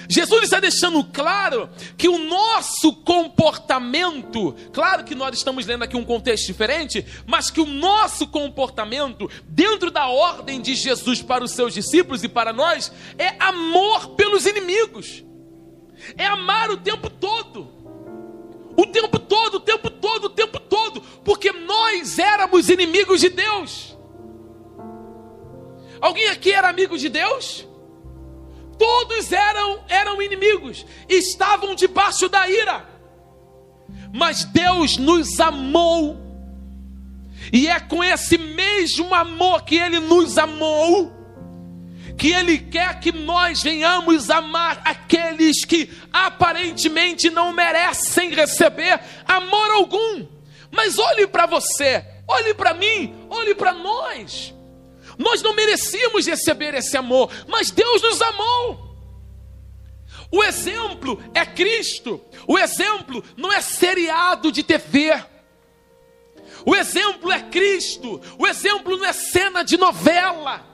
Jesus 0.09 0.43
está 0.43 0.59
deixando 0.59 1.03
claro 1.05 1.69
que 1.97 2.09
o 2.09 2.17
nosso 2.17 2.93
comportamento, 2.97 4.53
claro 4.73 5.03
que 5.03 5.15
nós 5.15 5.35
estamos 5.37 5.65
lendo 5.65 5.83
aqui 5.83 5.95
um 5.95 6.03
contexto 6.03 6.47
diferente, 6.47 7.05
mas 7.25 7.49
que 7.49 7.61
o 7.61 7.65
nosso 7.65 8.27
comportamento, 8.27 9.29
dentro 9.45 9.89
da 9.89 10.07
ordem 10.07 10.59
de 10.61 10.75
Jesus 10.75 11.21
para 11.21 11.43
os 11.43 11.51
seus 11.51 11.73
discípulos 11.73 12.23
e 12.23 12.29
para 12.29 12.51
nós, 12.51 12.91
é 13.17 13.35
amor 13.39 14.09
pelos 14.15 14.45
inimigos, 14.45 15.23
é 16.17 16.25
amar 16.25 16.69
o 16.71 16.77
tempo 16.77 17.09
todo. 17.09 17.80
O 18.75 18.85
tempo 18.85 19.19
todo, 19.19 19.55
o 19.55 19.59
tempo 19.59 19.89
todo, 19.89 20.25
o 20.25 20.29
tempo 20.29 20.59
todo, 20.59 21.01
porque 21.23 21.51
nós 21.51 22.17
éramos 22.17 22.69
inimigos 22.69 23.21
de 23.21 23.29
Deus. 23.29 23.97
Alguém 25.99 26.27
aqui 26.29 26.51
era 26.51 26.69
amigo 26.69 26.97
de 26.97 27.09
Deus? 27.09 27.67
Todos 28.77 29.31
eram, 29.31 29.83
eram 29.87 30.21
inimigos, 30.21 30.85
estavam 31.07 31.75
debaixo 31.75 32.27
da 32.27 32.49
ira. 32.49 32.89
Mas 34.13 34.43
Deus 34.45 34.97
nos 34.97 35.39
amou, 35.39 36.17
e 37.53 37.67
é 37.67 37.79
com 37.79 38.03
esse 38.03 38.37
mesmo 38.37 39.13
amor 39.13 39.63
que 39.63 39.75
Ele 39.75 39.99
nos 39.99 40.37
amou, 40.37 41.11
que 42.21 42.31
Ele 42.31 42.59
quer 42.59 42.99
que 42.99 43.11
nós 43.11 43.63
venhamos 43.63 44.29
amar 44.29 44.79
aqueles 44.85 45.65
que 45.65 45.89
aparentemente 46.13 47.31
não 47.31 47.51
merecem 47.51 48.29
receber 48.29 49.01
amor 49.27 49.71
algum. 49.71 50.27
Mas 50.69 50.99
olhe 50.99 51.25
para 51.25 51.47
você, 51.47 52.05
olhe 52.27 52.53
para 52.53 52.75
mim, 52.75 53.25
olhe 53.27 53.55
para 53.55 53.73
nós. 53.73 54.53
Nós 55.17 55.41
não 55.41 55.55
merecíamos 55.55 56.27
receber 56.27 56.75
esse 56.75 56.95
amor, 56.95 57.31
mas 57.47 57.71
Deus 57.71 58.03
nos 58.03 58.21
amou. 58.21 58.95
O 60.31 60.43
exemplo 60.43 61.19
é 61.33 61.43
Cristo. 61.43 62.21
O 62.47 62.55
exemplo 62.55 63.23
não 63.35 63.51
é 63.51 63.61
seriado 63.61 64.51
de 64.51 64.61
TV. 64.61 65.11
O 66.67 66.75
exemplo 66.75 67.31
é 67.31 67.41
Cristo. 67.41 68.21
O 68.37 68.45
exemplo 68.45 68.95
não 68.95 69.05
é 69.07 69.11
cena 69.11 69.63
de 69.63 69.75
novela. 69.75 70.69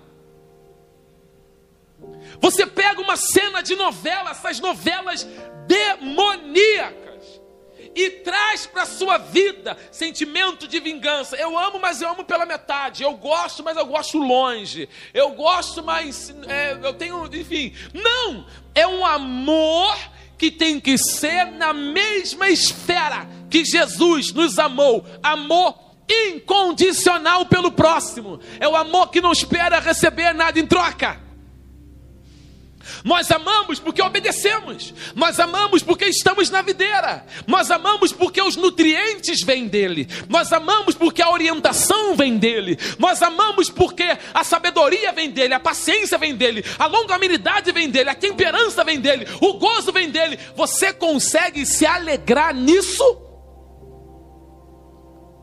Você 2.40 2.66
pega 2.66 3.02
uma 3.02 3.16
cena 3.16 3.62
de 3.62 3.76
novela, 3.76 4.32
essas 4.32 4.60
novelas 4.60 5.28
demoníacas, 5.68 7.08
e 7.96 8.10
traz 8.10 8.68
para 8.68 8.86
sua 8.86 9.18
vida 9.18 9.76
sentimento 9.92 10.68
de 10.68 10.80
vingança. 10.80 11.36
Eu 11.36 11.58
amo, 11.58 11.80
mas 11.80 12.02
eu 12.02 12.10
amo 12.10 12.24
pela 12.24 12.46
metade. 12.46 13.02
Eu 13.02 13.14
gosto, 13.14 13.64
mas 13.64 13.76
eu 13.76 13.86
gosto 13.86 14.20
longe. 14.20 14.88
Eu 15.14 15.32
gosto, 15.32 15.84
mas 15.84 16.34
é, 16.48 16.78
eu 16.82 16.94
tenho, 16.94 17.26
enfim. 17.34 17.74
Não! 17.94 18.46
É 18.76 18.86
um 18.86 19.04
amor 19.04 19.98
que 20.38 20.52
tem 20.52 20.80
que 20.80 20.96
ser 20.98 21.46
na 21.46 21.74
mesma 21.74 22.48
esfera 22.50 23.28
que 23.50 23.66
Jesus 23.66 24.32
nos 24.32 24.60
amou. 24.60 25.04
Amor 25.24 25.88
incondicional 26.08 27.48
pelo 27.48 27.72
próximo. 27.72 28.40
É 28.60 28.68
o 28.68 28.76
amor 28.76 29.10
que 29.10 29.20
não 29.20 29.32
espera 29.32 29.80
receber 29.80 30.34
nada 30.34 30.60
em 30.60 30.68
troca. 30.68 31.27
Nós 33.04 33.32
amamos 33.32 33.80
porque 33.80 34.02
obedecemos. 34.02 34.94
Nós 35.16 35.40
amamos 35.40 35.84
porque 35.84 36.06
estamos 36.06 36.50
na 36.50 36.62
videira. 36.62 37.26
Nós 37.46 37.72
amamos 37.72 38.12
porque 38.12 38.42
os 38.42 38.56
nutrientes 38.56 39.42
vêm 39.42 39.68
dele. 39.68 40.08
Nós 40.30 40.52
amamos 40.52 40.96
porque 40.96 41.22
a 41.22 41.30
orientação 41.30 42.16
vem 42.16 42.38
dele. 42.38 42.78
Nós 43.00 43.22
amamos 43.22 43.70
porque 43.70 44.18
a 44.34 44.44
sabedoria 44.44 45.12
vem 45.12 45.32
dele, 45.32 45.54
a 45.54 45.60
paciência 45.60 46.18
vem 46.18 46.36
dele, 46.36 46.64
a 46.78 46.88
longanimidade 46.88 47.72
vem 47.72 47.90
dele, 47.90 48.10
a 48.10 48.16
temperança 48.16 48.84
vem 48.84 49.00
dele, 49.00 49.28
o 49.42 49.54
gozo 49.54 49.92
vem 49.92 50.10
dele. 50.10 50.38
Você 50.56 50.94
consegue 50.94 51.66
se 51.66 51.86
alegrar 51.86 52.54
nisso? 52.54 53.04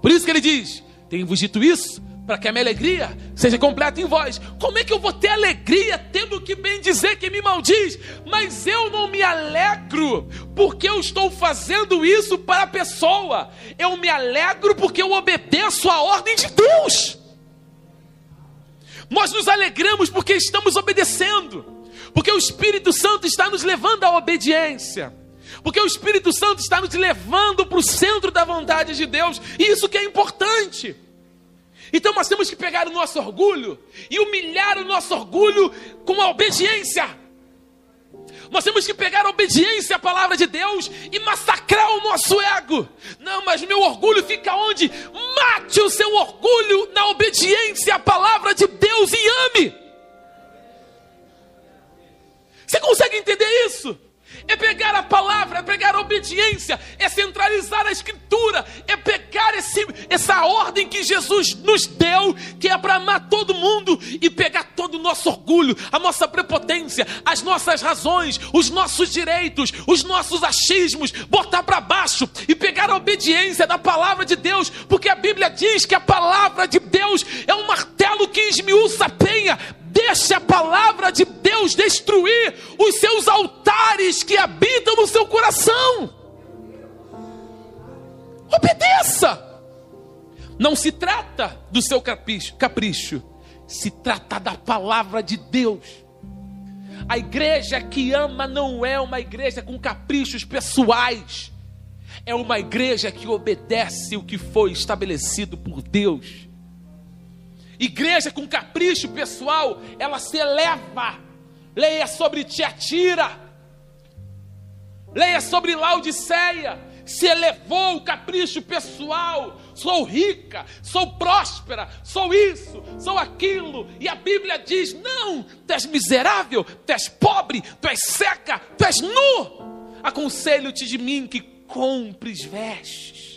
Por 0.03 0.11
isso 0.11 0.24
que 0.24 0.30
ele 0.30 0.40
diz: 0.40 0.82
Tenho-vos 1.09 1.38
dito 1.38 1.62
isso 1.62 2.03
para 2.27 2.39
que 2.39 2.49
a 2.49 2.53
minha 2.53 2.64
alegria 2.64 3.16
seja 3.37 3.59
completa 3.59 4.01
em 4.01 4.07
vós. 4.07 4.41
Como 4.59 4.79
é 4.79 4.85
que 4.85 4.93
eu 4.93 4.99
vou 4.99 5.12
ter 5.12 5.29
alegria 5.29 5.99
tendo 5.99 6.41
que 6.41 6.55
bem 6.55 6.81
dizer 6.81 7.16
que 7.16 7.29
me 7.29 7.43
maldiz? 7.43 7.99
Mas 8.27 8.66
eu 8.66 8.91
não 8.91 9.09
me 9.09 9.22
alegro 9.22 10.29
porque 10.57 10.89
eu 10.89 10.99
estou 11.01 11.31
fazendo 11.31 12.05
isso 12.05 12.39
para 12.39 12.62
a 12.62 12.66
pessoa. 12.66 13.51
Eu 13.79 13.97
me 13.97 14.09
alegro 14.09 14.75
porque 14.75 15.03
eu 15.03 15.12
obedeço 15.12 15.91
a 15.91 16.01
ordem 16.03 16.35
de 16.35 16.47
Deus. 16.49 17.18
Nós 19.11 19.31
nos 19.33 19.47
alegramos 19.47 20.09
porque 20.09 20.33
estamos 20.33 20.77
obedecendo. 20.77 21.85
Porque 22.14 22.31
o 22.31 22.39
Espírito 22.39 22.93
Santo 22.93 23.27
está 23.27 23.51
nos 23.51 23.62
levando 23.62 24.05
à 24.05 24.16
obediência. 24.16 25.14
Porque 25.62 25.81
o 25.81 25.87
Espírito 25.87 26.33
Santo 26.33 26.61
está 26.61 26.81
nos 26.81 26.95
levando 26.95 27.66
para 27.66 27.79
o 27.79 27.83
centro 27.83 28.31
da 28.31 28.45
vontade 28.45 28.97
de 28.97 29.05
Deus. 29.05 29.43
E 29.59 29.64
isso 29.64 29.89
que 29.89 29.99
é 29.99 30.05
importante. 30.05 31.03
Então 31.95 32.12
nós 32.12 32.26
temos 32.26 32.51
que 32.51 32.57
pegar 32.57 32.88
o 32.88 32.90
nosso 32.90 33.20
orgulho 33.20 33.78
e 34.11 34.18
humilhar 34.18 34.78
o 34.78 34.84
nosso 34.84 35.14
orgulho 35.14 35.72
com 36.05 36.20
a 36.20 36.28
obediência. 36.28 37.09
Nós 38.51 38.64
temos 38.64 38.84
que 38.84 38.92
pegar 38.92 39.24
a 39.24 39.28
obediência 39.28 39.95
à 39.95 39.99
palavra 39.99 40.36
de 40.36 40.45
Deus 40.47 40.90
e 41.12 41.20
massacrar 41.20 41.88
o 41.92 42.01
nosso 42.01 42.40
ego. 42.40 42.88
Não, 43.20 43.45
mas 43.45 43.62
meu 43.62 43.80
orgulho 43.80 44.24
fica 44.24 44.57
onde? 44.57 44.90
Mate 45.36 45.80
o 45.80 45.88
seu 45.88 46.12
orgulho 46.16 46.90
na 46.92 47.07
obediência 47.11 47.95
à 47.95 47.99
palavra 48.01 48.53
de 48.55 48.66
Deus 48.66 49.12
e 49.12 49.28
ame. 49.28 49.74
Você 52.66 52.80
consegue 52.80 53.18
entender 53.18 53.66
isso? 53.66 53.97
É 54.47 54.57
pegar 54.57 54.95
a 54.95 55.03
palavra, 55.03 55.59
é 55.59 55.62
pegar 55.62 55.95
a 55.95 56.01
obediência, 56.01 56.78
é 56.99 57.09
centralizar 57.09 57.87
a 57.87 57.93
escritura, 57.93 58.64
é 58.87 58.97
pegar 58.97 59.55
esse, 59.55 59.87
essa 60.09 60.45
ordem 60.45 60.89
que 60.89 61.03
Jesus 61.03 61.55
nos 61.55 61.87
deu, 61.87 62.35
que 62.59 62.68
é 62.68 62.76
para 62.76 62.97
amar 62.97 63.28
todo 63.28 63.55
mundo 63.55 63.99
e 64.20 64.28
pegar 64.30 64.64
todo 64.76 64.97
o 64.97 65.03
nosso 65.03 65.28
orgulho, 65.28 65.76
a 65.91 65.99
nossa 65.99 66.26
prepotência, 66.28 67.07
as 67.24 67.43
nossas 67.43 67.80
razões, 67.80 68.41
os 68.53 68.70
nossos 68.70 69.11
direitos, 69.11 69.72
os 69.87 70.05
nossos 70.05 70.43
achismos, 70.43 71.11
botar 71.11 71.62
para 71.62 71.80
baixo 71.80 72.28
e 72.49 72.55
pegar 72.55 72.91
a 72.91 72.97
obediência 72.97 73.66
da 73.66 73.78
palavra 73.78 74.24
de 74.24 74.37
Deus, 74.37 74.70
porque 74.70 75.09
a 75.09 75.14
Bíblia 75.14 75.49
diz 75.49 75.85
que 75.85 75.95
a 75.95 76.01
palavra 76.01 76.66
de 76.66 76.78
Deus 76.78 77.24
é 77.47 77.55
um 77.55 77.66
martelo 77.66 78.28
que 78.28 78.41
esmiuça 78.41 79.07
a 79.07 79.09
penha, 79.11 79.59
Deixe 79.95 80.34
a 80.34 80.40
palavra 80.40 81.12
de 81.12 81.24
Deus 81.24 81.76
destruir 81.76 82.53
os 82.76 82.97
seus 82.97 83.28
altares 83.28 84.24
que 84.24 84.36
habitam 84.36 84.97
no 84.97 85.07
seu 85.07 85.24
coração. 85.24 86.12
Obedeça. 88.53 89.40
Não 90.59 90.74
se 90.74 90.90
trata 90.90 91.61
do 91.70 91.80
seu 91.80 92.03
capricho, 92.03 92.57
capricho, 92.57 93.22
se 93.68 93.88
trata 93.88 94.40
da 94.40 94.57
palavra 94.57 95.22
de 95.22 95.36
Deus. 95.36 95.86
A 97.09 97.16
igreja 97.16 97.80
que 97.80 98.12
ama 98.12 98.49
não 98.49 98.84
é 98.84 99.01
uma 99.01 99.20
igreja 99.20 99.62
com 99.62 99.78
caprichos 99.78 100.45
pessoais, 100.45 101.53
é 102.26 102.34
uma 102.34 102.59
igreja 102.59 103.12
que 103.12 103.28
obedece 103.28 104.16
o 104.16 104.24
que 104.24 104.38
foi 104.38 104.72
estabelecido 104.72 105.57
por 105.57 105.82
Deus. 105.82 106.49
Igreja 107.79 108.31
com 108.31 108.47
capricho 108.47 109.09
pessoal, 109.09 109.81
ela 109.99 110.18
se 110.18 110.37
eleva. 110.37 111.18
Leia 111.75 112.07
sobre 112.07 112.45
Tiatira. 112.45 113.31
Leia 115.12 115.41
sobre 115.41 115.75
Laodiceia. 115.75 116.79
Se 117.05 117.27
elevou 117.27 117.97
o 117.97 118.01
capricho 118.01 118.62
pessoal. 118.62 119.61
Sou 119.75 120.05
rica, 120.05 120.64
sou 120.83 121.18
próspera, 121.18 121.89
sou 122.03 122.33
isso, 122.33 122.83
sou 122.99 123.18
aquilo. 123.18 123.89
E 124.01 124.09
a 124.09 124.14
Bíblia 124.14 124.59
diz: 124.59 124.95
não, 124.95 125.43
tu 125.43 125.72
és 125.72 125.85
miserável, 125.85 126.64
tu 126.64 126.93
és 126.93 127.09
pobre, 127.09 127.61
tu 127.61 127.89
és 127.89 128.01
seca, 128.01 128.59
tu 128.79 128.85
és 128.85 129.01
nu. 129.01 130.01
Aconselho-te 130.03 130.87
de 130.87 130.97
mim 130.97 131.27
que 131.27 131.41
compres 131.66 132.43
vestes 132.43 133.34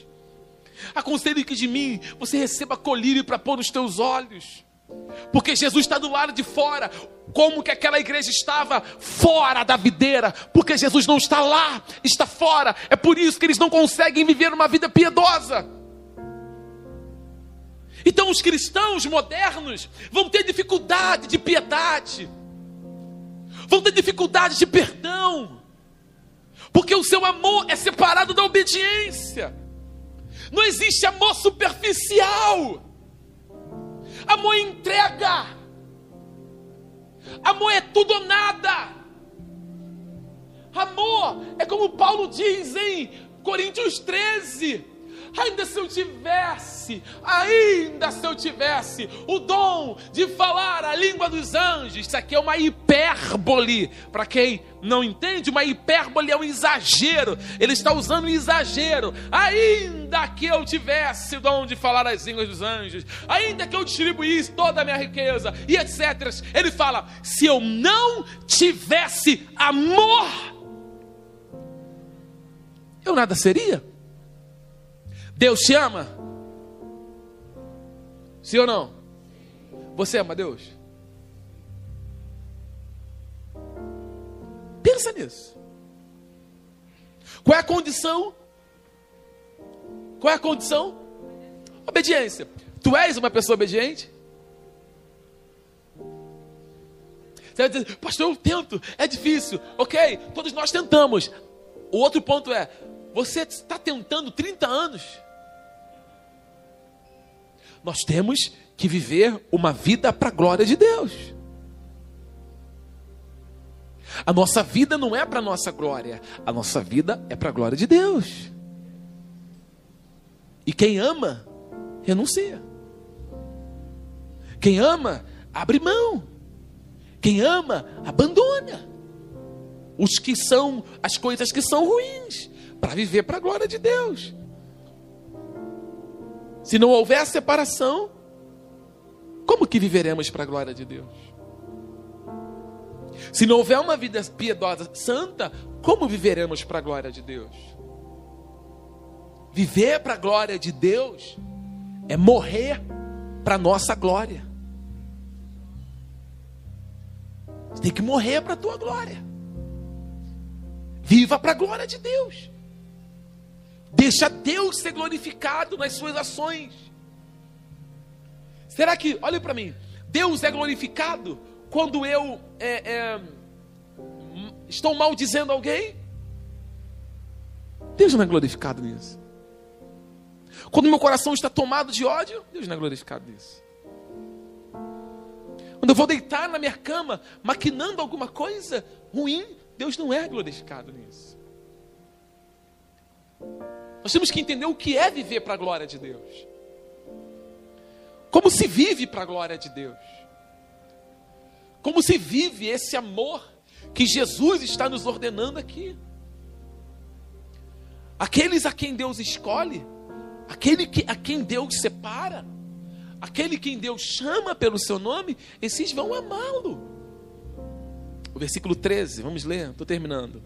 Aconselho 0.93 1.43
que 1.45 1.55
de 1.55 1.67
mim 1.67 1.99
você 2.19 2.37
receba 2.37 2.77
colírio 2.77 3.23
para 3.23 3.39
pôr 3.39 3.57
nos 3.57 3.69
teus 3.69 3.99
olhos. 3.99 4.65
Porque 5.31 5.55
Jesus 5.55 5.85
está 5.85 5.97
do 5.97 6.09
lado 6.09 6.31
de 6.31 6.43
fora, 6.43 6.89
como 7.33 7.61
que 7.61 7.71
aquela 7.71 7.99
igreja 7.99 8.29
estava 8.29 8.81
fora 8.81 9.63
da 9.63 9.75
videira, 9.75 10.31
porque 10.53 10.77
Jesus 10.77 11.05
não 11.05 11.17
está 11.17 11.41
lá, 11.41 11.83
está 12.03 12.25
fora. 12.25 12.75
É 12.89 12.95
por 12.95 13.17
isso 13.17 13.39
que 13.39 13.45
eles 13.45 13.57
não 13.57 13.69
conseguem 13.69 14.25
viver 14.25 14.53
uma 14.53 14.67
vida 14.67 14.89
piedosa. 14.89 15.67
Então 18.05 18.29
os 18.29 18.41
cristãos 18.41 19.05
modernos 19.05 19.89
vão 20.11 20.29
ter 20.29 20.43
dificuldade 20.43 21.27
de 21.27 21.37
piedade, 21.37 22.29
vão 23.67 23.81
ter 23.81 23.91
dificuldade 23.91 24.57
de 24.57 24.65
perdão, 24.65 25.61
porque 26.71 26.95
o 26.95 27.03
seu 27.03 27.25
amor 27.25 27.65
é 27.67 27.75
separado 27.75 28.33
da 28.33 28.43
obediência. 28.45 29.53
Não 30.51 30.63
existe 30.63 31.05
amor 31.05 31.35
superficial. 31.35 32.81
Amor 34.25 34.53
é 34.55 34.59
entrega. 34.59 35.57
Amor 37.43 37.71
é 37.71 37.81
tudo 37.81 38.13
ou 38.13 38.25
nada. 38.25 38.95
Amor 40.73 41.43
é 41.57 41.65
como 41.65 41.89
Paulo 41.89 42.27
diz 42.27 42.75
em 42.75 43.09
Coríntios 43.43 43.99
13: 43.99 44.85
ainda 45.35 45.65
se 45.65 45.79
eu 45.79 45.87
tivesse, 45.87 47.01
ainda 47.23 48.11
se 48.11 48.25
eu 48.25 48.35
tivesse 48.35 49.09
o 49.27 49.39
dom 49.39 49.97
de 50.11 50.27
falar 50.27 50.85
a 50.85 50.95
língua 50.95 51.29
dos 51.29 51.55
anjos, 51.55 52.07
isso 52.07 52.17
aqui 52.17 52.35
é 52.35 52.39
uma 52.39 52.57
hipérbole, 52.57 53.87
para 54.11 54.25
quem 54.25 54.61
não 54.87 55.03
entende, 55.03 55.49
uma 55.49 55.63
hipérbole 55.63 56.31
é 56.31 56.37
um 56.37 56.43
exagero, 56.43 57.37
ele 57.59 57.73
está 57.73 57.93
usando 57.93 58.25
um 58.25 58.29
exagero, 58.29 59.13
ainda 59.31 60.27
que 60.29 60.45
eu 60.45 60.65
tivesse 60.65 61.37
o 61.37 61.41
dom 61.41 61.65
de 61.65 61.75
falar 61.75 62.07
as 62.07 62.25
línguas 62.25 62.47
dos 62.47 62.61
anjos, 62.61 63.05
ainda 63.27 63.67
que 63.67 63.75
eu 63.75 63.83
distribuísse 63.83 64.51
toda 64.51 64.81
a 64.81 64.83
minha 64.83 64.97
riqueza 64.97 65.53
e 65.67 65.75
etc. 65.75 65.99
Ele 66.53 66.71
fala: 66.71 67.07
se 67.21 67.45
eu 67.45 67.59
não 67.59 68.23
tivesse 68.45 69.47
amor, 69.55 70.27
eu 73.05 73.15
nada 73.15 73.35
seria. 73.35 73.83
Deus 75.35 75.59
te 75.59 75.73
ama? 75.73 76.07
Sim 78.41 78.59
ou 78.59 78.67
não? 78.67 78.93
Você 79.95 80.17
ama 80.17 80.35
Deus? 80.35 80.76
Pensa 84.87 85.11
nisso. 85.11 85.57
Qual 87.43 87.57
é 87.57 87.59
a 87.59 87.63
condição? 87.63 88.33
Qual 90.17 90.31
é 90.31 90.37
a 90.37 90.39
condição? 90.39 90.97
Obediência. 91.85 92.47
Tu 92.81 92.95
és 92.95 93.17
uma 93.17 93.29
pessoa 93.29 93.55
obediente? 93.55 94.09
Você 97.53 97.67
vai 97.67 97.69
dizer, 97.69 97.97
pastor, 97.97 98.29
eu 98.29 98.35
tento, 98.37 98.81
é 98.97 99.05
difícil. 99.07 99.59
Ok, 99.77 100.17
todos 100.33 100.53
nós 100.53 100.71
tentamos. 100.71 101.29
O 101.91 101.97
outro 101.97 102.21
ponto 102.21 102.53
é, 102.53 102.69
você 103.13 103.41
está 103.41 103.77
tentando 103.77 104.31
30 104.31 104.67
anos. 104.67 105.03
nós 107.83 107.99
temos 107.99 108.53
que 108.77 108.87
viver 108.87 109.45
uma 109.51 109.73
vida 109.73 110.13
para 110.13 110.29
a 110.29 110.31
glória 110.31 110.65
de 110.65 110.77
Deus. 110.77 111.36
A 114.25 114.33
nossa 114.33 114.63
vida 114.63 114.97
não 114.97 115.15
é 115.15 115.25
para 115.25 115.41
nossa 115.41 115.71
glória, 115.71 116.21
a 116.45 116.51
nossa 116.51 116.81
vida 116.81 117.23
é 117.29 117.35
para 117.35 117.49
a 117.49 117.51
glória 117.51 117.77
de 117.77 117.87
Deus. 117.87 118.51
E 120.65 120.73
quem 120.73 120.99
ama, 120.99 121.45
renuncia. 122.03 122.61
Quem 124.59 124.79
ama, 124.79 125.23
abre 125.53 125.79
mão. 125.79 126.23
Quem 127.21 127.41
ama, 127.41 127.85
abandona. 128.05 128.87
Os 129.97 130.19
que 130.19 130.35
são, 130.35 130.83
as 131.01 131.17
coisas 131.17 131.51
que 131.51 131.61
são 131.61 131.85
ruins, 131.85 132.49
para 132.79 132.93
viver 132.93 133.23
para 133.23 133.37
a 133.37 133.39
glória 133.39 133.67
de 133.67 133.77
Deus. 133.77 134.33
Se 136.63 136.77
não 136.77 136.89
houver 136.89 137.25
separação, 137.25 138.11
como 139.45 139.65
que 139.65 139.79
viveremos 139.79 140.29
para 140.29 140.43
a 140.43 140.45
glória 140.45 140.73
de 140.73 140.83
Deus? 140.83 141.07
Se 143.31 143.45
não 143.45 143.57
houver 143.57 143.79
uma 143.79 143.97
vida 143.97 144.23
piedosa, 144.23 144.89
santa, 144.93 145.51
como 145.81 146.07
viveremos 146.07 146.63
para 146.63 146.79
a 146.79 146.81
glória 146.81 147.11
de 147.11 147.21
Deus? 147.21 147.55
Viver 149.53 149.99
para 149.99 150.13
a 150.13 150.17
glória 150.17 150.59
de 150.59 150.71
Deus 150.71 151.37
é 152.07 152.15
morrer 152.15 152.81
para 153.43 153.55
a 153.55 153.57
nossa 153.57 153.95
glória. 153.95 154.45
Você 157.71 157.81
tem 157.83 157.91
que 157.91 158.01
morrer 158.01 158.41
para 158.41 158.53
a 158.53 158.57
tua 158.57 158.77
glória. 158.77 159.23
Viva 161.01 161.39
para 161.39 161.51
a 161.51 161.55
glória 161.55 161.87
de 161.87 161.97
Deus. 161.97 162.51
Deixa 163.93 164.29
Deus 164.29 164.77
ser 164.79 164.91
glorificado 164.91 165.77
nas 165.77 165.93
suas 165.93 166.15
ações. 166.15 166.73
Será 168.67 168.95
que, 168.95 169.17
olha 169.21 169.39
para 169.39 169.53
mim, 169.53 169.73
Deus 170.09 170.43
é 170.43 170.51
glorificado 170.51 171.39
quando 171.69 172.05
eu 172.05 172.39
é, 172.59 172.91
é, 172.91 173.21
estou 174.67 174.93
maldizendo 174.93 175.51
alguém? 175.51 175.95
Deus 177.95 178.13
não 178.13 178.23
é 178.23 178.25
glorificado 178.25 178.81
nisso. 178.81 179.19
Quando 180.71 180.89
meu 180.89 180.99
coração 180.99 181.33
está 181.33 181.49
tomado 181.49 181.91
de 181.91 182.05
ódio, 182.05 182.43
Deus 182.51 182.67
não 182.67 182.75
é 182.75 182.79
glorificado 182.79 183.29
nisso. 183.29 183.63
Quando 185.79 185.89
eu 185.89 185.95
vou 185.95 186.07
deitar 186.07 186.49
na 186.49 186.59
minha 186.59 186.75
cama, 186.75 187.21
maquinando 187.43 188.01
alguma 188.01 188.27
coisa 188.27 188.83
ruim, 189.13 189.45
Deus 189.77 189.97
não 189.97 190.11
é 190.11 190.27
glorificado 190.27 190.91
nisso. 190.91 191.37
Nós 194.03 194.11
temos 194.11 194.31
que 194.31 194.39
entender 194.39 194.65
o 194.65 194.75
que 194.75 194.97
é 194.97 195.11
viver 195.11 195.41
para 195.41 195.53
a 195.53 195.57
glória 195.57 195.85
de 195.85 195.99
Deus. 195.99 196.47
Como 198.31 198.49
se 198.49 198.67
vive 198.67 199.05
para 199.05 199.21
a 199.21 199.25
glória 199.25 199.57
de 199.57 199.69
Deus. 199.69 199.97
Como 201.87 202.03
se 202.03 202.17
vive 202.17 202.67
esse 202.67 202.97
amor 202.97 203.41
que 203.93 204.05
Jesus 204.05 204.61
está 204.61 204.89
nos 204.89 205.05
ordenando 205.05 205.57
aqui. 205.57 205.95
Aqueles 208.19 208.65
a 208.65 208.73
quem 208.73 208.93
Deus 208.93 209.19
escolhe, 209.19 209.85
aquele 210.49 210.85
que, 210.85 211.05
a 211.07 211.15
quem 211.15 211.41
Deus 211.41 211.79
separa, 211.79 212.45
aquele 213.21 213.57
quem 213.57 213.77
Deus 213.77 214.01
chama 214.01 214.53
pelo 214.53 214.77
seu 214.77 214.99
nome, 214.99 215.37
esses 215.61 215.93
vão 215.93 216.13
amá-lo. 216.13 216.77
O 218.35 218.37
versículo 218.37 218.75
13, 218.75 219.21
vamos 219.21 219.45
ler, 219.45 219.69
estou 219.69 219.87
terminando. 219.87 220.43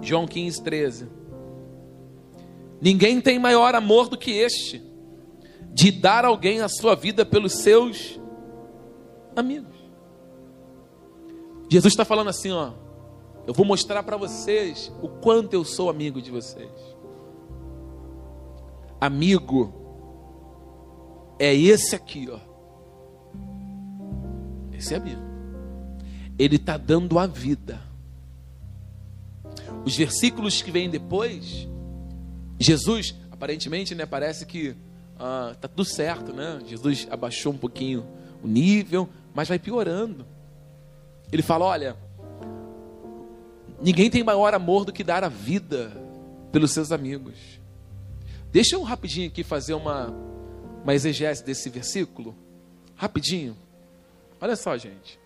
João 0.00 0.24
15, 0.24 0.62
13. 0.62 1.08
Ninguém 2.80 3.20
tem 3.20 3.40
maior 3.40 3.74
amor 3.74 4.08
do 4.08 4.16
que 4.16 4.30
este, 4.30 4.80
de 5.74 5.90
dar 5.90 6.24
alguém 6.24 6.60
a 6.60 6.68
sua 6.68 6.94
vida 6.94 7.26
pelos 7.26 7.54
seus 7.54 8.20
amigos. 9.38 9.76
Jesus 11.70 11.92
está 11.92 12.04
falando 12.04 12.28
assim, 12.28 12.50
ó. 12.50 12.72
Eu 13.46 13.54
vou 13.54 13.64
mostrar 13.64 14.02
para 14.02 14.16
vocês 14.16 14.92
o 15.02 15.08
quanto 15.08 15.54
eu 15.54 15.64
sou 15.64 15.88
amigo 15.88 16.20
de 16.20 16.30
vocês. 16.30 16.70
Amigo 19.00 19.72
é 21.38 21.54
esse 21.54 21.94
aqui, 21.94 22.28
ó. 22.30 22.38
Esse 24.72 24.94
é 24.94 24.96
amigo. 24.96 25.22
Ele 26.38 26.56
está 26.56 26.76
dando 26.76 27.18
a 27.18 27.26
vida. 27.26 27.80
Os 29.84 29.96
versículos 29.96 30.60
que 30.60 30.70
vêm 30.70 30.90
depois, 30.90 31.68
Jesus, 32.58 33.14
aparentemente, 33.30 33.94
né, 33.94 34.04
parece 34.04 34.44
que 34.44 34.76
ah, 35.18 35.54
tá 35.60 35.68
tudo 35.68 35.84
certo, 35.84 36.32
né? 36.32 36.60
Jesus 36.66 37.06
abaixou 37.10 37.52
um 37.52 37.58
pouquinho 37.58 38.06
o 38.42 38.46
nível, 38.46 39.08
mas 39.38 39.46
vai 39.46 39.56
piorando. 39.56 40.26
Ele 41.30 41.42
fala: 41.42 41.64
olha, 41.64 41.96
ninguém 43.80 44.10
tem 44.10 44.24
maior 44.24 44.52
amor 44.52 44.84
do 44.84 44.92
que 44.92 45.04
dar 45.04 45.22
a 45.22 45.28
vida 45.28 45.92
pelos 46.50 46.72
seus 46.72 46.90
amigos. 46.90 47.38
Deixa 48.50 48.74
eu 48.74 48.82
rapidinho 48.82 49.28
aqui 49.28 49.44
fazer 49.44 49.74
uma, 49.74 50.12
uma 50.82 50.92
exegese 50.92 51.44
desse 51.44 51.70
versículo. 51.70 52.34
Rapidinho. 52.96 53.56
Olha 54.40 54.56
só, 54.56 54.76
gente. 54.76 55.20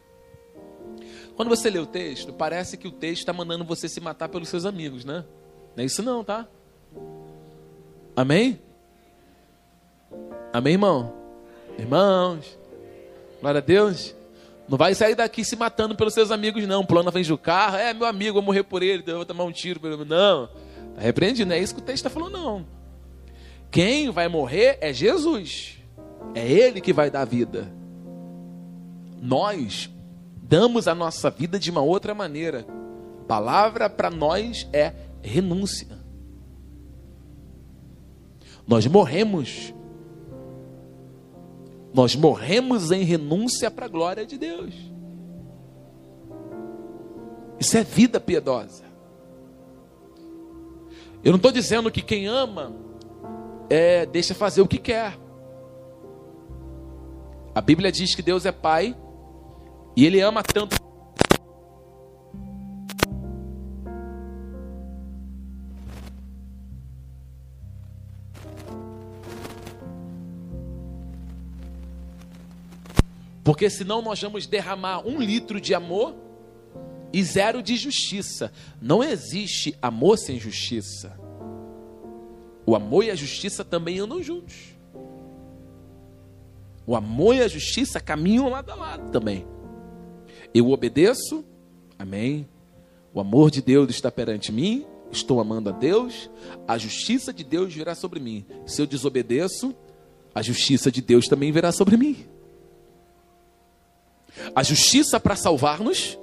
Quando 1.34 1.48
você 1.48 1.70
lê 1.70 1.78
o 1.78 1.86
texto, 1.86 2.34
parece 2.34 2.76
que 2.76 2.86
o 2.86 2.92
texto 2.92 3.20
está 3.20 3.32
mandando 3.32 3.64
você 3.64 3.88
se 3.88 3.98
matar 3.98 4.28
pelos 4.28 4.50
seus 4.50 4.66
amigos, 4.66 5.06
né? 5.06 5.24
Não 5.74 5.82
é 5.82 5.86
isso 5.86 6.02
não, 6.02 6.22
tá? 6.22 6.46
Amém? 8.14 8.60
Amém, 10.52 10.74
irmão? 10.74 11.14
Irmãos, 11.78 12.58
glória 13.42 13.58
a 13.58 13.62
Deus. 13.62 14.14
Não 14.68 14.78
vai 14.78 14.94
sair 14.94 15.14
daqui 15.14 15.44
se 15.44 15.56
matando 15.56 15.94
pelos 15.94 16.14
seus 16.14 16.30
amigos, 16.30 16.66
não. 16.66 16.86
Pulando 16.86 17.06
na 17.06 17.12
frente 17.12 17.28
do 17.28 17.36
carro. 17.36 17.76
É, 17.76 17.92
meu 17.92 18.06
amigo, 18.06 18.34
vou 18.34 18.42
morrer 18.42 18.62
por 18.62 18.82
ele, 18.82 19.02
eu 19.06 19.16
vou 19.16 19.26
tomar 19.26 19.44
um 19.44 19.52
tiro. 19.52 19.80
Não. 20.06 20.48
Está 20.90 21.02
repreendido, 21.02 21.48
não 21.48 21.56
é 21.56 21.58
isso 21.58 21.74
que 21.74 21.80
o 21.80 21.84
texto 21.84 22.06
está 22.06 22.10
falando, 22.10 22.32
não. 22.32 22.66
Quem 23.70 24.10
vai 24.10 24.28
morrer 24.28 24.78
é 24.80 24.92
Jesus. 24.92 25.78
É 26.34 26.46
Ele 26.48 26.80
que 26.80 26.92
vai 26.92 27.10
dar 27.10 27.24
vida. 27.24 27.72
Nós 29.20 29.90
damos 30.42 30.86
a 30.86 30.94
nossa 30.94 31.30
vida 31.30 31.58
de 31.58 31.70
uma 31.70 31.80
outra 31.80 32.14
maneira. 32.14 32.66
A 33.22 33.24
palavra 33.24 33.90
para 33.90 34.10
nós 34.10 34.68
é 34.72 34.92
renúncia. 35.22 35.88
Nós 38.66 38.86
morremos 38.86 39.74
nós 41.94 42.16
morremos 42.16 42.90
em 42.90 43.02
renúncia 43.02 43.70
para 43.70 43.86
a 43.86 43.88
glória 43.88 44.24
de 44.24 44.38
Deus. 44.38 44.74
Isso 47.58 47.76
é 47.76 47.84
vida 47.84 48.18
piedosa. 48.18 48.84
Eu 51.22 51.30
não 51.30 51.36
estou 51.36 51.52
dizendo 51.52 51.90
que 51.90 52.02
quem 52.02 52.26
ama 52.26 52.74
é, 53.70 54.04
deixa 54.06 54.34
fazer 54.34 54.60
o 54.60 54.66
que 54.66 54.78
quer. 54.78 55.16
A 57.54 57.60
Bíblia 57.60 57.92
diz 57.92 58.14
que 58.14 58.22
Deus 58.22 58.46
é 58.46 58.52
Pai 58.52 58.96
e 59.94 60.04
Ele 60.04 60.20
ama 60.20 60.42
tanto 60.42 60.76
Porque 73.44 73.68
senão 73.68 74.00
nós 74.00 74.20
vamos 74.20 74.46
derramar 74.46 75.06
um 75.06 75.20
litro 75.20 75.60
de 75.60 75.74
amor 75.74 76.14
e 77.12 77.22
zero 77.22 77.62
de 77.62 77.76
justiça. 77.76 78.52
Não 78.80 79.02
existe 79.02 79.76
amor 79.82 80.16
sem 80.18 80.38
justiça. 80.38 81.18
O 82.64 82.76
amor 82.76 83.04
e 83.04 83.10
a 83.10 83.14
justiça 83.14 83.64
também 83.64 83.98
andam 83.98 84.22
juntos. 84.22 84.54
O 86.86 86.94
amor 86.94 87.34
e 87.34 87.42
a 87.42 87.48
justiça 87.48 88.00
caminham 88.00 88.48
lado 88.48 88.70
a 88.70 88.74
lado 88.74 89.10
também. 89.10 89.46
Eu 90.54 90.70
obedeço, 90.70 91.44
amém. 91.98 92.48
O 93.12 93.20
amor 93.20 93.50
de 93.50 93.60
Deus 93.60 93.90
está 93.90 94.10
perante 94.10 94.52
mim, 94.52 94.86
estou 95.10 95.40
amando 95.40 95.68
a 95.68 95.72
Deus, 95.72 96.30
a 96.66 96.78
justiça 96.78 97.32
de 97.32 97.44
Deus 97.44 97.74
virá 97.74 97.94
sobre 97.94 98.18
mim. 98.18 98.46
Se 98.66 98.80
eu 98.80 98.86
desobedeço, 98.86 99.74
a 100.34 100.40
justiça 100.40 100.90
de 100.90 101.02
Deus 101.02 101.26
também 101.26 101.52
virá 101.52 101.72
sobre 101.72 101.96
mim 101.96 102.31
a 104.54 104.62
justiça 104.62 105.18
para 105.20 105.36
salvar-nos 105.36 106.18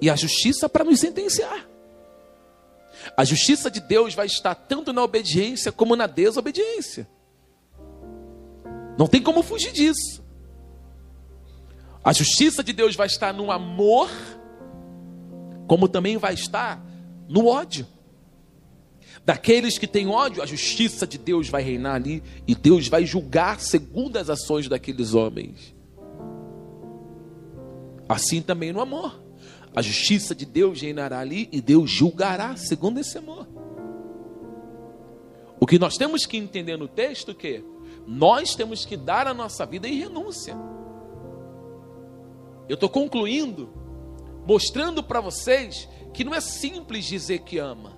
e 0.00 0.10
a 0.10 0.16
justiça 0.16 0.68
para 0.68 0.84
nos 0.84 1.00
sentenciar. 1.00 1.68
A 3.16 3.24
justiça 3.24 3.70
de 3.70 3.80
Deus 3.80 4.14
vai 4.14 4.26
estar 4.26 4.54
tanto 4.54 4.92
na 4.92 5.02
obediência 5.02 5.72
como 5.72 5.96
na 5.96 6.06
desobediência. 6.06 7.08
Não 8.98 9.06
tem 9.06 9.22
como 9.22 9.42
fugir 9.42 9.72
disso. 9.72 10.22
A 12.04 12.12
justiça 12.12 12.62
de 12.62 12.72
Deus 12.72 12.96
vai 12.96 13.06
estar 13.06 13.32
no 13.32 13.50
amor, 13.50 14.10
como 15.66 15.88
também 15.88 16.16
vai 16.16 16.34
estar 16.34 16.84
no 17.28 17.46
ódio. 17.46 17.86
daqueles 19.24 19.78
que 19.78 19.86
têm 19.86 20.08
ódio, 20.08 20.42
a 20.42 20.46
justiça 20.46 21.06
de 21.06 21.16
Deus 21.16 21.48
vai 21.48 21.62
reinar 21.62 21.94
ali 21.94 22.22
e 22.46 22.54
Deus 22.54 22.88
vai 22.88 23.06
julgar 23.06 23.60
segundo 23.60 24.16
as 24.16 24.28
ações 24.28 24.68
daqueles 24.68 25.14
homens. 25.14 25.74
Assim 28.08 28.42
também 28.42 28.72
no 28.72 28.80
amor. 28.80 29.22
A 29.74 29.80
justiça 29.80 30.34
de 30.34 30.44
Deus 30.44 30.80
reinará 30.80 31.20
ali 31.20 31.48
e 31.50 31.60
Deus 31.60 31.90
julgará 31.90 32.56
segundo 32.56 32.98
esse 32.98 33.16
amor. 33.16 33.48
O 35.58 35.66
que 35.66 35.78
nós 35.78 35.96
temos 35.96 36.26
que 36.26 36.36
entender 36.36 36.76
no 36.76 36.88
texto 36.88 37.30
é 37.30 37.34
que 37.34 37.64
nós 38.06 38.54
temos 38.54 38.84
que 38.84 38.96
dar 38.96 39.26
a 39.26 39.32
nossa 39.32 39.64
vida 39.64 39.88
em 39.88 39.98
renúncia. 39.98 40.56
Eu 42.68 42.74
estou 42.74 42.88
concluindo, 42.88 43.70
mostrando 44.46 45.02
para 45.02 45.20
vocês 45.20 45.88
que 46.12 46.24
não 46.24 46.34
é 46.34 46.40
simples 46.40 47.04
dizer 47.04 47.40
que 47.40 47.58
ama. 47.58 47.96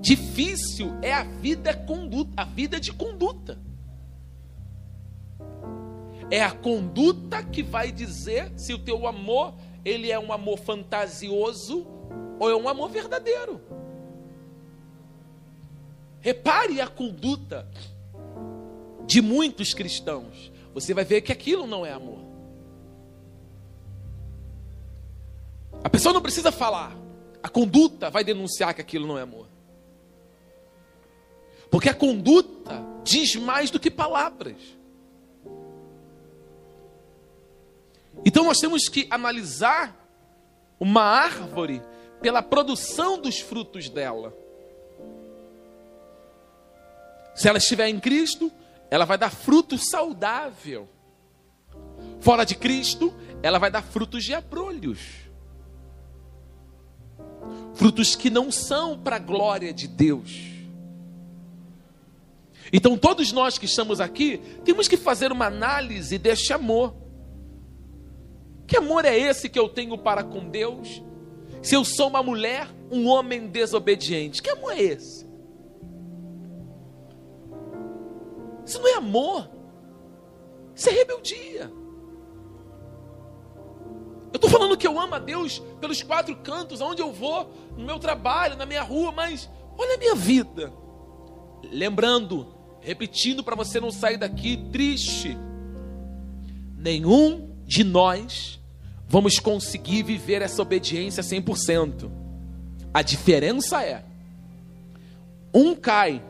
Difícil 0.00 0.92
é 1.00 1.12
a 1.12 1.24
vida 1.24 1.74
conduta, 1.74 2.30
a 2.36 2.44
vida 2.44 2.78
de 2.78 2.92
conduta. 2.92 3.58
É 6.32 6.40
a 6.42 6.50
conduta 6.50 7.42
que 7.42 7.62
vai 7.62 7.92
dizer 7.92 8.50
se 8.56 8.72
o 8.72 8.78
teu 8.78 9.06
amor 9.06 9.52
ele 9.84 10.10
é 10.10 10.18
um 10.18 10.32
amor 10.32 10.58
fantasioso 10.58 11.86
ou 12.40 12.50
é 12.50 12.56
um 12.56 12.66
amor 12.70 12.88
verdadeiro. 12.88 13.60
Repare 16.22 16.80
a 16.80 16.88
conduta 16.88 17.68
de 19.06 19.20
muitos 19.20 19.74
cristãos. 19.74 20.50
Você 20.72 20.94
vai 20.94 21.04
ver 21.04 21.20
que 21.20 21.32
aquilo 21.32 21.66
não 21.66 21.84
é 21.84 21.92
amor. 21.92 22.24
A 25.84 25.90
pessoa 25.90 26.14
não 26.14 26.22
precisa 26.22 26.50
falar. 26.50 26.96
A 27.42 27.48
conduta 27.50 28.08
vai 28.08 28.24
denunciar 28.24 28.72
que 28.72 28.80
aquilo 28.80 29.06
não 29.06 29.18
é 29.18 29.20
amor. 29.20 29.48
Porque 31.70 31.90
a 31.90 31.94
conduta 31.94 32.82
diz 33.04 33.36
mais 33.36 33.70
do 33.70 33.78
que 33.78 33.90
palavras. 33.90 34.80
Então 38.24 38.44
nós 38.44 38.58
temos 38.58 38.88
que 38.88 39.06
analisar 39.10 39.96
uma 40.78 41.02
árvore 41.02 41.82
pela 42.20 42.42
produção 42.42 43.20
dos 43.20 43.40
frutos 43.40 43.88
dela. 43.88 44.34
Se 47.34 47.48
ela 47.48 47.58
estiver 47.58 47.88
em 47.88 47.98
Cristo, 47.98 48.52
ela 48.90 49.04
vai 49.04 49.16
dar 49.16 49.30
fruto 49.30 49.78
saudável. 49.78 50.88
Fora 52.20 52.44
de 52.44 52.54
Cristo, 52.54 53.12
ela 53.42 53.58
vai 53.58 53.70
dar 53.70 53.82
frutos 53.82 54.24
de 54.24 54.34
abrolhos. 54.34 55.00
Frutos 57.74 58.14
que 58.14 58.30
não 58.30 58.52
são 58.52 58.98
para 58.98 59.16
a 59.16 59.18
glória 59.18 59.72
de 59.72 59.88
Deus. 59.88 60.52
Então, 62.72 62.96
todos 62.96 63.32
nós 63.32 63.58
que 63.58 63.66
estamos 63.66 64.00
aqui, 64.00 64.38
temos 64.64 64.88
que 64.88 64.96
fazer 64.96 65.32
uma 65.32 65.46
análise 65.46 66.16
deste 66.18 66.52
amor. 66.52 66.94
Que 68.72 68.78
amor 68.78 69.04
é 69.04 69.14
esse 69.14 69.50
que 69.50 69.58
eu 69.58 69.68
tenho 69.68 69.98
para 69.98 70.24
com 70.24 70.48
Deus? 70.48 71.02
Se 71.60 71.74
eu 71.74 71.84
sou 71.84 72.08
uma 72.08 72.22
mulher, 72.22 72.66
um 72.90 73.06
homem 73.06 73.46
desobediente, 73.46 74.40
que 74.40 74.48
amor 74.48 74.72
é 74.72 74.80
esse? 74.80 75.28
Isso 78.64 78.80
não 78.80 78.88
é 78.88 78.94
amor, 78.94 79.46
isso 80.74 80.88
é 80.88 80.92
rebeldia. 80.92 81.70
Eu 84.32 84.36
estou 84.36 84.48
falando 84.48 84.74
que 84.78 84.86
eu 84.86 84.98
amo 84.98 85.16
a 85.16 85.18
Deus 85.18 85.58
pelos 85.78 86.02
quatro 86.02 86.34
cantos, 86.36 86.80
aonde 86.80 87.02
eu 87.02 87.12
vou, 87.12 87.52
no 87.76 87.84
meu 87.84 87.98
trabalho, 87.98 88.56
na 88.56 88.64
minha 88.64 88.82
rua, 88.82 89.12
mas 89.12 89.50
olha 89.76 89.96
a 89.96 89.98
minha 89.98 90.14
vida. 90.14 90.72
Lembrando, 91.70 92.54
repetindo 92.80 93.44
para 93.44 93.54
você 93.54 93.78
não 93.78 93.90
sair 93.90 94.16
daqui 94.16 94.56
triste. 94.72 95.36
Nenhum 96.74 97.54
de 97.66 97.84
nós 97.84 98.61
vamos 99.12 99.38
conseguir 99.38 100.02
viver 100.04 100.40
essa 100.40 100.62
obediência 100.62 101.22
100%. 101.22 102.10
A 102.94 103.02
diferença 103.02 103.84
é: 103.84 104.02
um 105.52 105.74
cai 105.74 106.24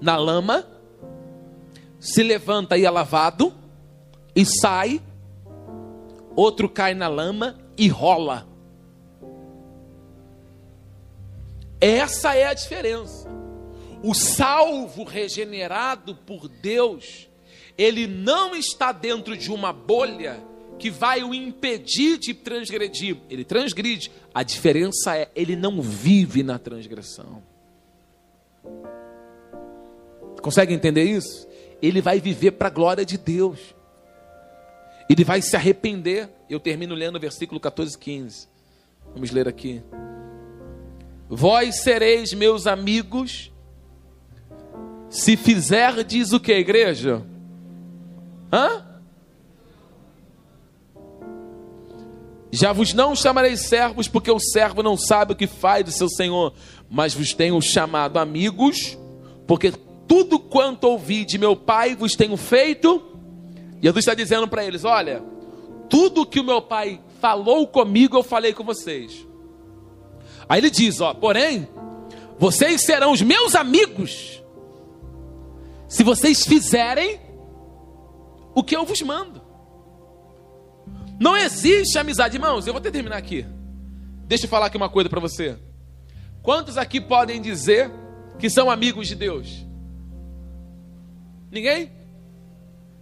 na 0.00 0.16
lama, 0.16 0.66
se 2.00 2.24
levanta 2.24 2.76
e 2.76 2.84
é 2.84 2.90
lavado, 2.90 3.54
e 4.34 4.44
sai, 4.44 5.00
outro 6.34 6.68
cai 6.68 6.92
na 6.92 7.06
lama 7.06 7.56
e 7.76 7.86
rola. 7.86 8.48
Essa 11.80 12.34
é 12.34 12.46
a 12.46 12.54
diferença. 12.54 13.28
O 14.02 14.12
salvo 14.12 15.04
regenerado 15.04 16.16
por 16.16 16.48
Deus, 16.48 17.28
ele 17.76 18.08
não 18.08 18.56
está 18.56 18.90
dentro 18.90 19.36
de 19.36 19.52
uma 19.52 19.72
bolha 19.72 20.47
que 20.78 20.90
vai 20.90 21.22
o 21.22 21.34
impedir 21.34 22.18
de 22.18 22.32
transgredir. 22.32 23.16
Ele 23.28 23.44
transgride. 23.44 24.10
A 24.32 24.42
diferença 24.42 25.16
é, 25.16 25.28
ele 25.34 25.56
não 25.56 25.82
vive 25.82 26.42
na 26.42 26.58
transgressão. 26.58 27.42
Consegue 30.40 30.72
entender 30.72 31.04
isso? 31.04 31.48
Ele 31.82 32.00
vai 32.00 32.20
viver 32.20 32.52
para 32.52 32.68
a 32.68 32.70
glória 32.70 33.04
de 33.04 33.18
Deus. 33.18 33.74
Ele 35.10 35.24
vai 35.24 35.42
se 35.42 35.56
arrepender. 35.56 36.28
Eu 36.48 36.60
termino 36.60 36.94
lendo 36.94 37.16
o 37.16 37.20
versículo 37.20 37.58
14, 37.58 37.98
15. 37.98 38.48
Vamos 39.12 39.30
ler 39.30 39.48
aqui. 39.48 39.82
Vós 41.28 41.82
sereis 41.82 42.32
meus 42.32 42.66
amigos 42.66 43.52
se 45.10 45.36
fizerdes 45.36 46.32
o 46.32 46.40
que, 46.40 46.52
igreja? 46.52 47.22
Hã? 48.52 48.87
Já 52.58 52.72
vos 52.72 52.92
não 52.92 53.14
chamarei 53.14 53.56
servos, 53.56 54.08
porque 54.08 54.32
o 54.32 54.40
servo 54.40 54.82
não 54.82 54.96
sabe 54.96 55.32
o 55.32 55.36
que 55.36 55.46
faz 55.46 55.84
do 55.84 55.92
seu 55.92 56.08
senhor, 56.08 56.52
mas 56.90 57.14
vos 57.14 57.32
tenho 57.32 57.62
chamado 57.62 58.18
amigos, 58.18 58.98
porque 59.46 59.70
tudo 60.08 60.40
quanto 60.40 60.88
ouvi 60.88 61.24
de 61.24 61.38
meu 61.38 61.54
pai 61.54 61.94
vos 61.94 62.16
tenho 62.16 62.36
feito. 62.36 63.00
Jesus 63.80 63.98
está 63.98 64.12
dizendo 64.12 64.48
para 64.48 64.64
eles: 64.64 64.84
olha, 64.84 65.22
tudo 65.88 66.26
que 66.26 66.40
o 66.40 66.44
meu 66.44 66.60
pai 66.60 67.00
falou 67.20 67.64
comigo, 67.64 68.16
eu 68.16 68.24
falei 68.24 68.52
com 68.52 68.64
vocês. 68.64 69.24
Aí 70.48 70.58
ele 70.58 70.68
diz: 70.68 71.00
ó, 71.00 71.14
porém, 71.14 71.68
vocês 72.40 72.80
serão 72.80 73.12
os 73.12 73.22
meus 73.22 73.54
amigos, 73.54 74.42
se 75.86 76.02
vocês 76.02 76.44
fizerem 76.44 77.20
o 78.52 78.64
que 78.64 78.74
eu 78.74 78.84
vos 78.84 79.00
mando. 79.00 79.47
Não 81.18 81.36
existe 81.36 81.98
amizade, 81.98 82.36
irmãos. 82.36 82.66
Eu 82.66 82.72
vou 82.72 82.80
até 82.80 82.90
terminar 82.90 83.16
aqui. 83.16 83.44
Deixa 84.24 84.44
eu 84.44 84.48
falar 84.48 84.66
aqui 84.66 84.76
uma 84.76 84.88
coisa 84.88 85.08
para 85.08 85.20
você. 85.20 85.58
Quantos 86.42 86.78
aqui 86.78 87.00
podem 87.00 87.40
dizer 87.40 87.90
que 88.38 88.48
são 88.48 88.70
amigos 88.70 89.08
de 89.08 89.14
Deus? 89.14 89.66
Ninguém? 91.50 91.90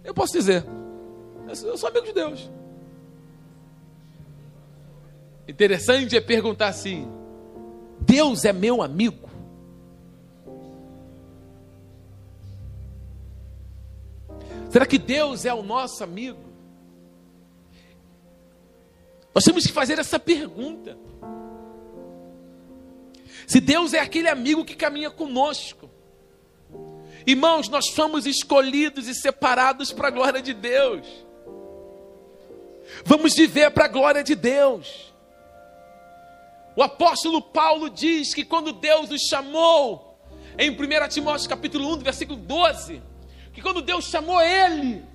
Eu 0.03 0.13
posso 0.13 0.33
dizer. 0.33 0.65
Eu 1.47 1.77
sou 1.77 1.89
amigo 1.89 2.05
de 2.05 2.13
Deus. 2.13 2.49
Interessante 5.47 6.15
é 6.17 6.21
perguntar 6.21 6.69
assim: 6.69 7.07
Deus 8.01 8.43
é 8.45 8.51
meu 8.51 8.81
amigo? 8.81 9.29
Será 14.69 14.85
que 14.85 14.97
Deus 14.97 15.45
é 15.45 15.53
o 15.53 15.63
nosso 15.63 16.03
amigo? 16.03 16.46
Nós 19.37 19.43
temos 19.43 19.67
que 19.67 19.71
fazer 19.71 19.99
essa 19.99 20.17
pergunta. 20.17 20.97
Se 23.45 23.59
Deus 23.59 23.93
é 23.93 23.99
aquele 23.99 24.27
amigo 24.27 24.65
que 24.65 24.73
caminha 24.75 25.11
conosco, 25.11 25.87
irmãos, 27.23 27.69
nós 27.69 27.91
somos 27.91 28.25
escolhidos 28.25 29.07
e 29.07 29.13
separados 29.13 29.93
para 29.93 30.07
a 30.07 30.09
glória 30.09 30.41
de 30.41 30.55
Deus. 30.55 31.05
Vamos 33.05 33.35
viver 33.35 33.69
para 33.69 33.85
a 33.85 33.87
glória 33.87 34.23
de 34.23 34.33
Deus. 34.33 35.13
O 36.75 36.81
apóstolo 36.81 37.39
Paulo 37.39 37.91
diz 37.91 38.33
que 38.33 38.43
quando 38.43 38.73
Deus 38.73 39.11
os 39.11 39.21
chamou, 39.21 40.19
em 40.57 40.71
1 40.71 41.09
Timóteo 41.09 41.47
capítulo 41.47 41.93
1, 41.93 41.99
versículo 41.99 42.39
12, 42.39 43.03
que 43.53 43.61
quando 43.61 43.83
Deus 43.83 44.05
chamou 44.05 44.41
ele, 44.41 45.05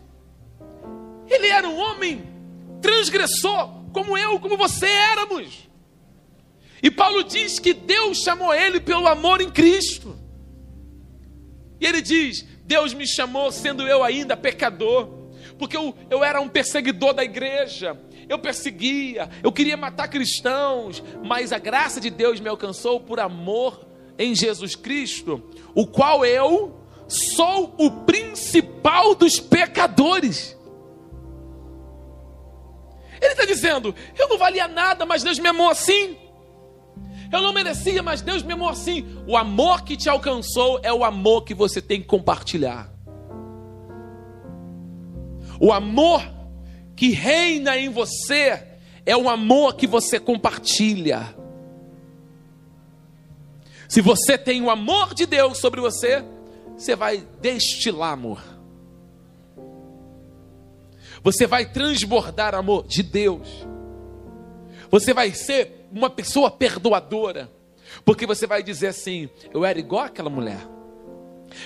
ele 1.29 1.49
era 1.49 1.69
um 1.69 1.77
homem 1.77 2.25
transgressor, 2.81 3.82
como 3.93 4.17
eu, 4.17 4.41
como 4.41 4.57
você 4.57 4.87
éramos. 4.87 5.69
E 6.83 6.91
Paulo 6.91 7.23
diz 7.23 7.59
que 7.59 7.73
Deus 7.73 8.19
chamou 8.19 8.53
ele 8.53 8.81
pelo 8.81 9.07
amor 9.07 9.41
em 9.41 9.51
Cristo. 9.51 10.19
E 11.81 11.87
ele 11.87 12.03
diz: 12.03 12.47
Deus 12.65 12.93
me 12.95 13.07
chamou 13.07 13.53
sendo 13.53 13.87
eu 13.87 14.03
ainda 14.03 14.37
pecador, 14.37 15.09
porque 15.59 15.77
eu, 15.77 15.95
eu 16.11 16.25
era 16.25 16.41
um 16.41 16.49
perseguidor 16.49 17.13
da 17.13 17.23
igreja, 17.23 18.01
eu 18.29 18.39
perseguia, 18.39 19.29
eu 19.43 19.53
queria 19.53 19.77
matar 19.77 20.09
cristãos, 20.09 21.03
mas 21.25 21.53
a 21.53 21.59
graça 21.59 22.01
de 22.01 22.11
Deus 22.11 22.41
me 22.41 22.49
alcançou 22.49 22.99
por 22.99 23.21
amor 23.21 23.87
em 24.19 24.35
Jesus 24.35 24.75
Cristo, 24.75 25.43
o 25.75 25.87
qual 25.87 26.25
eu 26.25 26.81
sou 27.09 27.75
o 27.79 27.91
principal 28.05 29.15
dos 29.15 29.39
pecadores. 29.39 30.57
Ele 33.23 33.33
está 33.33 33.45
dizendo: 33.45 33.95
eu 34.19 34.29
não 34.29 34.37
valia 34.37 34.67
nada, 34.67 35.07
mas 35.07 35.23
Deus 35.23 35.39
me 35.39 35.49
amou 35.49 35.71
assim. 35.71 36.17
Eu 37.33 37.41
não 37.41 37.53
merecia, 37.53 38.03
mas 38.03 38.21
Deus 38.21 38.43
me 38.43 38.53
amou 38.53 38.69
assim. 38.69 39.07
O 39.27 39.37
amor 39.37 39.85
que 39.85 39.97
te 39.97 40.09
alcançou 40.09 40.81
é 40.83 40.93
o 40.93 41.05
amor 41.05 41.45
que 41.45 41.55
você 41.55 41.81
tem 41.81 42.01
que 42.01 42.07
compartilhar. 42.07 42.93
O 45.59 45.73
amor 45.73 46.23
que 46.97 47.11
reina 47.11 47.79
em 47.79 47.89
você 47.89 48.63
é 49.07 49.17
o 49.17 49.31
amor 49.31 49.77
que 49.77 49.87
você 49.87 50.19
compartilha. 50.19 51.35
Se 53.89 54.01
você 54.01 54.37
tem 54.37 54.61
o 54.61 54.71
amor 54.71 55.15
de 55.15 55.25
Deus 55.25 55.59
sobre 55.59 55.81
você, 55.81 56.25
você 56.77 56.97
vai 56.97 57.27
destilar 57.41 58.13
amor. 58.13 58.52
Você 61.23 61.47
vai 61.47 61.67
transbordar 61.67 62.55
amor 62.55 62.87
de 62.87 63.03
Deus. 63.03 63.49
Você 64.91 65.15
vai 65.15 65.33
ser 65.33 65.87
uma 65.93 66.11
pessoa 66.11 66.51
perdoadora. 66.51 67.51
Porque 68.05 68.27
você 68.27 68.47
vai 68.47 68.63
dizer 68.63 68.89
assim: 68.89 69.29
eu 69.53 69.65
era 69.65 69.79
igual 69.79 70.05
aquela 70.05 70.31
mulher. 70.31 70.61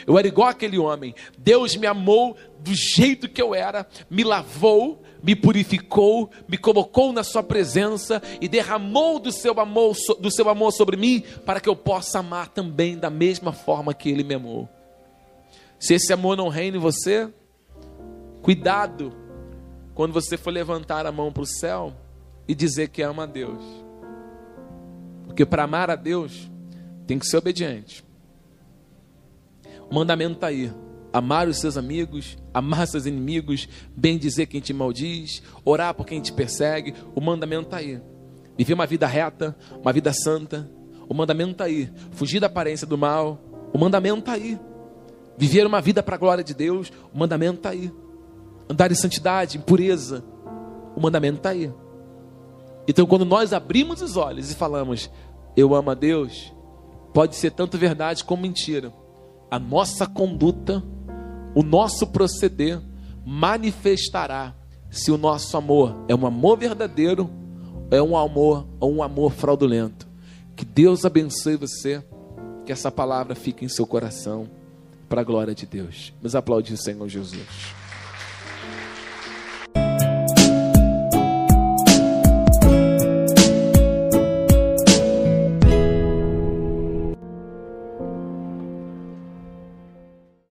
Eu 0.07 0.19
era 0.19 0.27
igual 0.27 0.49
aquele 0.49 0.79
homem. 0.79 1.15
Deus 1.39 1.77
me 1.77 1.87
amou 1.87 2.37
do 2.59 2.75
jeito 2.75 3.29
que 3.29 3.41
eu 3.41 3.55
era, 3.55 3.87
me 4.11 4.25
lavou, 4.25 5.03
me 5.23 5.37
purificou, 5.37 6.29
me 6.49 6.59
colocou 6.59 7.13
na 7.13 7.23
sua 7.23 7.43
presença 7.43 8.21
e 8.41 8.49
derramou 8.49 9.21
do 9.21 9.31
seu 9.31 9.59
amor, 9.61 9.97
do 10.19 10.31
seu 10.31 10.49
amor 10.49 10.73
sobre 10.73 10.97
mim, 10.97 11.23
para 11.45 11.61
que 11.61 11.69
eu 11.69 11.77
possa 11.77 12.19
amar 12.19 12.49
também 12.49 12.99
da 12.99 13.09
mesma 13.09 13.53
forma 13.53 13.95
que 13.95 14.11
ele 14.11 14.25
me 14.25 14.35
amou. 14.35 14.69
Se 15.79 15.95
esse 15.95 16.13
amor 16.13 16.37
não 16.37 16.49
reina 16.49 16.77
em 16.77 16.81
você, 16.81 17.29
cuidado 18.43 19.26
quando 19.97 20.13
você 20.13 20.37
for 20.37 20.51
levantar 20.51 21.07
a 21.07 21.11
mão 21.11 21.33
para 21.33 21.43
o 21.43 21.47
céu 21.47 21.91
e 22.47 22.55
dizer 22.55 22.91
que 22.91 23.01
ama 23.01 23.23
a 23.23 23.27
Deus. 23.27 23.65
Porque 25.25 25.47
para 25.47 25.65
amar 25.65 25.91
a 25.91 25.97
Deus, 25.97 26.51
tem 27.07 27.19
que 27.19 27.27
ser 27.27 27.39
obediente. 27.39 28.05
O 29.91 29.95
mandamento 29.95 30.35
está 30.35 30.49
aí. 30.49 30.71
Amar 31.15 31.49
os 31.49 31.59
seus 31.59 31.79
amigos, 31.79 32.37
amar 32.53 32.87
seus 32.87 33.07
inimigos, 33.07 33.67
bem 33.97 34.19
dizer 34.19 34.45
quem 34.45 34.61
te 34.61 34.75
maldiz, 34.75 35.43
orar 35.65 35.95
por 35.95 36.05
quem 36.05 36.21
te 36.21 36.31
persegue. 36.31 36.95
O 37.15 37.21
mandamento 37.23 37.63
está 37.65 37.79
aí. 37.79 37.99
Viver 38.55 38.75
uma 38.75 38.87
vida 38.87 39.07
reta, 39.07 39.57
uma 39.81 39.95
vida 39.95 40.13
santa. 40.13 40.71
O 41.09 41.15
mandamento 41.15 41.53
está 41.53 41.65
aí. 41.65 41.91
Fugir 42.11 42.39
da 42.39 42.49
aparência 42.49 42.87
do 42.87 42.99
mal. 42.99 43.41
O 43.73 43.79
mandamento 43.79 44.19
está 44.19 44.33
aí. 44.33 44.61
Viver 45.39 45.67
uma 45.67 45.81
vida 45.81 46.03
para 46.03 46.17
a 46.17 46.19
glória 46.19 46.45
de 46.45 46.53
Deus. 46.53 46.93
O 47.15 47.19
mandamento 47.19 47.57
está 47.57 47.71
aí. 47.71 47.91
Andar 48.69 48.91
em 48.91 48.95
santidade, 48.95 49.59
em 49.59 49.61
pureza. 49.61 50.25
O 50.95 51.01
mandamento 51.01 51.39
está 51.39 51.51
aí. 51.51 51.73
Então, 52.89 53.07
quando 53.07 53.25
nós 53.25 53.53
abrimos 53.53 54.01
os 54.03 54.17
olhos 54.17 54.51
e 54.51 54.55
falamos, 54.55 55.11
Eu 55.57 55.75
amo 55.75 55.91
a 55.91 55.95
Deus, 55.95 56.53
pode 57.13 57.37
ser 57.37 57.51
tanto 57.51 57.79
verdade 57.79 58.25
como 58.25 58.43
mentira 58.43 58.93
a 59.51 59.59
nossa 59.59 60.07
conduta, 60.07 60.83
o 61.55 61.63
nosso 61.63 62.07
proceder 62.07 62.81
manifestará 63.25 64.55
se 64.91 65.11
o 65.11 65.19
nosso 65.19 65.57
amor 65.57 66.05
é 66.09 66.15
um 66.15 66.27
amor 66.27 66.59
verdadeiro 66.59 67.31
é 67.91 68.03
um 68.03 68.17
amor 68.17 68.67
ou 68.81 68.93
um 68.93 69.03
amor 69.03 69.33
fraudulento. 69.33 70.09
Que 70.57 70.65
Deus 70.65 71.05
abençoe 71.05 71.57
você, 71.57 72.03
que 72.65 72.73
essa 72.73 72.91
palavra 72.91 73.35
fique 73.35 73.65
em 73.65 73.69
seu 73.69 73.87
coração 73.87 74.49
para 75.09 75.21
a 75.21 75.25
glória 75.25 75.55
de 75.55 75.67
Deus. 75.67 76.13
Nos 76.21 76.35
aplaudir, 76.35 76.77
Senhor 76.77 77.09
Jesus. 77.09 77.47